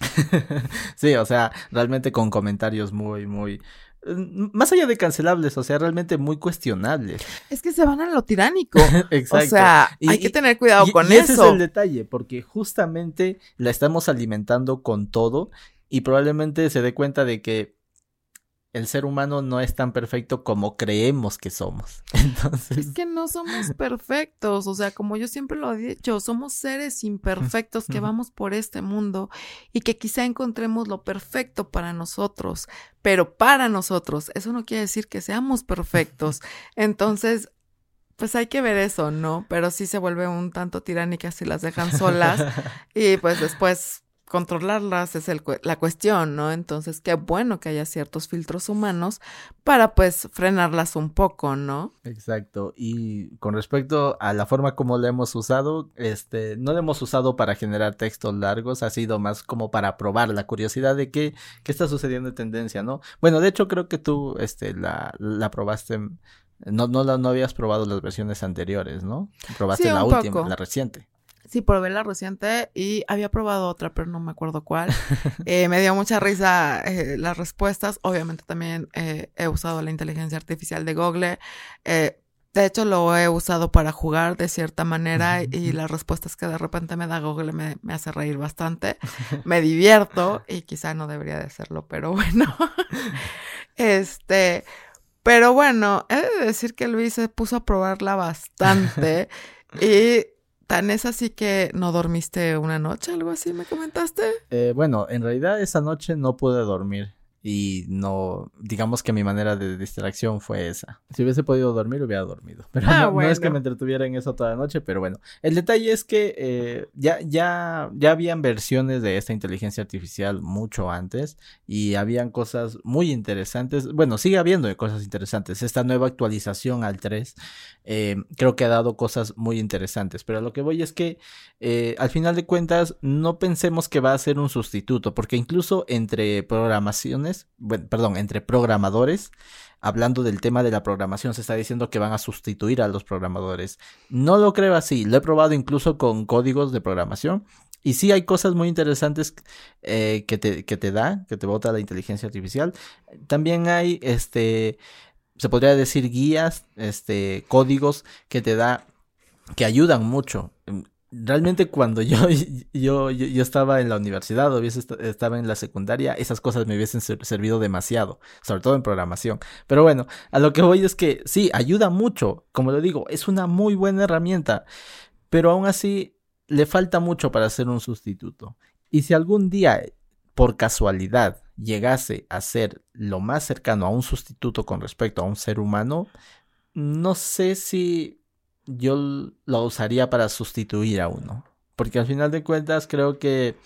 sí, 0.96 1.14
o 1.14 1.26
sea, 1.26 1.52
realmente 1.70 2.12
con 2.12 2.30
comentarios 2.30 2.92
muy, 2.92 3.26
muy, 3.26 3.60
mm, 4.06 4.50
más 4.52 4.72
allá 4.72 4.86
de 4.86 4.96
cancelables, 4.96 5.56
o 5.58 5.62
sea, 5.62 5.78
realmente 5.78 6.18
muy 6.18 6.38
cuestionables. 6.38 7.22
Es 7.50 7.62
que 7.62 7.72
se 7.72 7.84
van 7.84 8.00
a 8.00 8.10
lo 8.10 8.22
tiránico. 8.22 8.78
Exacto. 9.10 9.46
O 9.46 9.48
sea, 9.48 9.98
hay 10.06 10.18
que 10.18 10.30
tener 10.30 10.58
cuidado 10.58 10.86
con 10.92 11.06
eso. 11.12 11.22
Ese 11.22 11.32
es 11.32 11.38
el 11.38 11.58
detalle, 11.58 12.04
porque 12.04 12.42
justamente 12.42 13.38
la 13.56 13.70
estamos 13.70 14.08
alimentando 14.08 14.82
con 14.82 15.10
todo 15.10 15.50
y 15.88 16.02
probablemente 16.02 16.70
se 16.70 16.82
dé 16.82 16.94
cuenta 16.94 17.24
de 17.24 17.42
que 17.42 17.79
el 18.72 18.86
ser 18.86 19.04
humano 19.04 19.42
no 19.42 19.60
es 19.60 19.74
tan 19.74 19.92
perfecto 19.92 20.44
como 20.44 20.76
creemos 20.76 21.38
que 21.38 21.50
somos. 21.50 22.04
Entonces... 22.12 22.78
Es 22.78 22.92
que 22.92 23.04
no 23.04 23.26
somos 23.26 23.72
perfectos, 23.76 24.66
o 24.66 24.74
sea, 24.74 24.92
como 24.92 25.16
yo 25.16 25.26
siempre 25.26 25.58
lo 25.58 25.72
he 25.72 25.78
dicho, 25.78 26.20
somos 26.20 26.52
seres 26.52 27.02
imperfectos 27.02 27.86
que 27.86 28.00
vamos 28.00 28.30
por 28.30 28.54
este 28.54 28.80
mundo 28.80 29.28
y 29.72 29.80
que 29.80 29.98
quizá 29.98 30.24
encontremos 30.24 30.86
lo 30.86 31.02
perfecto 31.02 31.70
para 31.70 31.92
nosotros, 31.92 32.68
pero 33.02 33.36
para 33.36 33.68
nosotros, 33.68 34.30
eso 34.34 34.52
no 34.52 34.64
quiere 34.64 34.82
decir 34.82 35.08
que 35.08 35.20
seamos 35.20 35.64
perfectos. 35.64 36.40
Entonces, 36.76 37.50
pues 38.14 38.36
hay 38.36 38.46
que 38.46 38.60
ver 38.60 38.76
eso, 38.76 39.10
¿no? 39.10 39.46
Pero 39.48 39.70
sí 39.70 39.86
se 39.86 39.98
vuelve 39.98 40.28
un 40.28 40.52
tanto 40.52 40.82
tiránica 40.82 41.32
si 41.32 41.44
las 41.44 41.62
dejan 41.62 41.96
solas 41.96 42.44
y 42.94 43.16
pues 43.16 43.40
después 43.40 44.04
controlarlas 44.30 45.16
es 45.16 45.28
el, 45.28 45.42
la 45.64 45.76
cuestión, 45.80 46.36
¿no? 46.36 46.52
Entonces, 46.52 47.00
qué 47.00 47.14
bueno 47.14 47.58
que 47.58 47.68
haya 47.68 47.84
ciertos 47.84 48.28
filtros 48.28 48.68
humanos 48.68 49.20
para 49.64 49.96
pues 49.96 50.28
frenarlas 50.32 50.94
un 50.94 51.10
poco, 51.10 51.56
¿no? 51.56 51.94
Exacto. 52.04 52.72
Y 52.76 53.36
con 53.38 53.54
respecto 53.54 54.16
a 54.20 54.32
la 54.32 54.46
forma 54.46 54.76
como 54.76 54.98
lo 54.98 55.08
hemos 55.08 55.34
usado, 55.34 55.90
este, 55.96 56.56
no 56.56 56.72
lo 56.72 56.78
hemos 56.78 57.02
usado 57.02 57.34
para 57.34 57.56
generar 57.56 57.96
textos 57.96 58.32
largos, 58.32 58.84
ha 58.84 58.90
sido 58.90 59.18
más 59.18 59.42
como 59.42 59.72
para 59.72 59.96
probar 59.96 60.28
la 60.28 60.46
curiosidad 60.46 60.94
de 60.94 61.10
qué, 61.10 61.34
qué 61.64 61.72
está 61.72 61.88
sucediendo 61.88 62.28
en 62.28 62.36
tendencia, 62.36 62.84
¿no? 62.84 63.00
Bueno, 63.20 63.40
de 63.40 63.48
hecho 63.48 63.66
creo 63.66 63.88
que 63.88 63.98
tú, 63.98 64.36
este, 64.38 64.74
la, 64.74 65.12
la 65.18 65.50
probaste 65.50 65.98
no, 66.66 66.86
no, 66.86 67.04
no 67.18 67.28
habías 67.28 67.52
probado 67.52 67.84
las 67.84 68.00
versiones 68.00 68.44
anteriores, 68.44 69.02
¿no? 69.02 69.28
Probaste 69.58 69.92
la 69.92 70.04
última, 70.04 70.48
la 70.48 70.54
reciente. 70.54 71.08
Sí, 71.50 71.62
probé 71.62 71.90
la 71.90 72.04
reciente 72.04 72.70
y 72.74 73.02
había 73.08 73.28
probado 73.28 73.66
otra, 73.66 73.92
pero 73.92 74.06
no 74.06 74.20
me 74.20 74.30
acuerdo 74.30 74.62
cuál. 74.62 74.90
Eh, 75.46 75.68
me 75.68 75.80
dio 75.80 75.94
mucha 75.94 76.20
risa 76.20 76.80
eh, 76.82 77.16
las 77.18 77.36
respuestas. 77.36 77.98
Obviamente 78.02 78.44
también 78.46 78.88
eh, 78.92 79.32
he 79.34 79.48
usado 79.48 79.82
la 79.82 79.90
inteligencia 79.90 80.36
artificial 80.36 80.84
de 80.84 80.94
Google. 80.94 81.38
de 81.84 82.64
hecho, 82.66 82.84
lo 82.84 83.16
he 83.16 83.28
usado 83.28 83.72
para 83.72 83.90
jugar 83.90 84.36
de 84.36 84.48
cierta 84.48 84.84
manera 84.84 85.42
y 85.42 85.72
las 85.72 85.90
respuestas 85.90 86.36
que 86.36 86.46
de 86.46 86.58
repente 86.58 86.96
me 86.96 87.06
da 87.08 87.18
Google 87.18 87.52
me, 87.52 87.76
me 87.82 87.94
hace 87.94 88.12
reír 88.12 88.36
bastante. 88.36 88.98
Me 89.44 89.60
divierto 89.60 90.44
y 90.46 90.62
quizá 90.62 90.94
no 90.94 91.08
debería 91.08 91.38
de 91.38 91.46
hacerlo, 91.46 91.86
pero 91.88 92.12
bueno. 92.12 92.54
este, 93.76 94.64
pero 95.24 95.52
bueno, 95.52 96.06
he 96.08 96.38
de 96.38 96.46
decir 96.46 96.74
que 96.74 96.86
Luis 96.86 97.14
se 97.14 97.28
puso 97.28 97.56
a 97.56 97.64
probarla 97.64 98.14
bastante 98.14 99.28
y 99.80 100.26
Tan 100.70 100.88
es 100.88 101.04
así 101.04 101.30
que 101.30 101.72
no 101.74 101.90
dormiste 101.90 102.56
una 102.56 102.78
noche, 102.78 103.10
algo 103.10 103.30
así 103.30 103.52
me 103.52 103.64
comentaste. 103.64 104.22
Eh, 104.50 104.72
bueno, 104.72 105.08
en 105.10 105.20
realidad 105.20 105.60
esa 105.60 105.80
noche 105.80 106.14
no 106.14 106.36
pude 106.36 106.60
dormir 106.60 107.12
y 107.42 107.86
no, 107.88 108.52
digamos 108.60 109.02
que 109.02 109.12
mi 109.12 109.24
manera 109.24 109.56
de 109.56 109.78
distracción 109.78 110.40
fue 110.40 110.68
esa. 110.68 111.00
Si 111.10 111.22
hubiese 111.22 111.42
podido 111.42 111.72
dormir, 111.72 112.02
hubiera 112.02 112.22
dormido. 112.22 112.66
Pero 112.70 112.86
ah, 112.90 113.10
no, 113.12 113.22
es 113.22 113.40
que 113.40 113.48
me 113.48 113.58
entretuviera 113.58 114.06
en 114.06 114.14
eso 114.14 114.34
toda 114.34 114.50
la 114.50 114.56
noche, 114.56 114.80
pero 114.80 115.00
bueno. 115.00 115.18
El 115.42 115.54
detalle 115.54 115.90
es 115.90 116.04
que 116.04 116.34
eh, 116.36 116.88
ya, 116.94 117.20
ya, 117.20 117.90
ya 117.94 118.10
habían 118.10 118.42
versiones 118.42 119.00
de 119.00 119.16
esta 119.16 119.32
inteligencia 119.32 119.82
artificial 119.82 120.42
mucho 120.42 120.90
antes 120.90 121.38
y 121.66 121.94
habían 121.94 122.30
cosas 122.30 122.78
muy 122.84 123.10
interesantes. 123.10 123.90
Bueno, 123.90 124.18
sigue 124.18 124.36
habiendo 124.36 124.74
cosas 124.76 125.02
interesantes. 125.02 125.62
Esta 125.62 125.82
nueva 125.82 126.08
actualización 126.08 126.84
al 126.84 127.00
3 127.00 127.34
eh, 127.84 128.16
creo 128.36 128.54
que 128.54 128.64
ha 128.64 128.68
dado 128.68 128.96
cosas 128.96 129.34
muy 129.36 129.58
interesantes, 129.58 130.24
pero 130.24 130.40
lo 130.40 130.52
que 130.52 130.62
voy 130.62 130.82
es 130.82 130.92
que 130.92 131.18
eh, 131.60 131.94
al 131.98 132.10
final 132.10 132.34
de 132.36 132.46
cuentas 132.46 132.96
no 133.02 133.38
pensemos 133.38 133.88
que 133.88 134.00
va 134.00 134.14
a 134.14 134.18
ser 134.18 134.38
un 134.38 134.48
sustituto, 134.48 135.14
porque 135.14 135.36
incluso 135.36 135.84
entre 135.88 136.42
programaciones, 136.42 137.29
perdón, 137.88 138.16
entre 138.16 138.40
programadores, 138.40 139.30
hablando 139.80 140.22
del 140.22 140.40
tema 140.40 140.62
de 140.62 140.70
la 140.70 140.82
programación, 140.82 141.34
se 141.34 141.40
está 141.40 141.54
diciendo 141.54 141.90
que 141.90 141.98
van 141.98 142.12
a 142.12 142.18
sustituir 142.18 142.82
a 142.82 142.88
los 142.88 143.04
programadores. 143.04 143.78
No 144.08 144.38
lo 144.38 144.52
creo 144.52 144.74
así, 144.74 145.04
lo 145.04 145.16
he 145.16 145.20
probado 145.20 145.54
incluso 145.54 145.98
con 145.98 146.26
códigos 146.26 146.72
de 146.72 146.80
programación. 146.80 147.44
Y 147.82 147.94
sí 147.94 148.12
hay 148.12 148.22
cosas 148.22 148.54
muy 148.54 148.68
interesantes 148.68 149.34
eh, 149.82 150.24
que, 150.28 150.36
te, 150.36 150.64
que 150.64 150.76
te 150.76 150.92
da, 150.92 151.24
que 151.28 151.36
te 151.38 151.46
bota 151.46 151.72
la 151.72 151.80
inteligencia 151.80 152.26
artificial. 152.26 152.74
También 153.26 153.68
hay, 153.68 153.98
este, 154.02 154.78
se 155.36 155.48
podría 155.48 155.74
decir 155.74 156.10
guías, 156.10 156.66
este, 156.76 157.46
códigos 157.48 158.04
que 158.28 158.42
te 158.42 158.54
da, 158.54 158.86
que 159.56 159.64
ayudan 159.64 160.04
mucho 160.04 160.52
realmente 161.10 161.68
cuando 161.68 162.02
yo, 162.02 162.28
yo, 162.72 163.10
yo, 163.10 163.42
estaba 163.42 163.80
en 163.80 163.88
la 163.88 163.96
universidad 163.96 164.54
o 164.54 164.62
estaba 164.62 165.38
en 165.38 165.48
la 165.48 165.56
secundaria, 165.56 166.12
esas 166.14 166.40
cosas 166.40 166.66
me 166.66 166.76
hubiesen 166.76 167.00
servido 167.00 167.58
demasiado, 167.58 168.20
sobre 168.42 168.60
todo 168.60 168.74
en 168.74 168.82
programación. 168.82 169.40
Pero 169.66 169.82
bueno, 169.82 170.06
a 170.30 170.38
lo 170.38 170.52
que 170.52 170.62
voy 170.62 170.84
es 170.84 170.94
que 170.94 171.22
sí, 171.24 171.50
ayuda 171.52 171.90
mucho, 171.90 172.46
como 172.52 172.72
lo 172.72 172.80
digo, 172.80 173.06
es 173.08 173.28
una 173.28 173.46
muy 173.46 173.74
buena 173.74 174.04
herramienta, 174.04 174.64
pero 175.28 175.50
aún 175.50 175.66
así 175.66 176.16
le 176.46 176.66
falta 176.66 177.00
mucho 177.00 177.30
para 177.30 177.50
ser 177.50 177.68
un 177.68 177.80
sustituto. 177.80 178.56
Y 178.90 179.02
si 179.02 179.14
algún 179.14 179.50
día, 179.50 179.82
por 180.34 180.56
casualidad, 180.56 181.42
llegase 181.56 182.26
a 182.28 182.40
ser 182.40 182.82
lo 182.92 183.20
más 183.20 183.44
cercano 183.44 183.86
a 183.86 183.90
un 183.90 184.02
sustituto 184.02 184.66
con 184.66 184.80
respecto 184.80 185.22
a 185.22 185.24
un 185.24 185.36
ser 185.36 185.60
humano, 185.60 186.08
no 186.74 187.14
sé 187.14 187.54
si 187.54 188.19
yo 188.76 189.32
lo 189.46 189.64
usaría 189.64 190.10
para 190.10 190.28
sustituir 190.28 191.00
a 191.00 191.08
uno. 191.08 191.44
Porque 191.76 191.98
al 191.98 192.06
final 192.06 192.30
de 192.30 192.44
cuentas 192.44 192.86
creo 192.86 193.18
que 193.18 193.56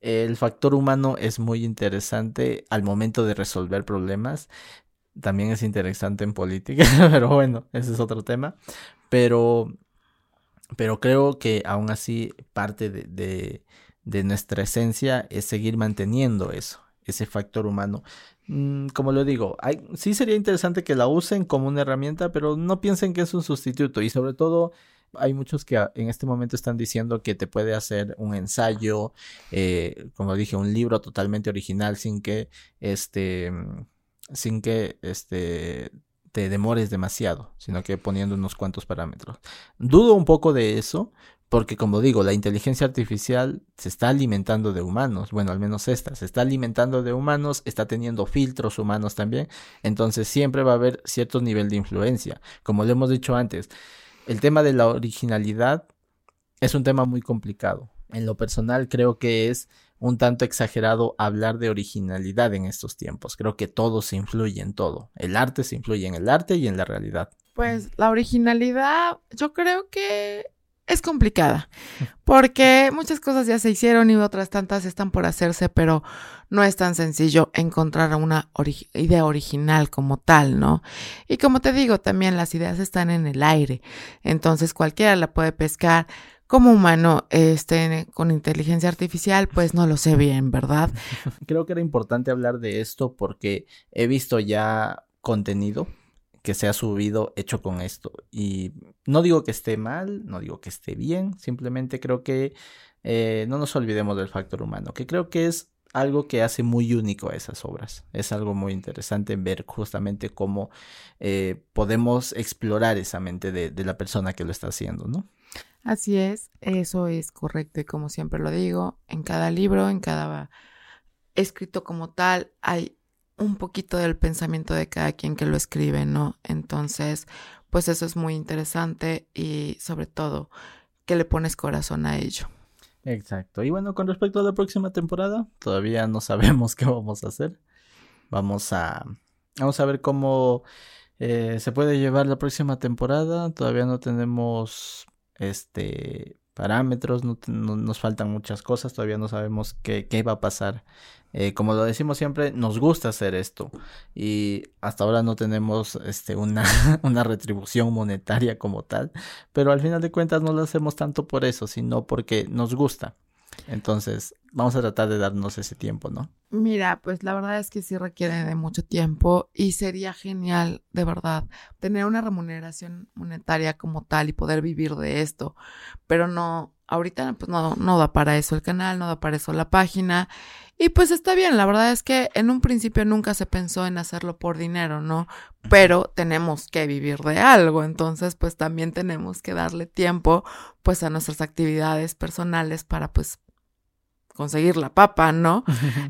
el 0.00 0.36
factor 0.36 0.74
humano 0.74 1.16
es 1.18 1.38
muy 1.38 1.64
interesante 1.64 2.64
al 2.70 2.82
momento 2.82 3.24
de 3.24 3.34
resolver 3.34 3.84
problemas. 3.84 4.48
También 5.20 5.50
es 5.52 5.62
interesante 5.62 6.24
en 6.24 6.34
política, 6.34 6.84
pero 7.10 7.28
bueno, 7.28 7.66
ese 7.72 7.92
es 7.92 8.00
otro 8.00 8.24
tema. 8.24 8.56
Pero, 9.10 9.72
pero 10.76 11.00
creo 11.00 11.38
que 11.38 11.62
aún 11.66 11.90
así 11.90 12.32
parte 12.52 12.90
de, 12.90 13.04
de, 13.04 13.64
de 14.04 14.24
nuestra 14.24 14.62
esencia 14.62 15.26
es 15.30 15.44
seguir 15.44 15.76
manteniendo 15.76 16.52
eso, 16.52 16.80
ese 17.04 17.26
factor 17.26 17.66
humano. 17.66 18.02
Mm, 18.46 18.88
como 18.88 19.12
lo 19.12 19.24
digo, 19.24 19.56
sí 19.94 20.14
sería 20.14 20.34
interesante 20.36 20.84
que 20.84 20.94
la 20.94 21.06
usen 21.06 21.44
como 21.44 21.68
una 21.68 21.82
herramienta, 21.82 22.32
pero 22.32 22.56
no 22.56 22.80
piensen 22.80 23.12
que 23.12 23.22
es 23.22 23.34
un 23.34 23.42
sustituto 23.42 24.02
y 24.02 24.10
sobre 24.10 24.34
todo 24.34 24.72
hay 25.14 25.34
muchos 25.34 25.64
que 25.64 25.76
en 25.94 26.08
este 26.08 26.26
momento 26.26 26.56
están 26.56 26.76
diciendo 26.76 27.22
que 27.22 27.34
te 27.34 27.46
puede 27.46 27.74
hacer 27.74 28.14
un 28.18 28.34
ensayo, 28.34 29.12
eh, 29.50 30.08
como 30.14 30.34
dije, 30.36 30.56
un 30.56 30.72
libro 30.72 31.00
totalmente 31.00 31.50
original 31.50 31.96
sin 31.96 32.22
que 32.22 32.48
este 32.80 33.52
sin 34.32 34.62
que 34.62 34.98
este 35.02 35.90
te 36.32 36.48
demores 36.48 36.90
demasiado, 36.90 37.52
sino 37.58 37.82
que 37.82 37.98
poniendo 37.98 38.36
unos 38.36 38.54
cuantos 38.54 38.86
parámetros. 38.86 39.38
Dudo 39.78 40.14
un 40.14 40.24
poco 40.24 40.52
de 40.52 40.78
eso, 40.78 41.12
porque 41.50 41.76
como 41.76 42.00
digo, 42.00 42.22
la 42.22 42.32
inteligencia 42.32 42.86
artificial 42.86 43.60
se 43.76 43.88
está 43.88 44.08
alimentando 44.08 44.72
de 44.72 44.82
humanos, 44.82 45.32
bueno, 45.32 45.50
al 45.50 45.58
menos 45.58 45.88
esta, 45.88 46.14
se 46.14 46.24
está 46.24 46.42
alimentando 46.42 47.02
de 47.02 47.12
humanos, 47.12 47.62
está 47.64 47.86
teniendo 47.86 48.24
filtros 48.24 48.78
humanos 48.78 49.16
también, 49.16 49.48
entonces 49.82 50.28
siempre 50.28 50.62
va 50.62 50.72
a 50.72 50.76
haber 50.76 51.02
cierto 51.04 51.40
nivel 51.40 51.68
de 51.68 51.74
influencia. 51.74 52.40
Como 52.62 52.84
lo 52.84 52.92
hemos 52.92 53.10
dicho 53.10 53.34
antes, 53.34 53.68
el 54.28 54.40
tema 54.40 54.62
de 54.62 54.74
la 54.74 54.86
originalidad 54.86 55.88
es 56.60 56.76
un 56.76 56.84
tema 56.84 57.04
muy 57.04 57.20
complicado. 57.20 57.90
En 58.10 58.26
lo 58.26 58.36
personal 58.36 58.88
creo 58.88 59.18
que 59.18 59.50
es 59.50 59.68
un 59.98 60.18
tanto 60.18 60.44
exagerado 60.44 61.16
hablar 61.18 61.58
de 61.58 61.68
originalidad 61.68 62.54
en 62.54 62.64
estos 62.64 62.96
tiempos. 62.96 63.36
Creo 63.36 63.56
que 63.56 63.66
todo 63.66 64.02
se 64.02 64.14
influye 64.14 64.62
en 64.62 64.72
todo. 64.72 65.10
El 65.16 65.36
arte 65.36 65.64
se 65.64 65.74
influye 65.74 66.06
en 66.06 66.14
el 66.14 66.28
arte 66.28 66.54
y 66.54 66.68
en 66.68 66.76
la 66.76 66.84
realidad. 66.84 67.30
Pues 67.54 67.90
la 67.96 68.08
originalidad 68.08 69.18
yo 69.32 69.52
creo 69.52 69.90
que 69.90 70.46
es 70.90 71.02
complicada, 71.02 71.68
porque 72.24 72.90
muchas 72.92 73.20
cosas 73.20 73.46
ya 73.46 73.58
se 73.58 73.70
hicieron 73.70 74.10
y 74.10 74.16
otras 74.16 74.50
tantas 74.50 74.84
están 74.84 75.12
por 75.12 75.24
hacerse, 75.24 75.68
pero 75.68 76.02
no 76.48 76.64
es 76.64 76.74
tan 76.74 76.96
sencillo 76.96 77.50
encontrar 77.54 78.14
una 78.16 78.50
idea 78.92 79.24
original 79.24 79.88
como 79.88 80.16
tal, 80.16 80.58
¿no? 80.58 80.82
Y 81.28 81.36
como 81.36 81.60
te 81.60 81.72
digo, 81.72 82.00
también 82.00 82.36
las 82.36 82.54
ideas 82.56 82.80
están 82.80 83.10
en 83.10 83.28
el 83.28 83.42
aire, 83.42 83.82
entonces 84.22 84.74
cualquiera 84.74 85.14
la 85.14 85.32
puede 85.32 85.52
pescar 85.52 86.08
como 86.48 86.72
humano 86.72 87.28
este, 87.30 88.08
con 88.12 88.32
inteligencia 88.32 88.88
artificial, 88.88 89.46
pues 89.46 89.72
no 89.72 89.86
lo 89.86 89.96
sé 89.96 90.16
bien, 90.16 90.50
¿verdad? 90.50 90.90
Creo 91.46 91.64
que 91.64 91.72
era 91.74 91.80
importante 91.80 92.32
hablar 92.32 92.58
de 92.58 92.80
esto 92.80 93.14
porque 93.14 93.66
he 93.92 94.08
visto 94.08 94.40
ya 94.40 95.04
contenido 95.20 95.86
que 96.42 96.54
se 96.54 96.68
ha 96.68 96.72
subido 96.72 97.32
hecho 97.36 97.62
con 97.62 97.80
esto. 97.80 98.12
Y 98.30 98.72
no 99.06 99.22
digo 99.22 99.44
que 99.44 99.50
esté 99.50 99.76
mal, 99.76 100.24
no 100.26 100.40
digo 100.40 100.60
que 100.60 100.68
esté 100.68 100.94
bien, 100.94 101.38
simplemente 101.38 102.00
creo 102.00 102.22
que 102.22 102.54
eh, 103.02 103.46
no 103.48 103.58
nos 103.58 103.74
olvidemos 103.76 104.16
del 104.16 104.28
factor 104.28 104.62
humano, 104.62 104.92
que 104.94 105.06
creo 105.06 105.30
que 105.30 105.46
es 105.46 105.70
algo 105.92 106.28
que 106.28 106.42
hace 106.42 106.62
muy 106.62 106.94
único 106.94 107.30
a 107.30 107.34
esas 107.34 107.64
obras. 107.64 108.04
Es 108.12 108.32
algo 108.32 108.54
muy 108.54 108.72
interesante 108.72 109.36
ver 109.36 109.64
justamente 109.66 110.30
cómo 110.30 110.70
eh, 111.18 111.64
podemos 111.72 112.32
explorar 112.32 112.96
esa 112.96 113.20
mente 113.20 113.52
de, 113.52 113.70
de 113.70 113.84
la 113.84 113.98
persona 113.98 114.32
que 114.32 114.44
lo 114.44 114.52
está 114.52 114.68
haciendo, 114.68 115.06
¿no? 115.06 115.28
Así 115.82 116.16
es, 116.16 116.50
eso 116.60 117.06
es 117.06 117.32
correcto 117.32 117.80
y 117.80 117.84
como 117.84 118.10
siempre 118.10 118.38
lo 118.38 118.50
digo, 118.50 118.98
en 119.08 119.22
cada 119.22 119.50
libro, 119.50 119.88
en 119.88 120.00
cada 120.00 120.50
escrito 121.34 121.84
como 121.84 122.10
tal, 122.10 122.52
hay 122.60 122.98
un 123.40 123.56
poquito 123.56 123.96
del 123.96 124.16
pensamiento 124.16 124.74
de 124.74 124.88
cada 124.88 125.12
quien 125.12 125.34
que 125.34 125.46
lo 125.46 125.56
escribe, 125.56 126.06
¿no? 126.06 126.36
Entonces, 126.44 127.26
pues 127.70 127.88
eso 127.88 128.04
es 128.06 128.14
muy 128.14 128.34
interesante 128.34 129.26
y 129.34 129.76
sobre 129.80 130.06
todo 130.06 130.50
que 131.06 131.16
le 131.16 131.24
pones 131.24 131.56
corazón 131.56 132.06
a 132.06 132.18
ello. 132.18 132.48
Exacto. 133.04 133.62
Y 133.62 133.70
bueno, 133.70 133.94
con 133.94 134.06
respecto 134.06 134.40
a 134.40 134.42
la 134.42 134.52
próxima 134.52 134.92
temporada, 134.92 135.48
todavía 135.58 136.06
no 136.06 136.20
sabemos 136.20 136.76
qué 136.76 136.84
vamos 136.84 137.24
a 137.24 137.28
hacer. 137.28 137.58
Vamos 138.30 138.72
a, 138.72 139.04
vamos 139.58 139.80
a 139.80 139.84
ver 139.86 140.00
cómo 140.00 140.62
eh, 141.18 141.58
se 141.60 141.72
puede 141.72 141.98
llevar 141.98 142.26
la 142.26 142.38
próxima 142.38 142.78
temporada. 142.78 143.50
Todavía 143.52 143.86
no 143.86 143.98
tenemos 144.00 145.06
este 145.36 146.38
parámetros, 146.54 147.24
no, 147.24 147.38
nos 147.46 147.98
faltan 148.00 148.30
muchas 148.30 148.62
cosas, 148.62 148.92
todavía 148.92 149.16
no 149.16 149.28
sabemos 149.28 149.74
qué, 149.82 150.08
qué 150.08 150.22
va 150.22 150.32
a 150.32 150.40
pasar. 150.40 150.84
Eh, 151.32 151.54
como 151.54 151.74
lo 151.74 151.84
decimos 151.84 152.18
siempre, 152.18 152.52
nos 152.52 152.78
gusta 152.78 153.10
hacer 153.10 153.34
esto 153.34 153.70
y 154.14 154.64
hasta 154.80 155.04
ahora 155.04 155.22
no 155.22 155.36
tenemos 155.36 155.96
este, 156.04 156.34
una, 156.36 156.64
una 157.02 157.22
retribución 157.24 157.92
monetaria 157.92 158.58
como 158.58 158.82
tal, 158.82 159.12
pero 159.52 159.72
al 159.72 159.80
final 159.80 160.00
de 160.00 160.10
cuentas 160.10 160.42
no 160.42 160.52
lo 160.52 160.62
hacemos 160.62 160.96
tanto 160.96 161.26
por 161.28 161.44
eso, 161.44 161.66
sino 161.66 162.06
porque 162.06 162.46
nos 162.48 162.74
gusta. 162.74 163.16
Entonces, 163.68 164.34
vamos 164.52 164.74
a 164.76 164.80
tratar 164.80 165.08
de 165.08 165.18
darnos 165.18 165.58
ese 165.58 165.74
tiempo, 165.74 166.10
¿no? 166.10 166.30
Mira, 166.50 167.00
pues 167.02 167.22
la 167.22 167.34
verdad 167.34 167.58
es 167.58 167.70
que 167.70 167.82
sí 167.82 167.96
requiere 167.96 168.44
de 168.44 168.54
mucho 168.54 168.84
tiempo 168.84 169.50
y 169.54 169.72
sería 169.72 170.12
genial, 170.12 170.82
de 170.92 171.04
verdad, 171.04 171.44
tener 171.78 172.06
una 172.06 172.20
remuneración 172.20 173.08
monetaria 173.14 173.76
como 173.76 174.04
tal 174.04 174.28
y 174.28 174.32
poder 174.32 174.60
vivir 174.60 174.96
de 174.96 175.22
esto, 175.22 175.54
pero 176.06 176.26
no, 176.26 176.74
ahorita 176.88 177.34
pues 177.34 177.48
no, 177.48 177.76
no 177.76 177.98
da 177.98 178.12
para 178.12 178.36
eso 178.36 178.56
el 178.56 178.62
canal, 178.62 178.98
no 178.98 179.06
da 179.06 179.20
para 179.20 179.36
eso 179.36 179.52
la 179.52 179.70
página 179.70 180.28
y 180.76 180.88
pues 180.88 181.10
está 181.10 181.34
bien, 181.34 181.58
la 181.58 181.66
verdad 181.66 181.92
es 181.92 182.02
que 182.02 182.30
en 182.34 182.48
un 182.48 182.62
principio 182.62 183.04
nunca 183.04 183.34
se 183.34 183.44
pensó 183.44 183.86
en 183.86 183.98
hacerlo 183.98 184.38
por 184.38 184.56
dinero, 184.56 185.02
¿no? 185.02 185.28
Pero 185.68 186.10
tenemos 186.16 186.68
que 186.68 186.86
vivir 186.86 187.18
de 187.18 187.38
algo, 187.38 187.84
entonces 187.84 188.34
pues 188.34 188.56
también 188.56 188.92
tenemos 188.92 189.42
que 189.42 189.52
darle 189.52 189.84
tiempo 189.84 190.42
pues 190.82 191.02
a 191.02 191.10
nuestras 191.10 191.42
actividades 191.42 192.14
personales 192.14 192.84
para 192.84 193.12
pues 193.12 193.38
conseguir 194.40 194.78
la 194.78 194.88
papa, 194.88 195.32
¿no? 195.32 195.64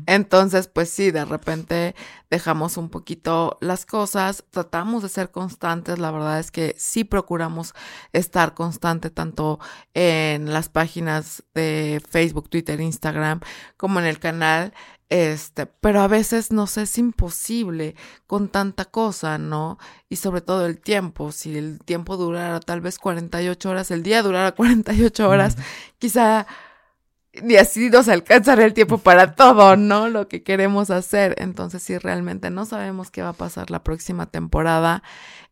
Entonces, 0.05 0.69
pues 0.69 0.89
sí, 0.89 1.11
de 1.11 1.25
repente 1.25 1.95
dejamos 2.29 2.77
un 2.77 2.87
poquito 2.87 3.57
las 3.59 3.85
cosas, 3.85 4.45
tratamos 4.51 5.03
de 5.03 5.09
ser 5.09 5.31
constantes, 5.31 5.99
la 5.99 6.11
verdad 6.11 6.39
es 6.39 6.49
que 6.49 6.73
sí 6.77 7.03
procuramos 7.03 7.73
estar 8.13 8.53
constante 8.53 9.09
tanto 9.09 9.59
en 9.93 10.53
las 10.53 10.69
páginas 10.69 11.43
de 11.53 12.01
Facebook, 12.09 12.47
Twitter, 12.49 12.79
Instagram, 12.79 13.41
como 13.75 13.99
en 13.99 14.05
el 14.05 14.17
canal. 14.17 14.73
Este, 15.09 15.65
pero 15.65 15.99
a 15.99 16.07
veces 16.07 16.53
nos 16.53 16.77
es 16.77 16.97
imposible 16.97 17.95
con 18.27 18.47
tanta 18.47 18.85
cosa, 18.85 19.37
¿no? 19.37 19.77
Y 20.07 20.15
sobre 20.15 20.39
todo 20.39 20.65
el 20.65 20.79
tiempo, 20.79 21.33
si 21.33 21.57
el 21.57 21.79
tiempo 21.83 22.15
durara 22.15 22.61
tal 22.61 22.79
vez 22.79 22.97
48 22.97 23.69
horas, 23.69 23.91
el 23.91 24.03
día 24.03 24.23
durara 24.23 24.53
48 24.53 25.27
horas, 25.27 25.57
quizá 25.99 26.47
ni 27.41 27.55
así 27.55 27.89
nos 27.89 28.09
alcanzará 28.09 28.65
el 28.65 28.73
tiempo 28.73 28.97
para 28.97 29.35
todo, 29.35 29.77
¿no? 29.77 30.09
Lo 30.09 30.27
que 30.27 30.43
queremos 30.43 30.89
hacer. 30.89 31.35
Entonces, 31.37 31.81
si 31.81 31.97
realmente 31.97 32.49
no 32.49 32.65
sabemos 32.65 33.09
qué 33.09 33.21
va 33.21 33.29
a 33.29 33.33
pasar 33.33 33.71
la 33.71 33.83
próxima 33.83 34.25
temporada, 34.25 35.01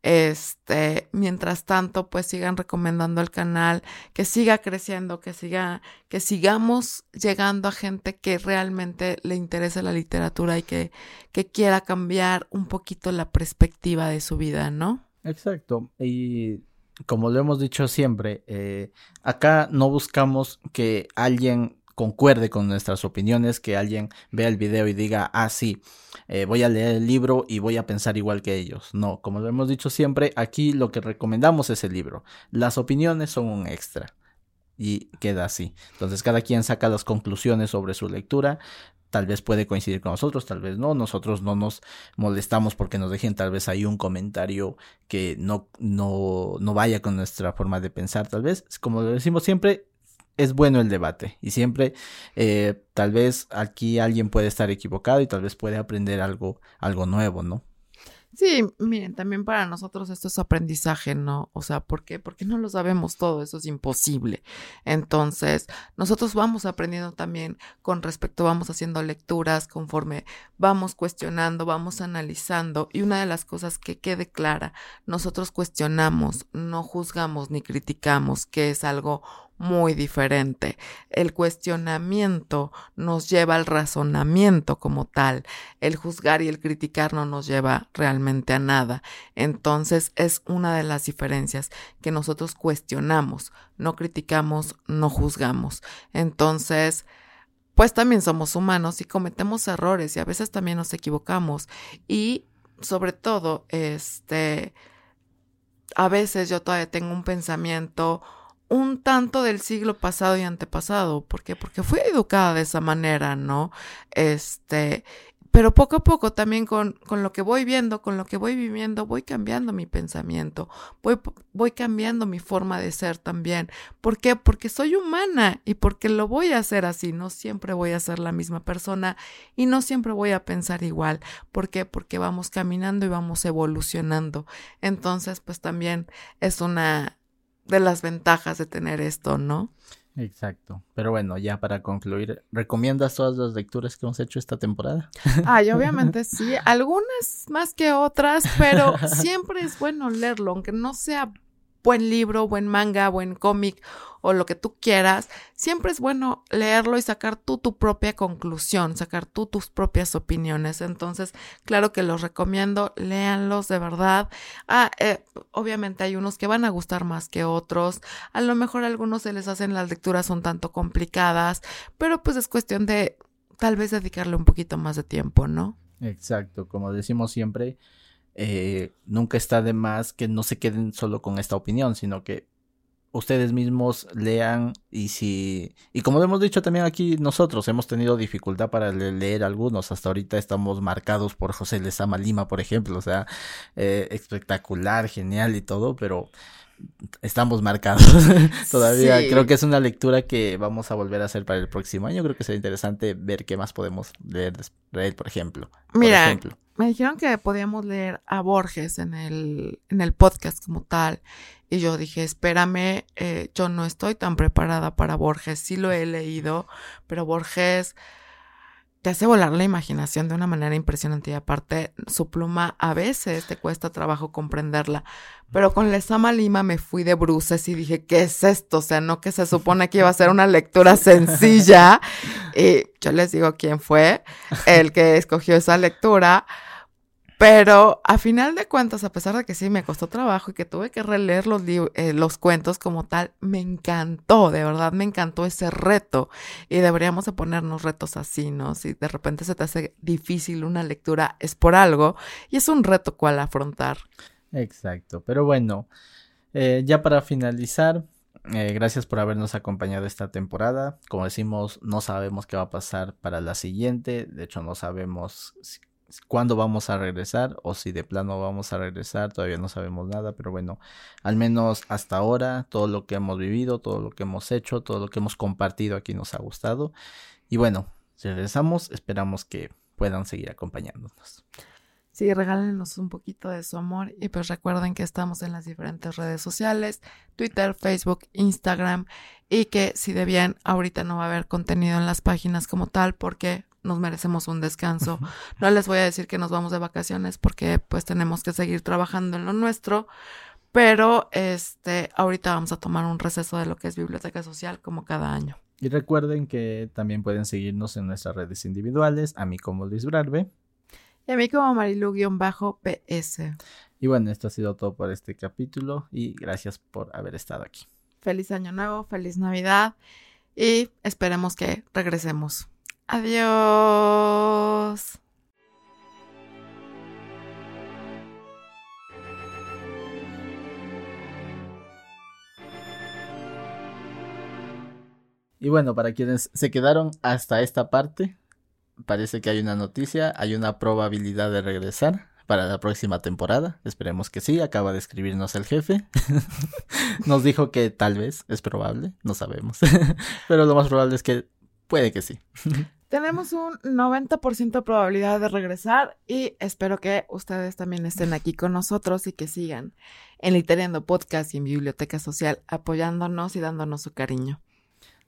este, 0.03 1.07
mientras 1.13 1.65
tanto, 1.65 2.09
pues 2.09 2.25
sigan 2.25 2.57
recomendando 2.57 3.21
el 3.21 3.31
canal, 3.31 3.81
que 4.13 4.25
siga 4.25 4.57
creciendo, 4.57 5.21
que 5.21 5.33
siga, 5.33 5.81
que 6.09 6.19
sigamos 6.19 7.05
llegando 7.13 7.69
a 7.69 7.71
gente 7.71 8.15
que 8.17 8.37
realmente 8.37 9.17
le 9.23 9.35
interese 9.35 9.81
la 9.81 9.93
literatura 9.93 10.57
y 10.57 10.63
que, 10.63 10.91
que 11.31 11.45
quiera 11.47 11.81
cambiar 11.81 12.47
un 12.49 12.65
poquito 12.65 13.11
la 13.11 13.31
perspectiva 13.31 14.09
de 14.09 14.19
su 14.19 14.35
vida, 14.35 14.69
¿no? 14.69 15.05
Exacto. 15.23 15.91
Y 15.99 16.61
como 17.05 17.29
lo 17.29 17.39
hemos 17.39 17.59
dicho 17.59 17.87
siempre, 17.87 18.43
eh, 18.47 18.91
acá 19.23 19.69
no 19.71 19.89
buscamos 19.89 20.59
que 20.73 21.07
alguien 21.15 21.79
concuerde 21.95 22.49
con 22.49 22.69
nuestras 22.69 23.03
opiniones, 23.03 23.59
que 23.59 23.75
alguien 23.75 24.07
vea 24.31 24.47
el 24.47 24.55
video 24.55 24.87
y 24.87 24.93
diga, 24.93 25.29
ah, 25.33 25.49
sí, 25.49 25.81
eh, 26.29 26.45
voy 26.45 26.63
a 26.63 26.69
leer 26.69 26.95
el 26.95 27.07
libro 27.07 27.45
y 27.47 27.59
voy 27.59 27.75
a 27.75 27.85
pensar 27.85 28.15
igual 28.15 28.41
que 28.41 28.55
ellos. 28.55 28.89
No, 28.93 29.19
como 29.21 29.41
lo 29.41 29.49
hemos 29.49 29.67
dicho 29.67 29.89
siempre, 29.89 30.31
aquí 30.37 30.71
lo 30.71 30.93
que 30.93 31.01
recomendamos 31.01 31.69
es 31.69 31.83
el 31.83 31.91
libro. 31.91 32.23
Las 32.51 32.77
opiniones 32.77 33.31
son 33.31 33.47
un 33.47 33.67
extra. 33.67 34.15
Y 34.77 35.07
queda 35.19 35.43
así. 35.43 35.75
Entonces 35.91 36.23
cada 36.23 36.39
quien 36.39 36.63
saca 36.63 36.87
las 36.87 37.03
conclusiones 37.03 37.71
sobre 37.71 37.93
su 37.93 38.07
lectura 38.07 38.59
tal 39.09 39.25
vez 39.25 39.41
puede 39.41 39.67
coincidir 39.67 40.01
con 40.01 40.11
nosotros, 40.11 40.45
tal 40.45 40.61
vez 40.61 40.77
no, 40.77 40.93
nosotros 40.93 41.41
no 41.41 41.55
nos 41.55 41.81
molestamos 42.17 42.75
porque 42.75 42.97
nos 42.97 43.11
dejen 43.11 43.35
tal 43.35 43.51
vez 43.51 43.67
ahí 43.67 43.85
un 43.85 43.97
comentario 43.97 44.77
que 45.07 45.35
no, 45.39 45.67
no, 45.79 46.55
no 46.59 46.73
vaya 46.73 47.01
con 47.01 47.15
nuestra 47.15 47.53
forma 47.53 47.79
de 47.79 47.89
pensar, 47.89 48.27
tal 48.27 48.43
vez, 48.43 48.65
como 48.79 49.01
lo 49.01 49.11
decimos 49.11 49.43
siempre, 49.43 49.85
es 50.37 50.53
bueno 50.53 50.79
el 50.79 50.87
debate 50.87 51.37
y 51.41 51.51
siempre 51.51 51.93
eh, 52.35 52.81
tal 52.93 53.11
vez 53.11 53.47
aquí 53.49 53.99
alguien 53.99 54.29
puede 54.29 54.47
estar 54.47 54.69
equivocado 54.69 55.19
y 55.19 55.27
tal 55.27 55.41
vez 55.41 55.55
puede 55.55 55.75
aprender 55.75 56.21
algo, 56.21 56.61
algo 56.79 57.05
nuevo, 57.05 57.43
¿no? 57.43 57.63
Sí, 58.35 58.63
miren, 58.77 59.15
también 59.15 59.43
para 59.43 59.65
nosotros 59.65 60.09
esto 60.11 60.27
es 60.27 60.37
aprendizaje, 60.37 61.15
¿no? 61.15 61.49
O 61.51 61.63
sea, 61.63 61.79
¿por 61.81 62.03
qué? 62.05 62.19
Porque 62.19 62.45
no 62.45 62.57
lo 62.59 62.69
sabemos 62.69 63.17
todo, 63.17 63.41
eso 63.41 63.57
es 63.57 63.65
imposible. 63.65 64.43
Entonces, 64.85 65.65
nosotros 65.97 66.35
vamos 66.35 66.65
aprendiendo 66.65 67.11
también 67.13 67.57
con 67.81 68.03
respecto, 68.03 68.43
vamos 68.43 68.69
haciendo 68.69 69.01
lecturas 69.01 69.67
conforme 69.67 70.25
vamos 70.57 70.93
cuestionando, 70.93 71.65
vamos 71.65 72.01
analizando. 72.01 72.87
Y 72.93 73.01
una 73.01 73.19
de 73.19 73.25
las 73.25 73.45
cosas 73.45 73.79
que 73.79 73.99
quede 73.99 74.29
clara, 74.29 74.73
nosotros 75.07 75.51
cuestionamos, 75.51 76.45
no 76.53 76.83
juzgamos 76.83 77.49
ni 77.49 77.61
criticamos, 77.63 78.45
que 78.45 78.69
es 78.69 78.83
algo 78.83 79.23
muy 79.59 79.93
diferente. 79.93 80.77
El 81.09 81.33
cuestionamiento 81.33 82.71
nos 82.95 83.29
lleva 83.29 83.55
al 83.55 83.65
razonamiento 83.65 84.79
como 84.79 85.05
tal. 85.05 85.43
El 85.81 85.95
juzgar 85.95 86.41
y 86.41 86.47
el 86.47 86.59
criticar 86.59 87.13
no 87.13 87.25
nos 87.25 87.45
lleva 87.45 87.89
realmente 87.93 88.53
a 88.53 88.59
nada. 88.59 89.03
Entonces 89.35 90.11
es 90.15 90.41
una 90.47 90.75
de 90.75 90.83
las 90.83 91.05
diferencias 91.05 91.69
que 92.01 92.11
nosotros 92.11 92.55
cuestionamos, 92.55 93.51
no 93.77 93.95
criticamos, 93.95 94.75
no 94.87 95.09
juzgamos. 95.09 95.83
Entonces, 96.13 97.05
pues 97.75 97.93
también 97.93 98.21
somos 98.21 98.55
humanos 98.55 99.01
y 99.01 99.05
cometemos 99.05 99.67
errores 99.67 100.15
y 100.15 100.19
a 100.19 100.25
veces 100.25 100.51
también 100.51 100.77
nos 100.77 100.93
equivocamos. 100.93 101.67
Y 102.07 102.45
sobre 102.79 103.11
todo, 103.11 103.65
este, 103.69 104.73
a 105.95 106.07
veces 106.07 106.49
yo 106.49 106.61
todavía 106.61 106.89
tengo 106.89 107.11
un 107.11 107.23
pensamiento 107.23 108.21
un 108.69 109.01
tanto 109.01 109.43
del 109.43 109.59
siglo 109.59 109.97
pasado 109.97 110.37
y 110.37 110.43
antepasado. 110.43 111.21
¿Por 111.21 111.43
qué? 111.43 111.55
Porque 111.55 111.83
fui 111.83 111.99
educada 111.99 112.53
de 112.53 112.61
esa 112.61 112.79
manera, 112.79 113.35
¿no? 113.35 113.71
Este, 114.11 115.03
pero 115.51 115.73
poco 115.73 115.97
a 115.97 116.03
poco 116.03 116.31
también 116.31 116.67
con, 116.67 116.93
con, 117.07 117.23
lo 117.23 117.33
que 117.33 117.41
voy 117.41 117.65
viendo, 117.65 118.03
con 118.03 118.17
lo 118.17 118.25
que 118.25 118.37
voy 118.37 118.55
viviendo, 118.55 119.07
voy 119.07 119.23
cambiando 119.23 119.73
mi 119.73 119.87
pensamiento, 119.87 120.69
voy, 121.01 121.19
voy 121.53 121.71
cambiando 121.71 122.27
mi 122.27 122.37
forma 122.39 122.79
de 122.79 122.91
ser 122.91 123.17
también. 123.17 123.71
¿Por 123.99 124.17
qué? 124.17 124.35
Porque 124.35 124.69
soy 124.69 124.95
humana 124.95 125.61
y 125.65 125.73
porque 125.73 126.07
lo 126.07 126.27
voy 126.27 126.53
a 126.53 126.59
hacer 126.59 126.85
así. 126.85 127.13
No 127.13 127.31
siempre 127.31 127.73
voy 127.73 127.91
a 127.91 127.99
ser 127.99 128.19
la 128.19 128.31
misma 128.31 128.63
persona 128.63 129.17
y 129.55 129.65
no 129.65 129.81
siempre 129.81 130.13
voy 130.13 130.31
a 130.31 130.45
pensar 130.45 130.83
igual. 130.83 131.19
¿Por 131.51 131.69
qué? 131.69 131.83
Porque 131.85 132.19
vamos 132.19 132.51
caminando 132.51 133.07
y 133.07 133.09
vamos 133.09 133.43
evolucionando. 133.43 134.45
Entonces, 134.81 135.39
pues 135.39 135.61
también 135.61 136.07
es 136.41 136.61
una 136.61 137.18
de 137.69 137.79
las 137.79 138.01
ventajas 138.01 138.57
de 138.57 138.65
tener 138.65 138.99
esto, 139.01 139.37
¿no? 139.37 139.71
Exacto. 140.15 140.83
Pero 140.95 141.11
bueno, 141.11 141.37
ya 141.37 141.59
para 141.59 141.81
concluir, 141.81 142.43
¿recomiendas 142.51 143.15
todas 143.15 143.37
las 143.37 143.53
lecturas 143.53 143.95
que 143.95 144.05
hemos 144.05 144.19
hecho 144.19 144.39
esta 144.39 144.57
temporada? 144.57 145.09
Ay, 145.45 145.71
obviamente 145.71 146.23
sí, 146.25 146.55
algunas 146.65 147.45
más 147.49 147.73
que 147.73 147.93
otras, 147.93 148.43
pero 148.57 148.97
siempre 149.07 149.61
es 149.61 149.79
bueno 149.79 150.09
leerlo, 150.09 150.51
aunque 150.51 150.71
no 150.71 150.93
sea 150.93 151.31
buen 151.83 152.09
libro, 152.09 152.47
buen 152.47 152.67
manga, 152.67 153.09
buen 153.09 153.35
cómic 153.35 153.81
o 154.21 154.33
lo 154.33 154.45
que 154.45 154.55
tú 154.55 154.75
quieras, 154.79 155.29
siempre 155.53 155.91
es 155.91 155.99
bueno 155.99 156.43
leerlo 156.49 156.97
y 156.97 157.01
sacar 157.01 157.37
tú 157.37 157.57
tu 157.57 157.77
propia 157.77 158.15
conclusión, 158.15 158.97
sacar 158.97 159.25
tú 159.25 159.45
tus 159.45 159.69
propias 159.69 160.13
opiniones. 160.15 160.81
Entonces, 160.81 161.33
claro 161.63 161.93
que 161.93 162.03
los 162.03 162.21
recomiendo, 162.21 162.93
léanlos 162.97 163.67
de 163.67 163.79
verdad. 163.79 164.29
Ah, 164.67 164.91
eh, 164.99 165.23
obviamente 165.51 166.03
hay 166.03 166.15
unos 166.15 166.37
que 166.37 166.47
van 166.47 166.65
a 166.65 166.69
gustar 166.69 167.05
más 167.05 167.29
que 167.29 167.43
otros. 167.45 168.01
A 168.33 168.41
lo 168.41 168.55
mejor 168.55 168.83
a 168.83 168.87
algunos 168.87 169.21
se 169.21 169.33
les 169.33 169.47
hacen 169.47 169.73
las 169.73 169.89
lecturas 169.89 170.29
un 170.29 170.41
tanto 170.41 170.71
complicadas, 170.71 171.61
pero 171.97 172.21
pues 172.21 172.35
es 172.35 172.47
cuestión 172.47 172.85
de 172.85 173.17
tal 173.57 173.75
vez 173.75 173.91
dedicarle 173.91 174.35
un 174.35 174.45
poquito 174.45 174.77
más 174.77 174.95
de 174.95 175.03
tiempo, 175.03 175.47
¿no? 175.47 175.77
Exacto, 176.01 176.67
como 176.67 176.93
decimos 176.93 177.31
siempre, 177.31 177.77
eh, 178.35 178.93
nunca 179.05 179.37
está 179.37 179.61
de 179.61 179.73
más 179.73 180.13
que 180.13 180.27
no 180.27 180.43
se 180.43 180.59
queden 180.59 180.93
solo 180.93 181.21
con 181.21 181.39
esta 181.39 181.55
opinión, 181.55 181.95
sino 181.95 182.23
que 182.23 182.47
ustedes 183.11 183.53
mismos 183.53 184.07
lean 184.13 184.73
y 184.91 185.07
si 185.09 185.75
y 185.93 186.01
como 186.01 186.21
hemos 186.23 186.39
dicho 186.39 186.61
también 186.61 186.85
aquí 186.85 187.17
nosotros 187.17 187.67
hemos 187.67 187.87
tenido 187.87 188.17
dificultad 188.17 188.69
para 188.69 188.91
leer 188.91 189.43
algunos. 189.43 189.91
Hasta 189.91 190.09
ahorita 190.09 190.37
estamos 190.37 190.81
marcados 190.81 191.35
por 191.35 191.53
José 191.53 191.79
Lezama 191.79 192.17
Lima 192.17 192.47
por 192.47 192.61
ejemplo 192.61 192.97
o 192.97 193.01
sea 193.01 193.25
eh, 193.75 194.07
espectacular 194.11 195.07
genial 195.07 195.55
y 195.55 195.61
todo 195.61 195.95
pero 195.95 196.29
estamos 197.21 197.61
marcados 197.61 198.03
todavía. 198.71 199.17
Creo 199.29 199.45
que 199.45 199.53
es 199.53 199.63
una 199.63 199.79
lectura 199.79 200.23
que 200.23 200.57
vamos 200.57 200.91
a 200.91 200.95
volver 200.95 201.21
a 201.21 201.25
hacer 201.25 201.45
para 201.45 201.59
el 201.59 201.69
próximo 201.69 202.07
año. 202.07 202.23
Creo 202.23 202.35
que 202.35 202.43
será 202.43 202.55
interesante 202.55 203.13
ver 203.13 203.45
qué 203.45 203.57
más 203.57 203.73
podemos 203.73 204.11
leer 204.23 204.53
él 204.93 205.15
por 205.15 205.27
ejemplo. 205.27 205.69
Mira 205.93 206.17
por 206.17 206.27
ejemplo. 206.27 206.57
me 206.77 206.87
dijeron 206.87 207.17
que 207.17 207.37
podíamos 207.37 207.85
leer 207.85 208.21
a 208.25 208.41
Borges 208.41 208.99
en 208.99 209.13
el, 209.13 209.79
en 209.89 210.01
el 210.01 210.13
podcast 210.13 210.65
como 210.65 210.83
tal. 210.83 211.21
Y 211.69 211.79
yo 211.79 211.97
dije, 211.97 212.23
espérame, 212.23 213.05
eh, 213.15 213.51
yo 213.53 213.69
no 213.69 213.85
estoy 213.85 214.15
tan 214.15 214.35
preparada 214.35 214.95
para 214.95 215.15
Borges. 215.15 215.59
Sí 215.59 215.77
lo 215.77 215.91
he 215.91 216.05
leído, 216.05 216.67
pero 217.05 217.25
Borges 217.25 217.95
te 219.09 219.13
hace 219.13 219.25
volar 219.25 219.51
la 219.53 219.63
imaginación 219.63 220.29
de 220.29 220.35
una 220.35 220.45
manera 220.45 220.75
impresionante. 220.75 221.31
Y 221.31 221.33
aparte, 221.33 221.93
su 222.05 222.29
pluma 222.29 222.75
a 222.77 222.93
veces 222.93 223.47
te 223.47 223.55
cuesta 223.55 223.89
trabajo 223.89 224.31
comprenderla. 224.31 225.03
Pero 225.51 225.73
con 225.73 225.89
Lesama 225.89 226.31
Lima 226.31 226.61
me 226.61 226.77
fui 226.77 227.03
de 227.03 227.15
bruces 227.15 227.67
y 227.69 227.73
dije, 227.73 228.05
¿qué 228.05 228.21
es 228.21 228.43
esto? 228.43 228.77
O 228.77 228.81
sea, 228.83 229.01
no 229.01 229.19
que 229.19 229.31
se 229.31 229.47
supone 229.47 229.89
que 229.89 229.97
iba 229.97 230.09
a 230.09 230.13
ser 230.13 230.29
una 230.29 230.45
lectura 230.45 230.95
sencilla. 230.95 232.01
Y 232.55 232.83
yo 233.01 233.11
les 233.11 233.31
digo 233.31 233.55
quién 233.57 233.79
fue 233.79 234.23
el 234.67 234.91
que 234.91 235.17
escogió 235.17 235.55
esa 235.55 235.79
lectura. 235.79 236.45
Pero 237.39 238.01
a 238.03 238.17
final 238.17 238.53
de 238.53 238.67
cuentas, 238.67 239.05
a 239.05 239.13
pesar 239.13 239.33
de 239.33 239.45
que 239.45 239.55
sí 239.55 239.69
me 239.69 239.83
costó 239.83 240.07
trabajo 240.07 240.51
y 240.51 240.53
que 240.53 240.65
tuve 240.65 240.91
que 240.91 241.03
releer 241.03 241.47
los, 241.47 241.61
eh, 241.65 242.11
los 242.11 242.37
cuentos 242.37 242.77
como 242.79 243.05
tal, 243.05 243.31
me 243.39 243.61
encantó, 243.61 244.51
de 244.51 244.65
verdad 244.65 244.91
me 244.91 245.05
encantó 245.05 245.45
ese 245.45 245.71
reto. 245.71 246.29
Y 246.67 246.79
deberíamos 246.79 247.23
de 247.23 247.31
ponernos 247.31 247.83
retos 247.83 248.17
así, 248.17 248.51
¿no? 248.51 248.75
Si 248.75 248.91
de 248.91 249.07
repente 249.07 249.45
se 249.45 249.55
te 249.55 249.63
hace 249.63 249.95
difícil 250.01 250.65
una 250.65 250.83
lectura, 250.83 251.37
es 251.39 251.55
por 251.55 251.75
algo 251.75 252.17
y 252.49 252.57
es 252.57 252.67
un 252.67 252.83
reto 252.83 253.15
cual 253.15 253.39
afrontar. 253.39 253.99
Exacto, 254.51 255.21
pero 255.21 255.45
bueno, 255.45 255.87
eh, 256.53 256.83
ya 256.85 257.01
para 257.01 257.21
finalizar, 257.21 258.03
eh, 258.53 258.73
gracias 258.73 259.05
por 259.05 259.19
habernos 259.19 259.55
acompañado 259.55 260.05
esta 260.05 260.29
temporada. 260.29 260.99
Como 261.07 261.23
decimos, 261.23 261.79
no 261.81 262.01
sabemos 262.01 262.47
qué 262.47 262.57
va 262.57 262.63
a 262.63 262.69
pasar 262.69 263.13
para 263.13 263.39
la 263.39 263.55
siguiente. 263.55 264.25
De 264.25 264.43
hecho, 264.43 264.61
no 264.61 264.75
sabemos 264.75 265.53
cuándo 266.27 266.55
vamos 266.55 266.89
a 266.89 266.97
regresar 266.97 267.57
o 267.63 267.73
si 267.73 267.91
de 267.91 268.03
plano 268.03 268.39
vamos 268.39 268.73
a 268.73 268.77
regresar, 268.77 269.33
todavía 269.33 269.57
no 269.57 269.69
sabemos 269.69 270.07
nada, 270.07 270.33
pero 270.33 270.51
bueno, 270.51 270.79
al 271.23 271.35
menos 271.35 271.83
hasta 271.87 272.17
ahora 272.17 272.65
todo 272.69 272.87
lo 272.87 273.05
que 273.05 273.15
hemos 273.15 273.37
vivido, 273.37 273.79
todo 273.79 273.99
lo 273.99 274.09
que 274.09 274.23
hemos 274.23 274.51
hecho, 274.51 274.81
todo 274.81 274.99
lo 274.99 275.07
que 275.07 275.19
hemos 275.19 275.35
compartido 275.35 275.95
aquí 275.95 276.13
nos 276.13 276.33
ha 276.33 276.39
gustado. 276.39 276.93
Y 277.49 277.57
bueno, 277.57 277.87
si 278.15 278.27
regresamos, 278.27 278.91
esperamos 278.91 279.45
que 279.45 279.71
puedan 279.95 280.25
seguir 280.25 280.49
acompañándonos. 280.49 281.45
Sí, 282.11 282.33
regálenos 282.33 282.97
un 282.97 283.07
poquito 283.07 283.49
de 283.49 283.63
su 283.63 283.77
amor 283.77 284.13
y 284.19 284.27
pues 284.27 284.49
recuerden 284.49 284.93
que 284.93 285.03
estamos 285.03 285.41
en 285.41 285.53
las 285.53 285.63
diferentes 285.63 286.17
redes 286.17 286.41
sociales, 286.41 287.01
Twitter, 287.37 287.75
Facebook, 287.75 288.27
Instagram 288.33 289.05
y 289.47 289.65
que 289.65 289.93
si 289.95 290.11
de 290.11 290.25
bien 290.25 290.57
ahorita 290.65 291.05
no 291.05 291.15
va 291.15 291.23
a 291.23 291.27
haber 291.27 291.47
contenido 291.47 291.97
en 291.97 292.05
las 292.05 292.19
páginas 292.19 292.67
como 292.67 292.87
tal 292.87 293.15
porque 293.15 293.63
nos 293.83 293.99
merecemos 293.99 294.47
un 294.47 294.61
descanso. 294.61 295.19
No 295.59 295.69
les 295.69 295.87
voy 295.87 295.97
a 295.99 296.03
decir 296.03 296.27
que 296.27 296.37
nos 296.37 296.51
vamos 296.51 296.71
de 296.71 296.79
vacaciones 296.79 297.37
porque 297.37 297.79
pues 297.79 298.05
tenemos 298.05 298.43
que 298.43 298.53
seguir 298.53 298.81
trabajando 298.81 299.37
en 299.37 299.45
lo 299.45 299.53
nuestro, 299.53 300.07
pero 300.71 301.29
este 301.31 302.09
ahorita 302.15 302.53
vamos 302.53 302.71
a 302.71 302.77
tomar 302.77 303.05
un 303.05 303.19
receso 303.19 303.57
de 303.57 303.65
lo 303.65 303.75
que 303.75 303.87
es 303.87 303.95
biblioteca 303.95 304.43
social 304.43 304.79
como 304.79 305.05
cada 305.05 305.33
año. 305.33 305.57
Y 305.81 305.89
recuerden 305.89 306.45
que 306.45 306.89
también 306.93 307.23
pueden 307.23 307.45
seguirnos 307.45 307.95
en 307.95 308.07
nuestras 308.07 308.35
redes 308.35 308.65
individuales, 308.65 309.33
a 309.37 309.45
mí 309.45 309.57
como 309.57 309.85
Luis 309.85 310.03
Brarbe. 310.05 310.49
Y 311.25 311.31
a 311.31 311.37
mí 311.37 311.47
como 311.47 311.73
Marilu-PS. 311.73 313.41
Y 314.01 314.07
bueno, 314.07 314.31
esto 314.31 314.47
ha 314.47 314.51
sido 314.51 314.75
todo 314.75 314.95
por 314.95 315.11
este 315.11 315.35
capítulo 315.35 316.07
y 316.11 316.33
gracias 316.33 316.79
por 316.79 317.15
haber 317.15 317.35
estado 317.35 317.63
aquí. 317.63 317.85
Feliz 318.21 318.51
año 318.51 318.71
nuevo, 318.71 319.05
feliz 319.05 319.37
Navidad 319.37 319.95
y 320.55 320.89
esperemos 321.03 321.55
que 321.55 321.83
regresemos. 321.93 322.67
Adiós. 323.11 324.99
Y 335.59 335.69
bueno, 335.69 335.95
para 335.95 336.13
quienes 336.13 336.51
se 336.53 336.69
quedaron 336.69 337.09
hasta 337.23 337.61
esta 337.61 337.89
parte, 337.89 338.37
parece 339.07 339.41
que 339.41 339.49
hay 339.49 339.59
una 339.59 339.75
noticia, 339.75 340.31
hay 340.37 340.53
una 340.53 340.77
probabilidad 340.77 341.51
de 341.51 341.63
regresar 341.63 342.29
para 342.45 342.67
la 342.67 342.79
próxima 342.79 343.23
temporada. 343.23 343.79
Esperemos 343.85 344.29
que 344.29 344.39
sí, 344.39 344.61
acaba 344.61 344.93
de 344.93 344.99
escribirnos 344.99 345.55
el 345.55 345.65
jefe. 345.65 346.07
Nos 347.25 347.43
dijo 347.43 347.71
que 347.71 347.89
tal 347.89 348.19
vez 348.19 348.45
es 348.49 348.61
probable, 348.61 349.13
no 349.23 349.33
sabemos. 349.33 349.79
Pero 350.47 350.65
lo 350.65 350.75
más 350.75 350.87
probable 350.89 351.15
es 351.15 351.23
que 351.23 351.49
puede 351.87 352.11
que 352.11 352.21
sí. 352.21 352.39
Tenemos 353.09 353.53
un 353.53 353.73
90% 353.79 354.71
de 354.71 354.81
probabilidad 354.83 355.39
de 355.39 355.49
regresar 355.49 356.17
y 356.27 356.55
espero 356.59 356.99
que 356.99 357.25
ustedes 357.27 357.75
también 357.75 358.05
estén 358.05 358.33
aquí 358.33 358.53
con 358.53 358.71
nosotros 358.71 359.25
y 359.25 359.33
que 359.33 359.47
sigan 359.47 359.93
en 360.37 360.53
Literando 360.53 361.03
Podcast 361.03 361.55
y 361.55 361.57
en 361.57 361.63
Biblioteca 361.63 362.19
Social 362.19 362.61
apoyándonos 362.67 363.55
y 363.55 363.61
dándonos 363.61 364.03
su 364.03 364.13
cariño. 364.13 364.61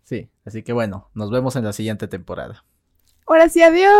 Sí, 0.03 0.29
así 0.45 0.61
que 0.61 0.73
bueno, 0.73 1.09
nos 1.15 1.31
vemos 1.31 1.55
en 1.55 1.63
la 1.63 1.73
siguiente 1.73 2.07
temporada. 2.07 2.63
Ahora 3.25 3.49
sí, 3.49 3.63
adiós. 3.63 3.91